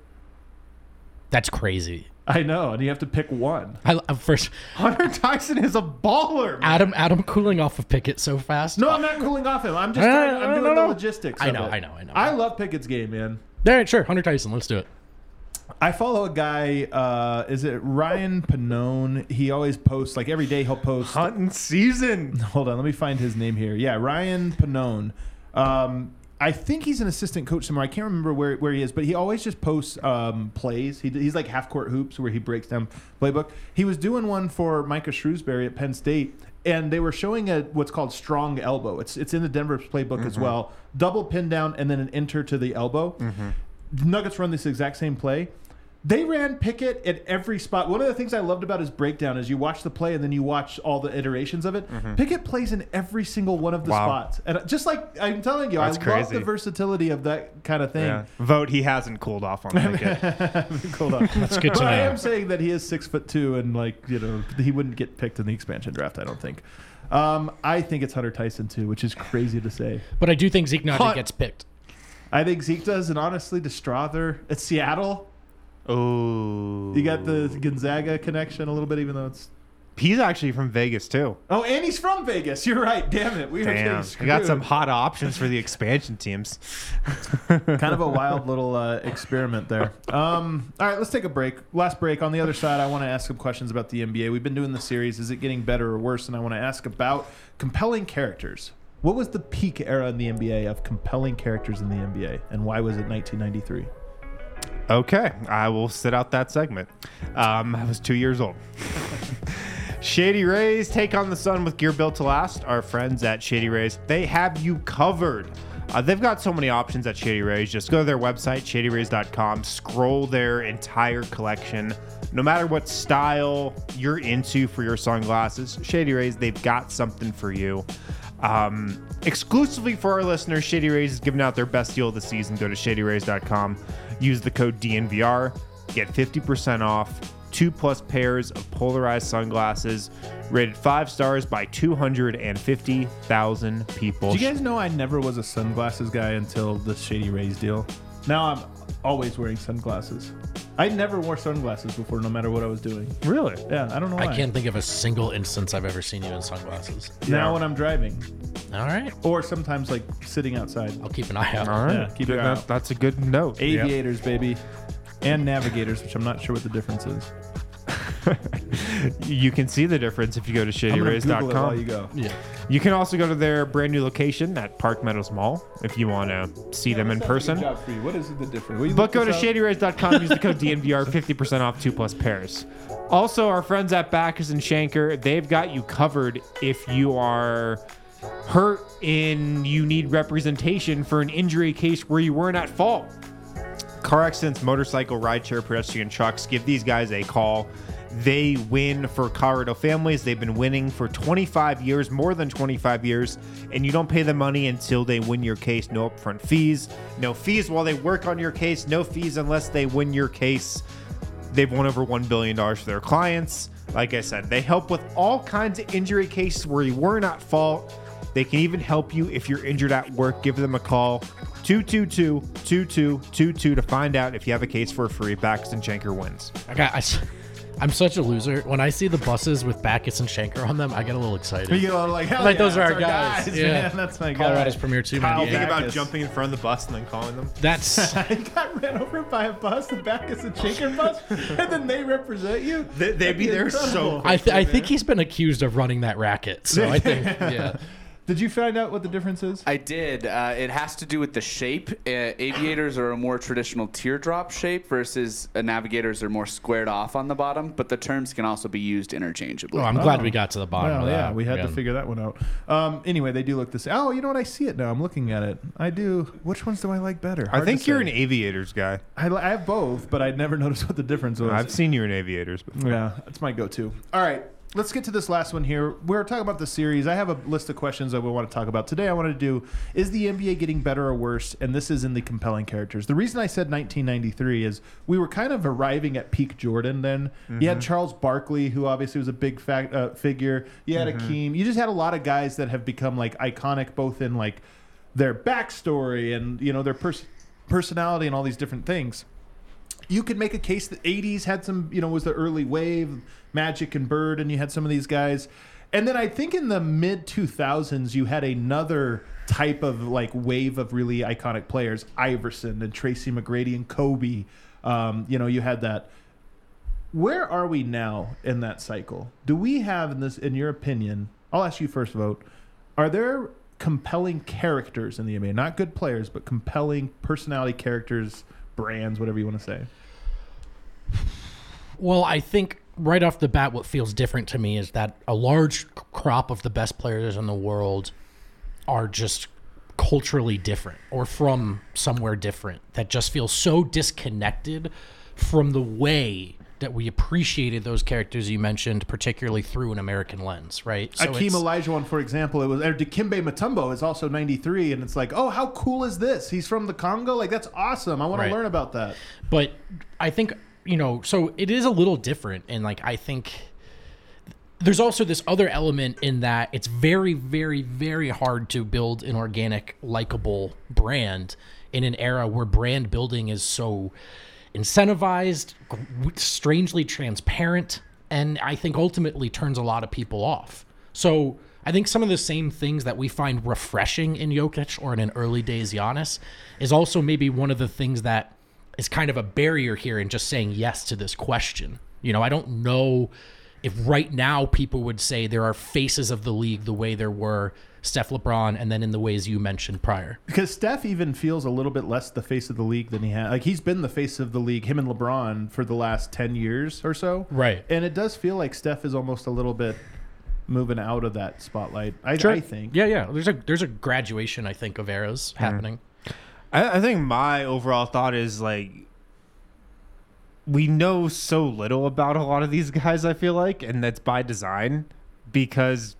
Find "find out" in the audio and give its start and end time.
223.82-224.34, 248.48-248.92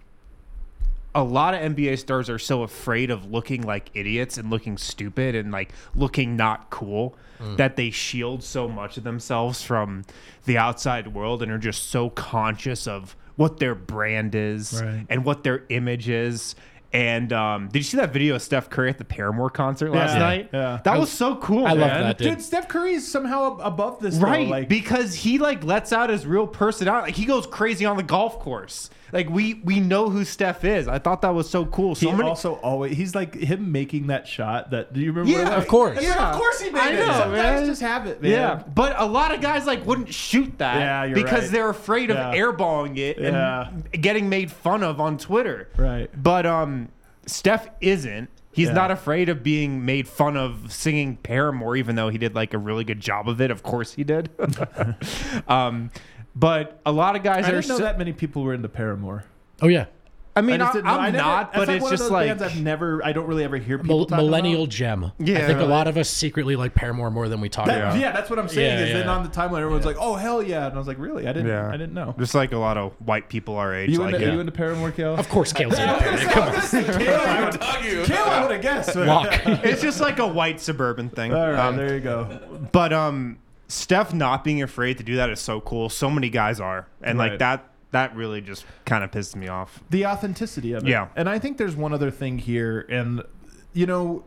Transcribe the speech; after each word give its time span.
a 1.14 1.22
lot 1.24 1.54
of 1.54 1.60
NBA 1.60 1.98
stars 1.98 2.30
are 2.30 2.38
so 2.38 2.62
afraid 2.62 3.10
of 3.10 3.30
looking 3.30 3.62
like 3.62 3.90
idiots 3.94 4.38
and 4.38 4.50
looking 4.50 4.78
stupid 4.78 5.34
and 5.34 5.50
like 5.50 5.72
looking 5.94 6.36
not 6.36 6.70
cool 6.70 7.16
hmm. 7.38 7.56
that 7.56 7.76
they 7.76 7.90
shield 7.90 8.44
so 8.44 8.68
much 8.68 8.96
of 8.96 9.04
themselves 9.04 9.62
from 9.62 10.04
the 10.44 10.56
outside 10.56 11.08
world 11.08 11.42
and 11.42 11.50
are 11.50 11.58
just 11.58 11.90
so 11.90 12.10
conscious 12.10 12.86
of 12.86 13.16
what 13.36 13.58
their 13.58 13.74
brand 13.74 14.34
is 14.34 14.80
Right. 14.82 15.06
and 15.08 15.24
what 15.24 15.42
their 15.44 15.64
image 15.68 16.08
is. 16.08 16.54
And 16.92 17.32
um, 17.32 17.68
did 17.68 17.78
you 17.78 17.82
see 17.84 17.96
that 17.98 18.12
video 18.12 18.34
of 18.34 18.42
Steph 18.42 18.68
Curry 18.68 18.90
at 18.90 18.98
the 18.98 19.04
Paramore 19.04 19.48
concert 19.50 19.92
last 19.92 20.14
Yeah. 20.14 20.18
night? 20.18 20.50
Yeah. 20.52 20.80
That 20.82 20.98
was 20.98 21.10
so 21.10 21.36
cool. 21.36 21.64
I 21.66 21.70
love 21.72 21.78
that, 21.90 22.18
dude. 22.18 22.30
Dude, 22.36 22.42
Steph 22.42 22.74
is 22.74 23.10
somehow 23.10 23.58
above 23.58 24.00
this, 24.00 24.18
though, 24.18 24.26
Right, 24.26 24.48
Like, 24.48 24.68
because 24.68 25.14
he 25.14 25.38
like 25.38 25.62
lets 25.62 25.92
out 25.92 26.10
his 26.10 26.26
real 26.26 26.46
personality. 26.48 27.06
Like 27.08 27.14
he 27.16 27.26
goes 27.26 27.46
crazy 27.46 27.84
on 27.84 27.96
the 27.96 28.02
golf 28.02 28.40
course. 28.40 28.90
Like 29.12 29.28
we 29.28 29.54
we 29.64 29.80
know 29.80 30.08
who 30.08 30.24
Steph 30.24 30.64
is. 30.64 30.86
I 30.86 31.00
thought 31.00 31.22
that 31.22 31.34
was 31.34 31.50
so 31.50 31.64
cool. 31.66 31.96
he 31.96 32.06
many, 32.12 32.22
also 32.28 32.54
always 32.54 32.96
he's 32.96 33.12
like 33.12 33.34
him 33.34 33.72
making 33.72 34.06
that 34.06 34.28
shot. 34.28 34.70
That 34.70 34.92
do 34.92 35.00
you 35.00 35.10
remember? 35.10 35.30
Yeah, 35.36 35.48
what 35.48 35.58
of 35.58 35.66
course. 35.66 36.00
Yeah, 36.00 36.30
of 36.30 36.36
course 36.36 36.60
he 36.60 36.70
made 36.70 36.80
I 36.80 36.90
it. 36.92 37.06
know, 37.06 37.12
Some 37.14 37.32
man. 37.32 37.66
just 37.66 37.82
have 37.82 38.06
it, 38.06 38.22
man. 38.22 38.30
yeah, 38.30 38.62
but 38.72 38.94
a 39.00 39.04
lot 39.06 39.34
of 39.34 39.40
guys 39.40 39.66
like 39.66 39.84
wouldn't 39.84 40.14
shoot 40.14 40.56
that 40.58 40.76
Yeah, 40.76 41.04
you're 41.06 41.14
because 41.16 41.42
right. 41.44 41.50
they're 41.50 41.70
afraid 41.70 42.10
of 42.10 42.18
Yeah. 42.18 42.34
airballing 42.40 42.98
it 42.98 43.18
and 43.18 43.90
getting 44.00 44.28
made 44.28 44.52
fun 44.52 44.84
of 44.84 45.00
on 45.00 45.18
Twitter. 45.18 45.68
Right. 45.76 46.08
But 46.16 46.46
um, 46.46 46.79
Steph 47.30 47.68
isn't. 47.80 48.28
He's 48.52 48.68
Yeah. 48.68 48.74
not 48.74 48.90
afraid 48.90 49.28
of 49.28 49.42
being 49.44 49.84
made 49.84 50.08
fun 50.08 50.36
of 50.36 50.72
singing 50.72 51.16
Paramore, 51.16 51.76
even 51.76 51.94
though 51.94 52.08
he 52.08 52.18
did 52.18 52.34
like 52.34 52.52
a 52.52 52.58
really 52.58 52.82
good 52.84 53.00
job 53.00 53.28
of 53.28 53.40
it. 53.40 53.50
Of 53.50 53.62
course 53.62 53.94
he 53.94 54.02
did. 54.04 54.28
um, 55.48 55.90
but 56.34 56.80
a 56.84 56.92
lot 56.92 57.16
of 57.16 57.22
guys 57.22 57.44
I 57.44 57.48
are 57.48 57.52
didn't 57.52 57.68
know 57.68 57.76
so- 57.78 57.82
that 57.84 57.98
many 57.98 58.12
people 58.12 58.42
were 58.42 58.54
into 58.54 58.68
Paramore. 58.68 59.24
Oh 59.62 59.68
yeah. 59.68 59.86
I 60.36 60.42
mean, 60.42 60.60
I 60.62 60.66
just 60.66 60.70
I 60.70 60.72
didn't 60.74 60.84
know. 60.86 60.92
am 60.92 61.02
never- 61.12 61.16
not, 61.18 61.52
but 61.52 61.66
like 61.68 61.76
it's 61.76 61.82
one 61.82 61.92
of 61.92 61.98
just 61.98 62.02
those 62.04 62.10
like 62.12 62.28
bands 62.28 62.42
I've 62.42 62.60
never. 62.62 63.04
I 63.04 63.12
don't 63.12 63.26
really 63.26 63.42
ever 63.42 63.56
hear 63.56 63.78
people 63.78 63.96
Mil- 63.98 64.06
talk 64.06 64.16
millennial 64.18 64.62
about. 64.62 64.70
gem. 64.72 65.04
I 65.04 65.10
Yeah. 65.18 65.46
think 65.46 65.58
a 65.58 65.64
lot 65.64 65.88
of 65.88 65.96
us 65.96 66.08
secretly 66.08 66.54
like 66.54 66.72
Paramore 66.74 67.10
more 67.10 67.28
than 67.28 67.40
we 67.40 67.48
talk 67.48 67.66
That- 67.66 67.78
about. 67.78 67.98
yeah. 67.98 68.12
that's 68.12 68.30
what 68.30 68.38
I'm 68.38 68.48
saying. 68.48 68.78
Yeah, 68.78 68.84
is 68.86 68.92
then 68.92 69.08
on 69.08 69.24
the 69.24 69.28
timeline, 69.28 69.60
everyone's 69.60 69.84
like, 69.84 69.96
"Oh 69.98 70.14
hell 70.14 70.40
yeah!" 70.42 70.66
And 70.66 70.74
I 70.74 70.78
was 70.78 70.86
like, 70.86 70.98
"Really? 71.00 71.26
I 71.26 71.32
didn't. 71.32 71.48
Yeah. 71.48 71.68
I 71.68 71.72
didn't 71.72 71.94
know." 71.94 72.14
just 72.18 72.34
like 72.34 72.52
a 72.52 72.58
lot 72.58 72.76
of 72.76 72.92
white 73.04 73.28
people 73.28 73.56
our 73.56 73.74
age. 73.74 73.90
You 73.90 73.98
like 73.98 74.14
into, 74.14 74.26
it. 74.26 74.30
are 74.30 74.34
you 74.34 74.40
into 74.40 74.52
Paramore, 74.52 74.92
Kale? 74.92 75.16
Of 75.16 75.28
course, 75.28 75.52
Kale's 75.52 75.76
in 75.78 75.80
it. 75.88 75.98
Come 76.30 76.42
on. 76.44 76.60
Kale, 76.98 77.20
I 77.20 77.44
would, 77.44 77.60
Kale, 78.06 78.24
I 78.24 78.42
would 78.42 78.52
have 78.52 78.62
guessed. 78.62 78.94
Lock. 78.96 79.28
it's 79.64 79.82
just 79.82 80.00
like 80.00 80.20
a 80.20 80.26
white 80.26 80.60
suburban 80.60 81.08
thing. 81.10 81.34
All 81.34 81.50
right, 81.50 81.58
Um, 81.58 81.76
there 81.76 81.92
you 81.94 82.00
go. 82.00 82.38
but 82.70 82.92
um, 82.92 83.38
Steph 83.66 84.14
not 84.14 84.44
being 84.44 84.62
afraid 84.62 84.98
to 84.98 85.04
do 85.04 85.16
that 85.16 85.28
is 85.30 85.40
so 85.40 85.60
cool. 85.60 85.88
So 85.88 86.08
many 86.08 86.30
guys 86.30 86.60
are, 86.60 86.86
and 87.02 87.18
Right. 87.18 87.30
like 87.30 87.38
that. 87.40 87.66
That 87.92 88.14
really 88.14 88.40
just 88.40 88.64
kind 88.84 89.02
of 89.02 89.10
pissed 89.10 89.34
me 89.34 89.48
off. 89.48 89.80
the 89.90 90.06
authenticity 90.06 90.72
of 90.72 90.84
it. 90.86 90.90
Yeah. 90.90 91.08
And 91.16 91.28
I 91.28 91.38
think 91.38 91.58
there's 91.58 91.76
one 91.76 91.92
other 91.92 92.10
thing 92.10 92.38
here, 92.38 92.86
and 92.88 93.22
you 93.72 93.86
know, 93.86 94.24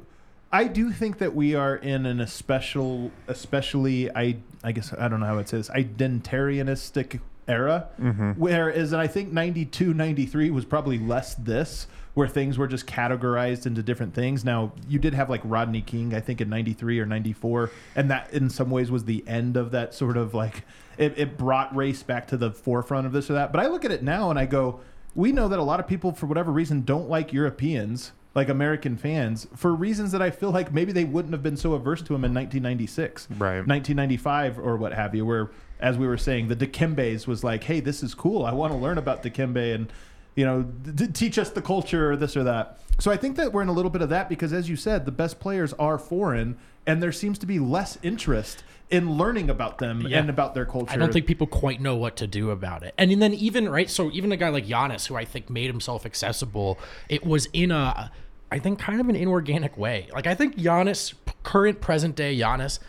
I 0.51 0.65
do 0.65 0.91
think 0.91 1.17
that 1.17 1.33
we 1.33 1.55
are 1.55 1.75
in 1.75 2.05
an 2.05 2.19
especial, 2.19 3.11
especially 3.27 4.11
I, 4.15 4.37
I 4.63 4.71
guess 4.71 4.93
I 4.93 5.07
don't 5.07 5.19
know 5.19 5.25
how 5.25 5.39
I'd 5.39 5.49
say 5.49 5.57
this, 5.57 5.69
identitarianistic 5.69 7.19
era. 7.47 7.87
Mm-hmm. 7.99 8.31
Whereas, 8.31 8.93
and 8.93 9.01
I 9.01 9.07
think 9.07 9.31
92, 9.31 9.93
93 9.93 10.49
was 10.51 10.65
probably 10.65 10.99
less 10.99 11.35
this, 11.35 11.87
where 12.13 12.27
things 12.27 12.57
were 12.57 12.67
just 12.67 12.85
categorized 12.85 13.65
into 13.65 13.81
different 13.81 14.13
things. 14.13 14.45
Now, 14.45 14.71
you 14.87 14.99
did 14.99 15.13
have 15.13 15.29
like 15.29 15.41
Rodney 15.43 15.81
King, 15.81 16.13
I 16.13 16.19
think 16.19 16.41
in 16.41 16.49
93 16.49 16.99
or 16.99 17.05
94, 17.05 17.71
and 17.95 18.11
that 18.11 18.31
in 18.31 18.49
some 18.49 18.69
ways 18.69 18.91
was 18.91 19.05
the 19.05 19.23
end 19.27 19.57
of 19.57 19.71
that 19.71 19.93
sort 19.95 20.15
of 20.15 20.33
like, 20.33 20.63
it, 20.97 21.17
it 21.17 21.37
brought 21.37 21.75
race 21.75 22.03
back 22.03 22.27
to 22.27 22.37
the 22.37 22.51
forefront 22.51 23.07
of 23.07 23.13
this 23.13 23.29
or 23.29 23.33
that. 23.33 23.51
But 23.51 23.61
I 23.61 23.67
look 23.67 23.83
at 23.83 23.91
it 23.91 24.03
now 24.03 24.29
and 24.29 24.37
I 24.37 24.45
go, 24.45 24.79
we 25.15 25.31
know 25.31 25.47
that 25.47 25.57
a 25.57 25.63
lot 25.63 25.79
of 25.79 25.87
people, 25.87 26.11
for 26.11 26.27
whatever 26.27 26.51
reason, 26.51 26.83
don't 26.83 27.09
like 27.09 27.33
Europeans, 27.33 28.11
like 28.35 28.49
American 28.49 28.95
fans, 28.97 29.47
for 29.55 29.73
reasons 29.73 30.11
that 30.11 30.21
I 30.21 30.29
feel 30.29 30.51
like 30.51 30.71
maybe 30.71 30.91
they 30.91 31.05
wouldn't 31.05 31.33
have 31.33 31.43
been 31.43 31.57
so 31.57 31.73
averse 31.73 32.01
to 32.03 32.15
him 32.15 32.23
in 32.25 32.33
1996, 32.33 33.27
Right. 33.31 33.65
1995, 33.65 34.59
or 34.59 34.75
what 34.77 34.93
have 34.93 35.13
you. 35.15 35.25
Where, 35.25 35.51
as 35.79 35.97
we 35.97 36.07
were 36.07 36.17
saying, 36.17 36.47
the 36.47 36.55
Dikembes 36.55 37.27
was 37.27 37.43
like, 37.43 37.63
"Hey, 37.63 37.79
this 37.79 38.01
is 38.01 38.15
cool. 38.15 38.43
I 38.45 38.53
want 38.53 38.71
to 38.73 38.77
learn 38.77 38.97
about 38.99 39.23
Dikembe 39.23 39.73
and." 39.75 39.91
You 40.35 40.45
know, 40.45 40.61
d- 40.63 41.07
teach 41.07 41.37
us 41.37 41.49
the 41.51 41.61
culture 41.61 42.11
or 42.11 42.15
this 42.17 42.35
or 42.35 42.43
that. 42.43 42.79
So 42.99 43.11
I 43.11 43.17
think 43.17 43.37
that 43.37 43.53
we're 43.53 43.61
in 43.61 43.67
a 43.69 43.73
little 43.73 43.91
bit 43.91 44.01
of 44.01 44.09
that 44.09 44.29
because, 44.29 44.53
as 44.53 44.69
you 44.69 44.75
said, 44.75 45.05
the 45.05 45.11
best 45.11 45.39
players 45.39 45.73
are 45.73 45.97
foreign, 45.97 46.57
and 46.87 47.01
there 47.01 47.11
seems 47.11 47.37
to 47.39 47.45
be 47.45 47.59
less 47.59 47.97
interest 48.03 48.63
in 48.89 49.17
learning 49.17 49.49
about 49.49 49.79
them 49.79 50.01
Yeah. 50.01 50.19
and 50.19 50.29
about 50.29 50.53
their 50.53 50.65
culture. 50.65 50.91
I 50.93 50.97
don't 50.97 51.11
think 51.11 51.25
people 51.25 51.47
quite 51.47 51.81
know 51.81 51.95
what 51.95 52.15
to 52.17 52.27
do 52.27 52.51
about 52.51 52.83
it. 52.83 52.93
And 52.97 53.19
then 53.21 53.33
even 53.33 53.67
right, 53.69 53.89
so 53.89 54.11
even 54.11 54.31
a 54.31 54.37
guy 54.37 54.49
like 54.49 54.67
Giannis, 54.67 55.07
who 55.07 55.15
I 55.15 55.25
think 55.25 55.49
made 55.49 55.67
himself 55.67 56.05
accessible, 56.05 56.77
it 57.09 57.25
was 57.25 57.47
in 57.53 57.71
a, 57.71 58.11
I 58.51 58.59
think, 58.59 58.77
kind 58.79 58.99
of 59.01 59.09
an 59.09 59.15
inorganic 59.15 59.77
way. 59.77 60.07
Like 60.13 60.27
I 60.27 60.35
think 60.35 60.57
Giannis, 60.57 61.13
current 61.43 61.81
present 61.81 62.15
day 62.15 62.37
Giannis, 62.37 62.79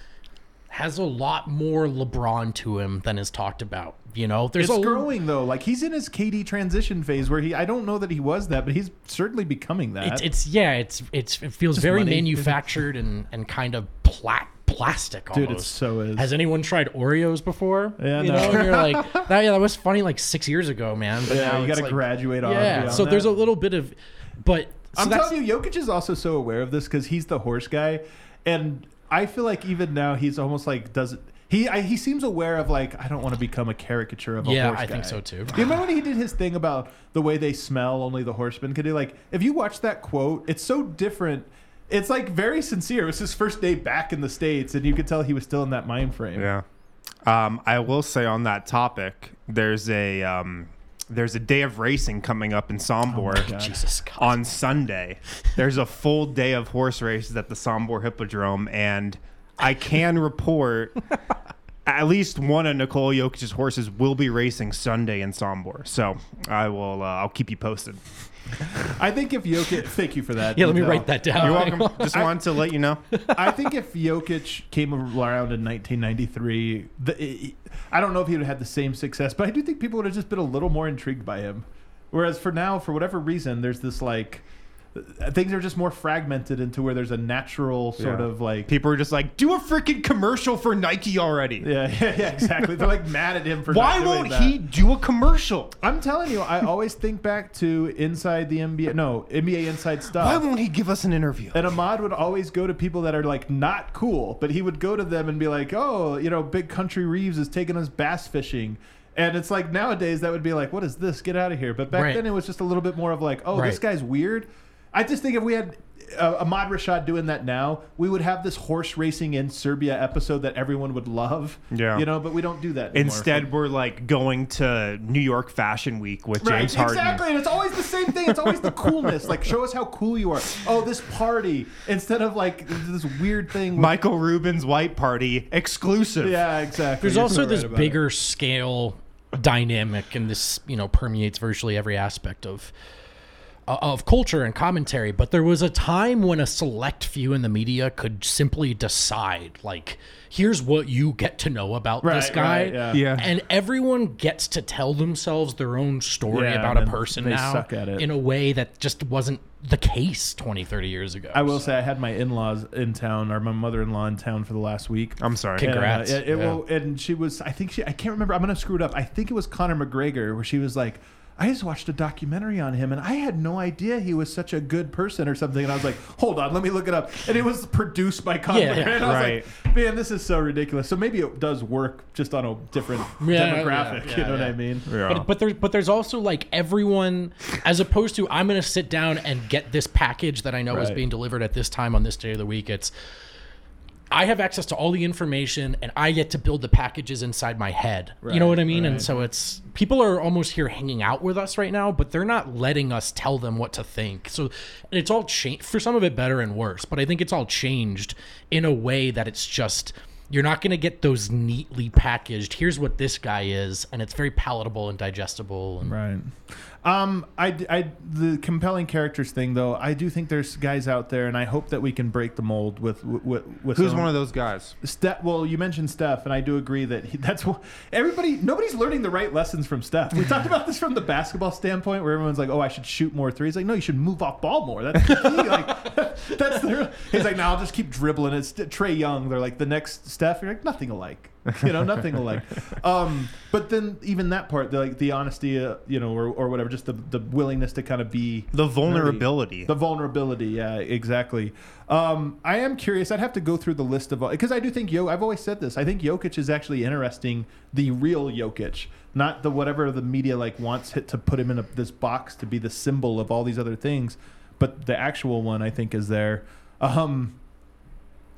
has 0.75 0.99
a 0.99 1.03
lot 1.05 1.49
more 1.49 1.87
LeBron 1.87 2.53
to 2.53 2.81
him 2.81 3.01
than 3.05 3.16
is 3.16 3.31
talked 3.31 3.62
about. 3.62 3.95
You 4.12 4.27
know, 4.27 4.49
there's 4.49 4.68
it's 4.68 4.79
a 4.79 4.83
growing 4.83 5.27
though. 5.27 5.45
Like 5.45 5.62
he's 5.62 5.85
in 5.85 5.93
his 5.93 6.09
KD 6.09 6.45
transition 6.45 7.05
phase 7.05 7.31
where 7.31 7.41
he 7.41 7.55
I 7.55 7.64
don't 7.64 7.85
know 7.87 7.99
that 7.99 8.11
he 8.11 8.18
was 8.18 8.49
that, 8.49 8.64
but 8.64 8.75
he's 8.75 8.91
certainly 9.07 9.45
becoming 9.45 9.93
that. 9.95 10.14
It's, 10.14 10.22
it's 10.22 10.47
yeah, 10.49 10.72
it's 10.72 11.01
it's 11.12 11.41
it 11.43 11.53
feels 11.53 11.77
Just 11.77 11.83
very 11.83 12.01
money. 12.01 12.16
manufactured 12.16 12.97
and 12.97 13.27
and 13.31 13.47
kind 13.47 13.77
of 13.77 13.87
pla- 14.03 14.49
plastic 14.66 15.31
almost. 15.31 15.49
Dude, 15.49 15.59
it 15.59 15.62
so 15.62 16.01
is. 16.01 16.18
Has 16.18 16.33
anyone 16.33 16.62
tried 16.62 16.89
Oreos 16.93 17.43
before? 17.45 17.95
Yeah, 18.01 18.22
you 18.22 18.33
no. 18.33 18.35
know, 18.35 18.51
and 18.51 18.64
you're 18.64 18.77
like 18.77 19.12
that. 19.29 19.45
Yeah, 19.45 19.53
that 19.53 19.61
was 19.61 19.77
funny 19.77 20.03
like 20.03 20.18
six 20.18 20.49
years 20.49 20.68
ago, 20.68 20.97
man. 20.97 21.22
But 21.29 21.37
yeah, 21.37 21.61
you 21.61 21.68
got 21.68 21.77
to 21.77 21.83
like- 21.85 21.93
graduate 21.93 22.43
on. 22.43 22.53
Yeah, 22.53 22.89
so 22.91 23.05
there's 23.05 23.27
a 23.27 23.31
little 23.31 23.57
bit 23.57 23.75
of, 23.75 23.95
but 24.45 24.66
so 24.97 25.03
I'm 25.03 25.11
telling 25.11 25.45
you, 25.45 25.57
Jokic 25.59 25.77
is 25.77 25.89
also 25.89 26.14
so 26.14 26.35
aware 26.37 26.62
of 26.62 26.70
this 26.72 26.85
because 26.85 27.07
he's 27.07 27.27
the 27.27 27.39
horse 27.41 27.68
guy, 27.68 28.01
and 28.45 28.87
I 29.11 29.26
feel 29.26 29.44
like 29.44 29.64
even 29.64 29.94
now 29.94 30.14
he's 30.14 30.38
almost 30.38 30.66
like 30.66 30.92
does 30.92 31.12
it. 31.14 31.20
He 31.48 31.68
I, 31.68 31.82
he 31.82 31.96
seems 31.96 32.24
aware 32.24 32.57
of 32.57 32.70
like 32.70 32.98
I 33.00 33.07
don't 33.09 33.22
want 33.22 33.34
to 33.34 33.40
become 33.40 33.68
a 33.68 33.74
caricature 33.74 34.36
of 34.36 34.48
a 34.48 34.52
Yeah, 34.52 34.68
horse 34.68 34.80
I 34.80 34.86
think 34.86 35.05
so, 35.05 35.20
too. 35.20 35.44
Do 35.44 35.57
you 35.57 35.62
remember 35.64 35.86
when 35.86 35.94
he 35.94 36.00
did 36.00 36.16
his 36.16 36.32
thing 36.32 36.55
about 36.57 36.90
the 37.12 37.22
way 37.22 37.36
they 37.36 37.52
smell? 37.52 38.02
Only 38.02 38.22
the 38.22 38.32
horsemen 38.32 38.74
could 38.74 38.84
do. 38.84 38.94
Like 38.94 39.14
if 39.30 39.42
you 39.42 39.52
watch 39.52 39.80
that 39.82 40.02
quote, 40.02 40.44
it's 40.48 40.62
so 40.62 40.82
different. 40.82 41.46
It's 41.90 42.09
like 42.11 42.30
very 42.30 42.62
sincere. 42.62 43.05
It 43.05 43.07
was 43.07 43.18
his 43.18 43.34
first 43.34 43.61
day 43.61 43.74
back 43.74 44.12
in 44.12 44.20
the 44.20 44.28
states, 44.28 44.74
and 44.74 44.84
you 44.86 44.94
could 44.94 45.07
tell 45.07 45.22
he 45.22 45.34
was 45.34 45.44
still 45.44 45.62
in 45.62 45.70
that 45.70 45.86
mind 45.86 46.14
frame. 46.14 46.40
Yeah. 46.40 46.62
Um, 47.26 47.61
I 47.66 47.78
will 47.78 48.02
say 48.02 48.24
on 48.24 48.42
that 48.44 48.66
topic, 48.66 49.32
there's 49.48 49.88
a 49.90 50.22
um, 50.22 50.68
there's 51.15 51.35
a 51.35 51.41
day 51.41 51.62
of 51.62 51.79
racing 51.79 52.21
coming 52.21 52.53
up 52.53 52.71
in 52.71 52.77
Sombor 52.77 53.35
Jesus 53.59 54.01
God. 54.01 54.19
on 54.19 54.45
Sunday. 54.45 55.19
There's 55.57 55.77
a 55.77 55.87
full 55.87 56.27
day 56.27 56.53
of 56.53 56.69
horse 56.69 57.01
races 57.01 57.37
at 57.37 57.49
the 57.49 57.55
Sombor 57.55 58.03
Hippodrome, 58.03 58.69
and 58.69 59.17
I 59.59 59.75
can 59.75 60.19
report 60.19 60.97
at 61.87 62.07
least 62.07 62.39
one 62.39 62.66
of 62.66 62.76
Nikola 62.76 63.14
Jokic's 63.14 63.53
horses 63.53 63.91
will 63.91 64.14
be 64.14 64.28
racing 64.30 64.72
Sunday 64.72 65.20
in 65.20 65.32
Sombor. 65.32 65.87
So 65.87 66.16
I 66.49 66.68
will 66.68 67.03
uh, 67.03 67.07
I'll 67.07 67.28
keep 67.28 67.51
you 67.51 67.57
posted. 67.57 67.97
I 69.01 69.11
think 69.11 69.32
if 69.32 69.45
Jokic, 69.45 69.87
thank 69.87 70.16
you 70.16 70.22
for 70.22 70.35
that. 70.35 70.59
yeah, 70.59 70.66
let 70.66 70.74
me 70.74 70.82
detail. 70.82 70.91
write 70.91 71.07
that 71.07 71.22
down. 71.22 71.47
You're 71.47 71.78
welcome. 71.78 71.97
Just 72.05 72.14
wanted 72.16 72.43
to 72.43 72.53
let 72.53 72.72
you 72.74 72.78
know. 72.78 72.99
I 73.30 73.51
think 73.51 73.72
if 73.74 73.95
Jokic 73.95 74.62
came 74.70 74.93
around 74.93 75.51
in 75.53 75.64
1993, 75.64 76.89
the, 77.03 77.14
he- 77.14 77.57
I 77.91 78.01
don't 78.01 78.12
know 78.12 78.20
if 78.20 78.28
he 78.28 78.35
would 78.35 78.41
have 78.43 78.49
had 78.49 78.59
the 78.59 78.64
same 78.66 78.95
success, 78.95 79.32
but 79.32 79.49
I 79.49 79.51
do 79.51 79.62
think 79.62 79.80
people 79.80 79.97
would 79.97 80.05
have 80.07 80.14
just 80.14 80.28
been 80.28 80.39
a 80.39 80.43
little 80.45 80.68
more 80.68 80.87
intrigued 80.87 81.24
by 81.24 81.41
him. 81.41 81.64
Whereas 82.11 82.39
for 82.39 82.53
now, 82.53 82.78
for 82.78 82.93
whatever 82.93 83.18
reason, 83.18 83.62
there's 83.62 83.80
this 83.80 84.03
like 84.03 84.43
things 85.32 85.53
are 85.53 85.61
just 85.61 85.76
more 85.76 85.90
fragmented 85.90 86.61
into 86.61 86.80
where 86.80 86.95
there's 86.95 87.11
a 87.11 87.16
natural 87.16 87.92
sort 87.92 88.20
Yeah. 88.20 88.26
of 88.26 88.40
like 88.40 88.68
People 88.68 88.92
are 88.92 88.97
just 88.97 89.11
like, 89.11 89.36
do 89.36 89.55
a 89.55 89.59
freaking 89.59 90.05
commercial 90.05 90.57
for 90.57 90.74
Nike 90.74 91.18
already. 91.18 91.57
yeah, 91.66 91.88
yeah, 92.01 92.14
yeah, 92.16 92.28
exactly. 92.30 92.76
They're 92.76 92.86
like 92.86 93.07
mad 93.09 93.36
at 93.36 93.45
him 93.45 93.64
for 93.64 93.72
Why 93.72 93.99
not 93.99 94.05
doing 94.05 94.16
won't 94.18 94.30
that. 94.30 94.42
he 94.42 94.59
do 94.59 94.92
a 94.92 94.99
commercial? 94.99 95.72
I'm 95.82 96.01
telling 96.01 96.30
you, 96.30 96.40
I 96.42 96.61
always 96.61 96.95
think 96.95 97.22
back 97.22 97.53
to 97.55 97.92
inside 97.97 98.49
the 98.49 98.59
NBA, 98.59 98.95
no 98.95 99.26
NBA 99.30 99.66
inside 99.66 100.03
stuff. 100.05 100.26
Why 100.26 100.36
won't 100.36 100.61
he 100.61 100.68
give 100.68 100.88
us 100.88 101.03
an 101.05 101.12
interview? 101.12 101.51
And 101.55 101.66
Ahmad 101.66 102.01
would 102.01 102.12
always 102.12 102.51
go 102.51 102.66
to 102.66 102.74
people 102.74 103.03
that 103.03 103.14
are 103.16 103.24
like 103.24 103.51
not 103.51 103.92
cool, 103.95 104.38
but 104.40 104.51
he 104.53 104.62
would 104.62 104.78
go 104.78 104.95
to 104.95 105.03
them 105.05 105.28
and 105.28 105.38
be 105.40 105.49
like, 105.49 105.72
"Oh, 105.74 106.18
you 106.18 106.30
know, 106.30 106.42
Big 106.42 106.68
Country 106.68 107.05
Reeves 107.05 107.36
is 107.38 107.49
taking 107.49 107.76
us 107.76 107.88
bass 107.88 108.28
fishing." 108.28 108.76
And 109.16 109.36
it's 109.36 109.51
like 109.51 109.70
nowadays 109.72 110.20
that 110.22 110.30
would 110.32 110.42
be 110.42 110.53
like, 110.53 110.72
"What 110.72 110.82
is 110.84 110.97
this? 110.97 111.20
Get 111.22 111.36
out 111.36 111.53
of 111.53 111.59
here!" 111.59 111.72
But 111.74 111.90
back 111.90 112.03
Right. 112.03 112.14
then 112.14 112.26
it 112.26 112.30
was 112.30 112.47
just 112.47 112.61
a 112.61 112.64
little 112.64 112.80
bit 112.80 112.97
more 112.97 113.12
of 113.12 113.22
like, 113.22 113.42
"Oh, 113.45 113.61
this 113.61 113.78
guy's 113.78 114.03
weird." 114.03 114.47
I 114.95 115.03
just 115.05 115.22
think 115.22 115.36
if 115.36 115.42
we 115.42 115.55
had 115.55 115.76
uh, 116.18 116.36
Ahmad 116.40 116.70
Rashad 116.70 117.07
doing 117.07 117.26
that 117.26 117.45
now, 117.45 117.80
we 117.97 118.09
would 118.09 118.20
have 118.20 118.45
this 118.45 118.55
horse 118.55 118.97
racing 118.97 119.34
in 119.34 119.51
Serbia 119.51 120.01
episode 120.01 120.42
that 120.42 120.55
everyone 120.55 120.95
would 120.95 121.09
love. 121.09 121.59
Yeah. 121.72 121.99
you 121.99 122.05
know, 122.05 122.20
but 122.20 122.32
we 122.32 122.40
don't 122.42 122.61
do 122.62 122.74
that 122.74 122.90
anymore. 122.90 123.01
Instead, 123.01 123.51
we're 123.51 123.66
like 123.66 124.07
going 124.07 124.47
to 124.49 124.99
New 125.03 125.18
York 125.20 125.51
Fashion 125.51 125.99
Week 125.99 126.28
with 126.28 126.45
Right, 126.45 126.61
James 126.61 126.74
Harden. 126.74 126.99
exactly. 126.99 127.28
And 127.30 127.38
it's 127.38 127.49
always 127.49 127.72
the 127.72 127.82
same 127.82 128.07
thing. 128.07 128.28
It's 128.30 128.38
always 128.38 128.61
the 128.61 128.70
coolness. 128.84 129.26
Like, 129.26 129.42
show 129.42 129.64
us 129.64 129.72
how 129.72 129.86
cool 129.86 130.16
you 130.16 130.30
are. 130.30 130.40
Oh, 130.68 130.82
this 130.82 131.01
party. 131.12 131.66
Instead 131.88 132.22
of 132.22 132.36
like 132.36 132.68
this 132.68 133.05
weird 133.20 133.51
thing. 133.51 133.72
with- 133.72 133.80
Michael 133.80 134.18
Rubin's 134.18 134.64
White 134.64 134.95
Party 134.97 135.49
exclusive. 135.51 136.28
Yeah, 136.30 136.59
exactly. 136.61 137.01
There's 137.09 137.14
You're 137.16 137.22
also 137.22 137.42
so 137.42 137.47
this 137.47 137.61
right 137.62 137.66
about 137.66 137.76
bigger 137.78 138.11
scale 138.11 138.97
dynamic, 139.40 140.14
and 140.14 140.30
this 140.30 140.61
you 140.66 140.76
know 140.76 140.86
permeates 140.86 141.38
virtually 141.38 141.76
every 141.76 141.97
aspect 141.97 142.47
of 142.47 142.72
of 143.67 144.05
culture 144.05 144.43
and 144.45 144.55
commentary. 144.55 145.12
But 145.12 145.31
there 145.31 145.43
was 145.43 145.62
a 145.62 145.71
time 145.71 146.23
when 146.23 146.41
a 146.41 146.47
select 146.47 147.05
few 147.05 147.33
in 147.33 147.43
the 147.43 147.49
media 147.49 147.91
could 147.91 148.23
simply 148.25 148.75
decide, 148.75 149.59
like, 149.62 149.99
here's 150.29 150.61
what 150.61 150.89
you 150.89 151.12
get 151.12 151.39
to 151.39 151.51
know 151.51 151.75
about 151.75 152.05
this 152.05 152.29
guy, 152.31 152.65
right, 152.65 152.75
yeah. 152.75 152.93
Yeah. 152.93 153.17
and 153.21 153.41
everyone 153.49 154.15
gets 154.17 154.49
to 154.49 154.62
tell 154.62 154.93
themselves 154.93 155.55
their 155.55 155.77
own 155.77 156.01
story 156.01 156.49
Yeah, 156.49 156.59
about 156.59 156.77
a 156.77 156.87
person 156.87 157.25
they 157.25 157.31
now 157.31 157.53
suck 157.53 157.73
at 157.73 157.89
it. 157.89 158.03
in 158.03 158.11
a 158.11 158.19
way 158.19 158.53
that 158.53 158.79
just 158.81 159.03
wasn't 159.05 159.41
the 159.62 159.77
case 159.79 160.35
20, 160.35 160.65
30 160.65 160.89
years 160.89 161.15
ago. 161.15 161.31
I 161.35 161.43
will 161.43 161.59
say 161.61 161.75
I 161.75 161.81
had 161.81 161.99
my 161.99 162.11
in-laws 162.11 162.67
in 162.73 162.93
town, 162.93 163.33
or 163.33 163.41
my 163.41 163.53
mother-in-law 163.53 164.07
in 164.09 164.17
town 164.17 164.45
for 164.45 164.53
the 164.53 164.59
last 164.59 164.91
week. 164.91 165.15
I'm 165.23 165.37
sorry. 165.37 165.59
Congrats. 165.59 166.11
And, 166.11 166.19
uh, 166.19 166.23
it- 166.23 166.29
it 166.29 166.39
Yeah. 166.39 166.53
will- 166.53 166.67
and 166.69 167.01
she 167.01 167.15
was, 167.15 167.41
I 167.41 167.51
think 167.51 167.71
she, 167.71 167.83
I 167.83 167.93
can't 167.93 168.12
remember. 168.12 168.35
I'm 168.35 168.41
gonna 168.41 168.57
screw 168.57 168.77
it 168.77 168.83
up. 168.83 168.93
I 168.95 169.03
think 169.05 169.31
it 169.31 169.35
was 169.35 169.47
Conor 169.47 169.77
McGregor, 169.87 170.35
where 170.35 170.45
she 170.45 170.59
was 170.59 170.77
like, 170.77 171.01
"I 171.39 171.49
just 171.49 171.64
watched 171.64 171.89
a 171.89 171.93
documentary 171.93 172.61
on 172.61 172.74
him, 172.74 172.93
and 172.93 173.01
I 173.01 173.14
had 173.14 173.39
no 173.41 173.59
idea 173.59 174.01
he 174.01 174.14
was 174.14 174.32
such 174.32 174.53
a 174.53 174.61
good 174.61 174.93
person 174.93 175.28
or 175.28 175.35
something." 175.35 175.62
And 175.64 175.72
I 175.72 175.74
was 175.76 175.85
like, 175.85 175.97
"Hold 176.18 176.39
on, 176.39 176.53
let 176.55 176.62
me 176.62 176.70
look 176.70 176.89
it 176.89 176.95
up." 176.95 177.11
And 177.28 177.37
it 177.37 177.45
was 177.45 177.66
produced 177.66 178.24
by 178.24 178.39
Conor. 178.39 178.61
Yeah, 178.61 178.76
yeah. 178.76 178.89
And 178.95 179.05
I 179.05 179.09
was 179.09 179.14
Right. 179.16 179.47
like, 179.66 179.76
"Man, 179.76 179.95
this 179.97 180.11
is 180.11 180.24
so 180.24 180.39
ridiculous." 180.39 180.89
So 180.89 180.97
maybe 180.97 181.18
it 181.20 181.41
does 181.41 181.62
work 181.64 182.05
just 182.14 182.35
on 182.35 182.45
a 182.45 182.55
different 182.72 183.03
Yeah, 183.26 183.55
demographic. 183.62 184.07
yeah, 184.11 184.16
you 184.18 184.24
know 184.24 184.30
what. 184.32 184.43
I 184.43 184.53
mean? 184.53 184.80
Yeah. 184.91 185.09
But 185.14 185.26
but 185.26 185.39
there's 185.39 185.55
but 185.55 185.72
there's 185.72 185.89
also 185.89 186.18
like 186.20 186.47
everyone, 186.53 187.32
as 187.64 187.80
opposed 187.80 188.16
to 188.16 188.28
I'm 188.30 188.47
gonna 188.47 188.62
sit 188.62 188.89
down 188.91 189.18
and 189.18 189.49
get 189.49 189.72
this 189.72 189.87
package 189.87 190.43
that 190.43 190.55
I 190.55 190.62
know 190.62 190.76
is 190.78 190.91
being 190.91 191.09
delivered 191.09 191.43
at 191.43 191.53
this 191.53 191.68
time 191.68 191.95
on 191.95 192.03
this 192.03 192.16
day 192.16 192.32
of 192.32 192.39
the 192.39 192.47
week. 192.47 192.70
It's 192.70 192.93
I 194.15 194.27
have 194.27 194.39
access 194.39 194.65
to 194.67 194.77
all 194.77 194.93
the 194.93 195.05
information 195.05 195.77
and 195.83 195.91
I 195.97 196.12
get 196.12 196.31
to 196.31 196.39
build 196.39 196.62
the 196.62 196.69
packages 196.69 197.23
inside 197.23 197.59
my 197.59 197.73
head. 197.73 198.12
you 198.35 198.41
know 198.41 198.47
what 198.47 198.61
I 198.61 198.65
mean? 198.65 198.85
And 198.85 199.03
so 199.03 199.21
it's 199.21 199.61
people 199.75 200.01
are 200.03 200.21
almost 200.21 200.53
here 200.53 200.69
hanging 200.69 201.03
out 201.03 201.21
with 201.23 201.37
us 201.37 201.59
right 201.59 201.73
now, 201.73 201.91
but 201.91 202.12
they're 202.12 202.25
not 202.25 202.55
letting 202.55 202.93
us 202.93 203.12
tell 203.12 203.39
them 203.39 203.59
what 203.59 203.73
to 203.73 203.83
think. 203.83 204.29
So 204.29 204.51
it's 204.93 205.11
all 205.11 205.25
changed 205.25 205.65
for 205.65 205.81
some 205.81 205.97
of 205.97 206.05
it 206.05 206.15
better 206.15 206.41
and 206.41 206.55
worse, 206.55 206.85
but 206.85 207.01
I 207.01 207.05
think 207.05 207.21
it's 207.21 207.33
all 207.33 207.45
changed 207.45 208.15
in 208.53 208.65
a 208.65 208.73
way 208.73 209.11
that 209.11 209.27
it's 209.27 209.47
just 209.47 209.93
you're 210.31 210.43
not 210.43 210.61
going 210.61 210.71
to 210.71 210.77
get 210.77 211.03
those 211.03 211.31
neatly 211.31 211.91
packaged. 211.91 212.55
Here's 212.55 212.79
what 212.79 212.99
this 212.99 213.19
guy 213.19 213.43
is, 213.43 213.87
and 213.93 214.01
it's 214.01 214.15
very 214.15 214.31
palatable 214.31 214.89
and 214.89 214.99
digestible. 214.99 215.81
And 215.81 215.91
Right. 215.91 216.19
Um, 216.84 217.24
I, 217.38 217.57
I, 217.70 217.90
the 218.11 218.36
compelling 218.36 218.84
characters 218.84 219.32
thing, 219.32 219.55
though, 219.55 219.74
I 219.74 219.94
do 219.94 220.11
think 220.11 220.28
there's 220.28 220.57
guys 220.57 220.86
out 220.86 221.09
there, 221.09 221.28
and 221.28 221.36
I 221.36 221.44
hope 221.44 221.70
that 221.70 221.80
we 221.80 221.92
can 221.92 222.11
break 222.11 222.36
the 222.36 222.42
mold 222.42 222.78
with 222.78 223.02
with, 223.05 223.44
with 223.64 223.78
Who's 223.78 223.94
one 223.94 224.07
of 224.07 224.12
those 224.12 224.32
guys? 224.32 224.74
Steph, 224.84 225.24
well, 225.24 225.46
you 225.46 225.57
mentioned 225.57 225.88
Steph, 225.88 226.24
and 226.24 226.34
I 226.34 226.42
do 226.42 226.59
agree 226.59 226.84
that 226.84 227.07
he, 227.07 227.16
that's 227.18 227.46
what 227.46 227.62
everybody. 227.90 228.36
Nobody's 228.36 228.74
learning 228.74 229.00
the 229.00 229.09
right 229.09 229.32
lessons 229.32 229.66
from 229.66 229.82
Steph. 229.82 230.12
We 230.12 230.26
talked 230.26 230.44
about 230.46 230.66
this 230.66 230.78
from 230.78 230.92
the 230.92 231.00
basketball 231.00 231.52
standpoint, 231.52 232.05
where 232.05 232.12
everyone's 232.12 232.38
like, 232.38 232.50
"Oh, 232.50 232.61
I 232.61 232.68
should 232.68 232.84
shoot 232.84 233.14
more 233.14 233.30
threes. 233.30 233.57
Like, 233.57 233.64
no, 233.64 233.72
you 233.72 233.80
should 233.80 233.96
move 233.96 234.22
off 234.22 234.42
ball 234.42 234.66
more. 234.66 234.82
That's 234.82 235.09
the 235.09 235.14
key. 235.14 235.48
like, 235.48 235.94
that's 236.38 236.61
the. 236.61 236.92
He's 237.12 237.24
like, 237.24 237.38
"No, 237.38 237.44
I'll 237.44 237.59
just 237.59 237.72
keep 237.72 237.88
dribbling." 237.88 238.34
It's 238.34 238.52
Trae 238.52 238.96
Young. 238.96 239.30
They're 239.30 239.38
like 239.38 239.57
the 239.57 239.64
next 239.64 240.11
step 240.11 240.24
Steph, 240.24 240.42
you're 240.42 240.52
like 240.52 240.64
nothing 240.64 240.90
alike. 240.90 241.30
You 241.62 241.72
know, 241.72 241.84
nothing 241.84 242.14
alike. 242.14 242.42
Um, 242.84 243.28
but 243.51 243.70
then 243.70 243.97
even 244.03 244.30
that 244.30 244.49
part, 244.49 244.70
the, 244.70 244.78
like 244.78 244.99
the 244.99 245.12
honesty, 245.12 245.59
uh, 245.64 245.76
you 245.86 246.01
know, 246.01 246.12
or, 246.16 246.26
or 246.28 246.49
whatever, 246.49 246.68
just 246.68 246.84
the, 246.86 246.92
the 246.92 247.18
willingness 247.18 247.72
to 247.74 247.82
kind 247.82 248.01
of 248.03 248.11
be 248.11 248.45
The 248.53 248.66
vulnerability. 248.66 249.64
the 249.64 249.74
vulnerability, 249.74 250.47
yeah, 250.49 250.76
exactly. 250.76 251.53
Um, 251.88 252.38
I 252.45 252.59
am 252.59 252.76
curious. 252.76 253.11
I'd 253.11 253.20
have 253.20 253.32
to 253.34 253.40
go 253.40 253.57
through 253.57 253.74
the 253.74 253.84
list 253.84 254.12
of 254.12 254.22
all 254.22 254.30
because 254.30 254.53
I 254.53 254.59
do 254.61 254.70
think 254.70 254.90
Yo. 254.92 255.09
I've 255.09 255.22
always 255.22 255.40
said 255.40 255.61
this. 255.61 255.76
I 255.78 255.84
think 255.84 256.03
Jokic 256.03 256.36
is 256.38 256.49
actually 256.51 256.84
interesting. 256.84 257.47
The 257.72 257.90
real 257.90 258.30
Jokic, 258.30 258.86
not 259.14 259.42
the 259.42 259.51
whatever 259.51 259.90
the 259.90 260.03
media 260.03 260.36
like 260.36 260.59
wants 260.59 260.97
it 260.97 261.09
to 261.09 261.18
put 261.18 261.38
him 261.40 261.51
in 261.51 261.59
a, 261.59 261.62
this 261.62 261.90
box 261.90 262.34
to 262.36 262.47
be 262.47 262.59
the 262.59 262.70
symbol 262.70 263.18
of 263.20 263.30
all 263.30 263.45
these 263.45 263.59
other 263.59 263.76
things, 263.76 264.16
but 264.59 264.86
the 264.86 264.99
actual 264.99 265.42
one 265.42 265.62
I 265.62 265.70
think 265.70 265.95
is 265.95 266.09
there. 266.09 266.45
Um, 266.80 267.34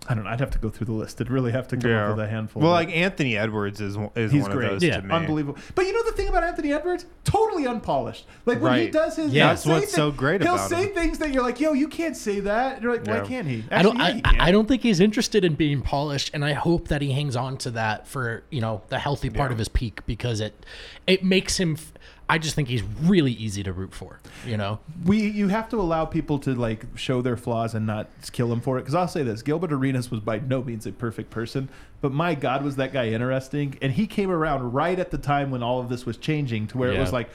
I 0.09 0.15
don't 0.15 0.25
know. 0.25 0.31
I'd 0.31 0.41
have 0.41 0.51
to 0.53 0.59
go 0.59 0.71
through 0.71 0.87
the 0.87 0.93
list. 0.93 1.21
I'd 1.21 1.31
really 1.31 1.53
have 1.53 1.67
to 1.69 1.77
come 1.77 1.91
up 1.93 2.17
with 2.17 2.25
a 2.25 2.29
handful. 2.29 2.63
Well, 2.63 2.71
like 2.73 2.91
Anthony 2.91 3.37
Edwards 3.37 3.81
is 3.81 3.97
is 4.15 4.31
He's 4.33 4.43
one 4.43 4.53
great. 4.53 4.67
of 4.67 4.71
those 4.75 4.83
Yeah, 4.85 5.01
to 5.01 5.07
me. 5.07 5.13
Unbelievable. 5.15 5.59
But 5.75 5.87
you 5.87 5.93
know 5.93 6.03
the 6.05 6.13
thing 6.13 6.29
about 6.29 6.45
Anthony 6.45 6.73
Edwards? 6.73 7.07
Totally 7.25 7.67
unpolished. 7.67 8.27
Like 8.45 8.61
when 8.61 8.79
he 8.79 8.89
does 8.89 9.17
his, 9.17 9.33
Yeah. 9.33 9.47
he'll 9.47 9.49
That's 9.55 9.67
what's 9.67 9.87
thi- 9.87 9.91
so 9.93 10.11
great 10.13 10.43
He'll 10.43 10.59
say 10.59 10.87
him. 10.89 10.95
things 10.95 11.19
that 11.19 11.33
you're 11.33 11.43
like, 11.43 11.59
"Yo, 11.61 11.73
you 11.73 11.89
can't 11.89 12.17
say 12.17 12.41
that." 12.41 12.75
And 12.75 12.83
you're 12.83 12.93
like, 12.93 13.07
"Why 13.07 13.21
can't 13.21 13.47
he?" 13.49 13.65
I 13.71 13.83
don't. 13.83 13.97
Yeah, 13.97 14.05
I, 14.05 14.13
he 14.13 14.21
can. 14.23 14.41
I 14.41 14.51
don't 14.53 14.69
think 14.69 14.83
he's 14.83 15.01
interested 15.01 15.45
in 15.45 15.55
being 15.55 15.83
polished, 15.83 16.31
and 16.33 16.45
I 16.45 16.53
hope 16.53 16.89
that 16.89 17.03
he 17.03 17.13
hangs 17.13 17.35
on 17.37 17.57
to 17.59 17.71
that 17.73 18.07
for 18.07 18.45
you 18.51 18.61
know 18.61 18.83
the 18.89 18.99
healthy 18.99 19.31
part 19.31 19.51
of 19.53 19.59
his 19.59 19.69
peak 19.69 20.01
because 20.07 20.41
it 20.41 20.65
it 21.07 21.25
makes 21.25 21.59
him. 21.59 21.73
f- 21.75 21.93
I 22.29 22.39
just 22.39 22.55
think 22.57 22.69
he's 22.69 22.83
really 23.03 23.33
easy 23.33 23.63
to 23.63 23.73
root 23.73 23.95
for. 23.95 24.19
You 24.45 24.57
know, 24.57 24.81
We 25.05 25.29
you 25.31 25.49
have 25.49 25.69
to 25.71 25.77
allow 25.81 26.05
people 26.05 26.39
to 26.41 26.55
like 26.55 26.85
show 26.97 27.23
their 27.23 27.37
flaws 27.37 27.75
and 27.75 27.87
not 27.87 28.09
kill 28.33 28.49
them 28.49 28.61
for 28.61 28.79
it. 28.79 28.83
Because 28.83 28.95
I'll 28.95 29.09
say 29.09 29.23
this: 29.23 29.43
Gilbert 29.43 29.73
Arenas 29.73 30.11
was 30.11 30.21
by 30.21 30.41
no 30.41 30.63
means 30.63 30.87
a 30.87 30.93
perfect 30.93 31.31
person, 31.31 31.69
but 32.01 32.13
my 32.13 32.35
God, 32.35 32.65
was 32.65 32.77
that 32.77 32.93
guy 32.93 33.09
interesting? 33.09 33.79
And 33.81 33.93
he 33.93 34.07
came 34.07 34.31
around 34.31 34.73
right 34.73 34.99
at 34.99 35.11
the 35.11 35.19
time 35.19 35.51
when 35.51 35.63
all 35.63 35.81
of 35.81 35.89
this 35.89 36.05
was 36.05 36.17
changing, 36.17 36.67
to 36.69 36.79
where 36.79 36.93
it 36.93 36.99
was 36.99 37.13
like. 37.13 37.31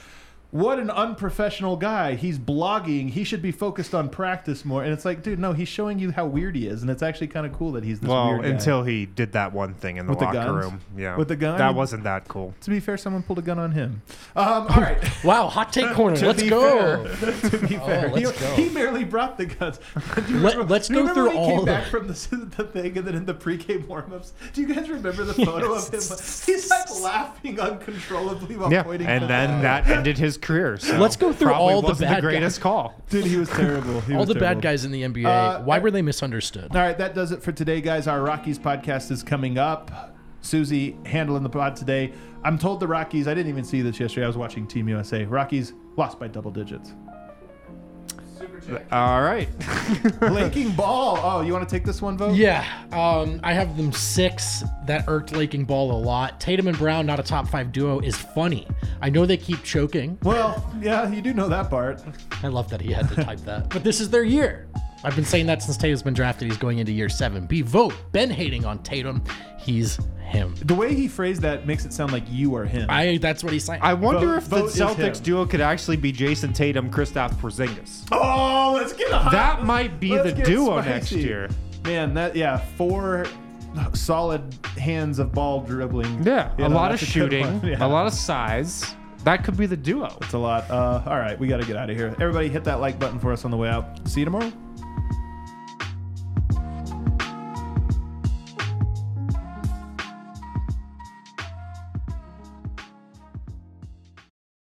What 0.51 0.79
an 0.79 0.89
unprofessional 0.89 1.77
guy. 1.77 2.15
He's 2.15 2.37
blogging. 2.37 3.09
He 3.09 3.23
should 3.23 3.41
be 3.41 3.53
focused 3.53 3.95
on 3.95 4.09
practice 4.09 4.65
more. 4.65 4.83
And 4.83 4.91
it's 4.91 5.05
like, 5.05 5.23
dude, 5.23 5.39
no, 5.39 5.53
he's 5.53 5.69
showing 5.69 5.97
you 5.97 6.11
how 6.11 6.25
weird 6.25 6.57
he 6.57 6.67
is. 6.67 6.81
And 6.81 6.91
it's 6.91 7.01
actually 7.01 7.27
kind 7.27 7.45
of 7.45 7.53
cool 7.53 7.71
that 7.71 7.85
he's 7.85 8.01
this 8.01 8.09
Well, 8.09 8.27
weird 8.31 8.41
guy. 8.41 8.47
until 8.49 8.83
he 8.83 9.05
did 9.05 9.31
that 9.31 9.53
one 9.53 9.73
thing 9.75 9.95
in 9.95 10.07
the 10.07 10.11
With 10.11 10.19
the 10.19 10.25
locker 10.25 10.37
guns? 10.39 10.65
room. 10.65 10.81
Yeah. 10.97 11.15
With 11.15 11.29
the 11.29 11.37
gun? 11.37 11.57
That 11.57 11.73
wasn't 11.73 12.03
that 12.03 12.27
cool. 12.27 12.53
to 12.61 12.69
be 12.69 12.81
fair, 12.81 12.97
someone 12.97 13.23
pulled 13.23 13.39
a 13.39 13.41
gun 13.41 13.59
on 13.59 13.71
him. 13.71 14.01
Um, 14.35 14.67
all 14.67 14.81
right. 14.81 14.97
wow, 15.23 15.47
hot 15.47 15.71
take 15.71 15.89
corner. 15.93 16.17
To 16.17 16.27
let's 16.27 16.43
be 16.43 16.49
go. 16.49 17.05
fair- 17.05 17.31
to 17.49 17.57
be 17.59 17.77
fair, 17.77 18.09
Oh, 18.09 18.13
let's 18.13 18.37
he, 18.39 18.45
go. 18.45 18.53
he 18.55 18.69
barely 18.69 19.05
brought 19.05 19.37
the 19.37 19.45
guns. 19.45 19.79
Do 20.27 20.33
you 20.33 20.39
Let- 20.39 20.53
remember- 20.55 20.73
let's 20.73 20.89
do 20.89 20.95
you 20.95 20.99
go 20.99 21.07
remember 21.07 21.13
through 21.13 21.25
when 21.27 21.33
he 21.37 21.39
all 21.39 21.47
came 21.57 21.59
the- 21.59 21.71
back 21.71 21.87
from 21.87 22.07
the, 22.07 22.13
the 22.57 22.63
thing 22.65 22.97
and 22.97 23.07
then 23.07 23.15
in 23.15 23.25
the 23.25 23.33
pre-game 23.33 23.87
warm-ups. 23.87 24.33
Do 24.51 24.61
you 24.61 24.73
guys 24.73 24.89
remember 24.89 25.23
the 25.23 25.33
photo 25.45 25.75
of 25.75 25.87
him? 25.87 26.01
He's 26.45 26.69
like 26.69 27.01
laughing 27.01 27.57
uncontrollably 27.57 28.57
while 28.57 28.69
Yeah. 28.69 28.83
pointing. 28.83 29.07
And 29.07 29.21
to 29.21 29.27
then 29.27 29.57
the- 29.57 29.61
that 29.61 29.87
ended 29.87 30.17
his 30.17 30.37
career. 30.41 30.77
So 30.77 30.97
Let's 30.97 31.15
go 31.15 31.31
through 31.33 31.47
probably 31.49 31.73
all 31.73 31.81
the 31.81 31.89
wasn't 31.89 32.09
bad 32.09 32.17
the 32.17 32.21
greatest 32.27 32.61
call. 32.61 32.95
dude, 33.09 33.25
he 33.25 33.37
was 33.37 33.49
terrible. 33.49 34.01
He 34.01 34.13
All 34.13 34.19
was 34.19 34.27
the 34.27 34.33
terrible. 34.33 34.55
bad 34.55 34.61
guys 34.61 34.85
in 34.85 34.91
the 34.91 35.03
NBA. 35.03 35.25
Uh, 35.25 35.61
why 35.63 35.79
were 35.79 35.91
they 35.91 36.01
misunderstood? 36.01 36.75
All 36.75 36.81
right, 36.81 36.97
that 36.97 37.13
does 37.15 37.31
it 37.31 37.41
for 37.43 37.51
today, 37.51 37.81
guys. 37.81 38.07
Our 38.07 38.21
Rockies 38.21 38.59
podcast 38.59 39.11
is 39.11 39.23
coming 39.23 39.57
up. 39.57 40.15
Susie 40.41 40.97
handling 41.05 41.43
the 41.43 41.49
pod 41.49 41.75
today. 41.75 42.11
I'm 42.43 42.57
told 42.57 42.79
the 42.79 42.87
Rockies. 42.87 43.27
I 43.27 43.33
didn't 43.35 43.49
even 43.49 43.63
see 43.63 43.81
this 43.81 43.99
yesterday. 43.99 44.23
I 44.23 44.27
was 44.27 44.37
watching 44.37 44.65
Team 44.65 44.89
USA. 44.89 45.23
Rockies 45.25 45.73
lost 45.97 46.19
by 46.19 46.27
double 46.27 46.49
digits. 46.49 46.93
All 48.91 49.21
right. 49.21 49.49
Laking 50.21 50.71
ball. 50.71 51.19
Oh, 51.21 51.41
you 51.41 51.53
want 51.53 51.67
to 51.67 51.75
take 51.75 51.85
this 51.85 52.01
one, 52.01 52.17
Vogt? 52.17 52.35
Yeah, 52.35 52.65
um, 52.91 53.39
I 53.43 53.53
have 53.53 53.77
them 53.77 53.91
six. 53.91 54.63
That 54.85 55.05
irked 55.07 55.31
Laking 55.31 55.65
Ball 55.65 55.91
a 55.91 55.99
lot. 55.99 56.39
Tatum 56.39 56.67
and 56.67 56.77
Brown, 56.77 57.05
not 57.05 57.19
a 57.19 57.23
top 57.23 57.47
five 57.47 57.71
duo, 57.71 57.99
is 57.99 58.15
funny. 58.15 58.67
I 59.01 59.09
know 59.09 59.25
they 59.25 59.37
keep 59.37 59.63
choking. 59.63 60.17
Well, 60.23 60.71
yeah, 60.81 61.09
you 61.09 61.21
do 61.21 61.33
know 61.33 61.47
that 61.49 61.69
part. 61.69 62.01
I 62.43 62.47
love 62.47 62.69
that 62.69 62.81
he 62.81 62.91
had 62.91 63.09
to 63.09 63.23
type 63.23 63.39
that. 63.41 63.69
But 63.69 63.83
this 63.83 63.99
is 63.99 64.09
their 64.09 64.23
year. 64.23 64.67
I've 65.03 65.15
been 65.15 65.25
saying 65.25 65.47
that 65.47 65.63
since 65.63 65.77
Tatum's 65.77 66.03
been 66.03 66.13
drafted. 66.13 66.47
He's 66.47 66.57
going 66.57 66.77
into 66.79 66.91
year 66.91 67.09
seven. 67.09 67.45
B 67.47 67.61
Vogt. 67.61 67.95
Ben 68.11 68.29
hating 68.29 68.65
on 68.65 68.83
Tatum. 68.83 69.23
He's 69.59 69.99
him. 70.25 70.55
The 70.63 70.75
way 70.75 70.93
he 70.93 71.07
phrased 71.07 71.41
that 71.41 71.65
makes 71.67 71.85
it 71.85 71.91
sound 71.93 72.11
like 72.13 72.23
you 72.29 72.55
are 72.55 72.65
him. 72.65 72.85
I. 72.89 73.17
That's 73.17 73.43
what 73.43 73.51
he's 73.51 73.63
saying. 73.65 73.81
I 73.81 73.93
wonder 73.95 74.27
Vogt- 74.39 74.43
if 74.43 74.49
the 74.49 74.55
vote 74.57 74.65
is 74.69 74.75
Celtics 74.79 75.17
him. 75.17 75.23
duo 75.23 75.45
could 75.45 75.61
actually 75.61 75.97
be 75.97 76.11
Jayson 76.13 76.53
Tatum, 76.53 76.91
Kristaps 76.91 77.33
Porzingis. 77.35 78.07
oh, 78.11 78.73
let's 78.75 78.93
get 78.93 79.11
a 79.11 79.17
hot, 79.17 79.31
That 79.31 79.63
might 79.65 79.99
be 79.99 80.11
let's 80.11 80.29
the 80.29 80.35
get 80.35 80.45
duo 80.45 80.79
spicy. 80.81 80.89
next 80.89 81.11
year. 81.13 81.49
Man, 81.83 82.13
that 82.13 82.35
yeah, 82.35 82.57
four 82.77 83.25
solid 83.93 84.41
hands 84.77 85.19
of 85.19 85.31
ball 85.33 85.61
dribbling. 85.61 86.23
Yeah, 86.23 86.51
You 86.57 86.65
a 86.65 86.69
know, 86.69 86.75
lot 86.75 86.91
of 86.93 86.99
that's 86.99 87.15
a 87.15 87.19
good 87.19 87.31
shooting, 87.31 87.45
one. 87.61 87.67
Yeah. 87.71 87.85
a 87.85 87.87
lot 87.87 88.07
of 88.07 88.13
size. 88.13 88.95
That 89.23 89.43
could 89.43 89.55
be 89.55 89.65
the 89.67 89.77
duo. 89.77 90.17
It's 90.21 90.33
a 90.33 90.37
lot. 90.37 90.69
Uh, 90.71 91.03
all 91.05 91.17
right, 91.19 91.37
we 91.39 91.47
got 91.47 91.57
to 91.61 91.65
get 91.67 91.75
out 91.75 91.89
of 91.91 91.95
here. 91.95 92.07
Everybody, 92.19 92.49
hit 92.49 92.63
that 92.63 92.79
like 92.79 92.97
button 92.99 93.19
for 93.19 93.31
us 93.31 93.45
on 93.45 93.51
the 93.51 93.57
way 93.57 93.69
out. 93.69 93.85
See 94.07 94.21
you 94.21 94.25
tomorrow. 94.25 94.51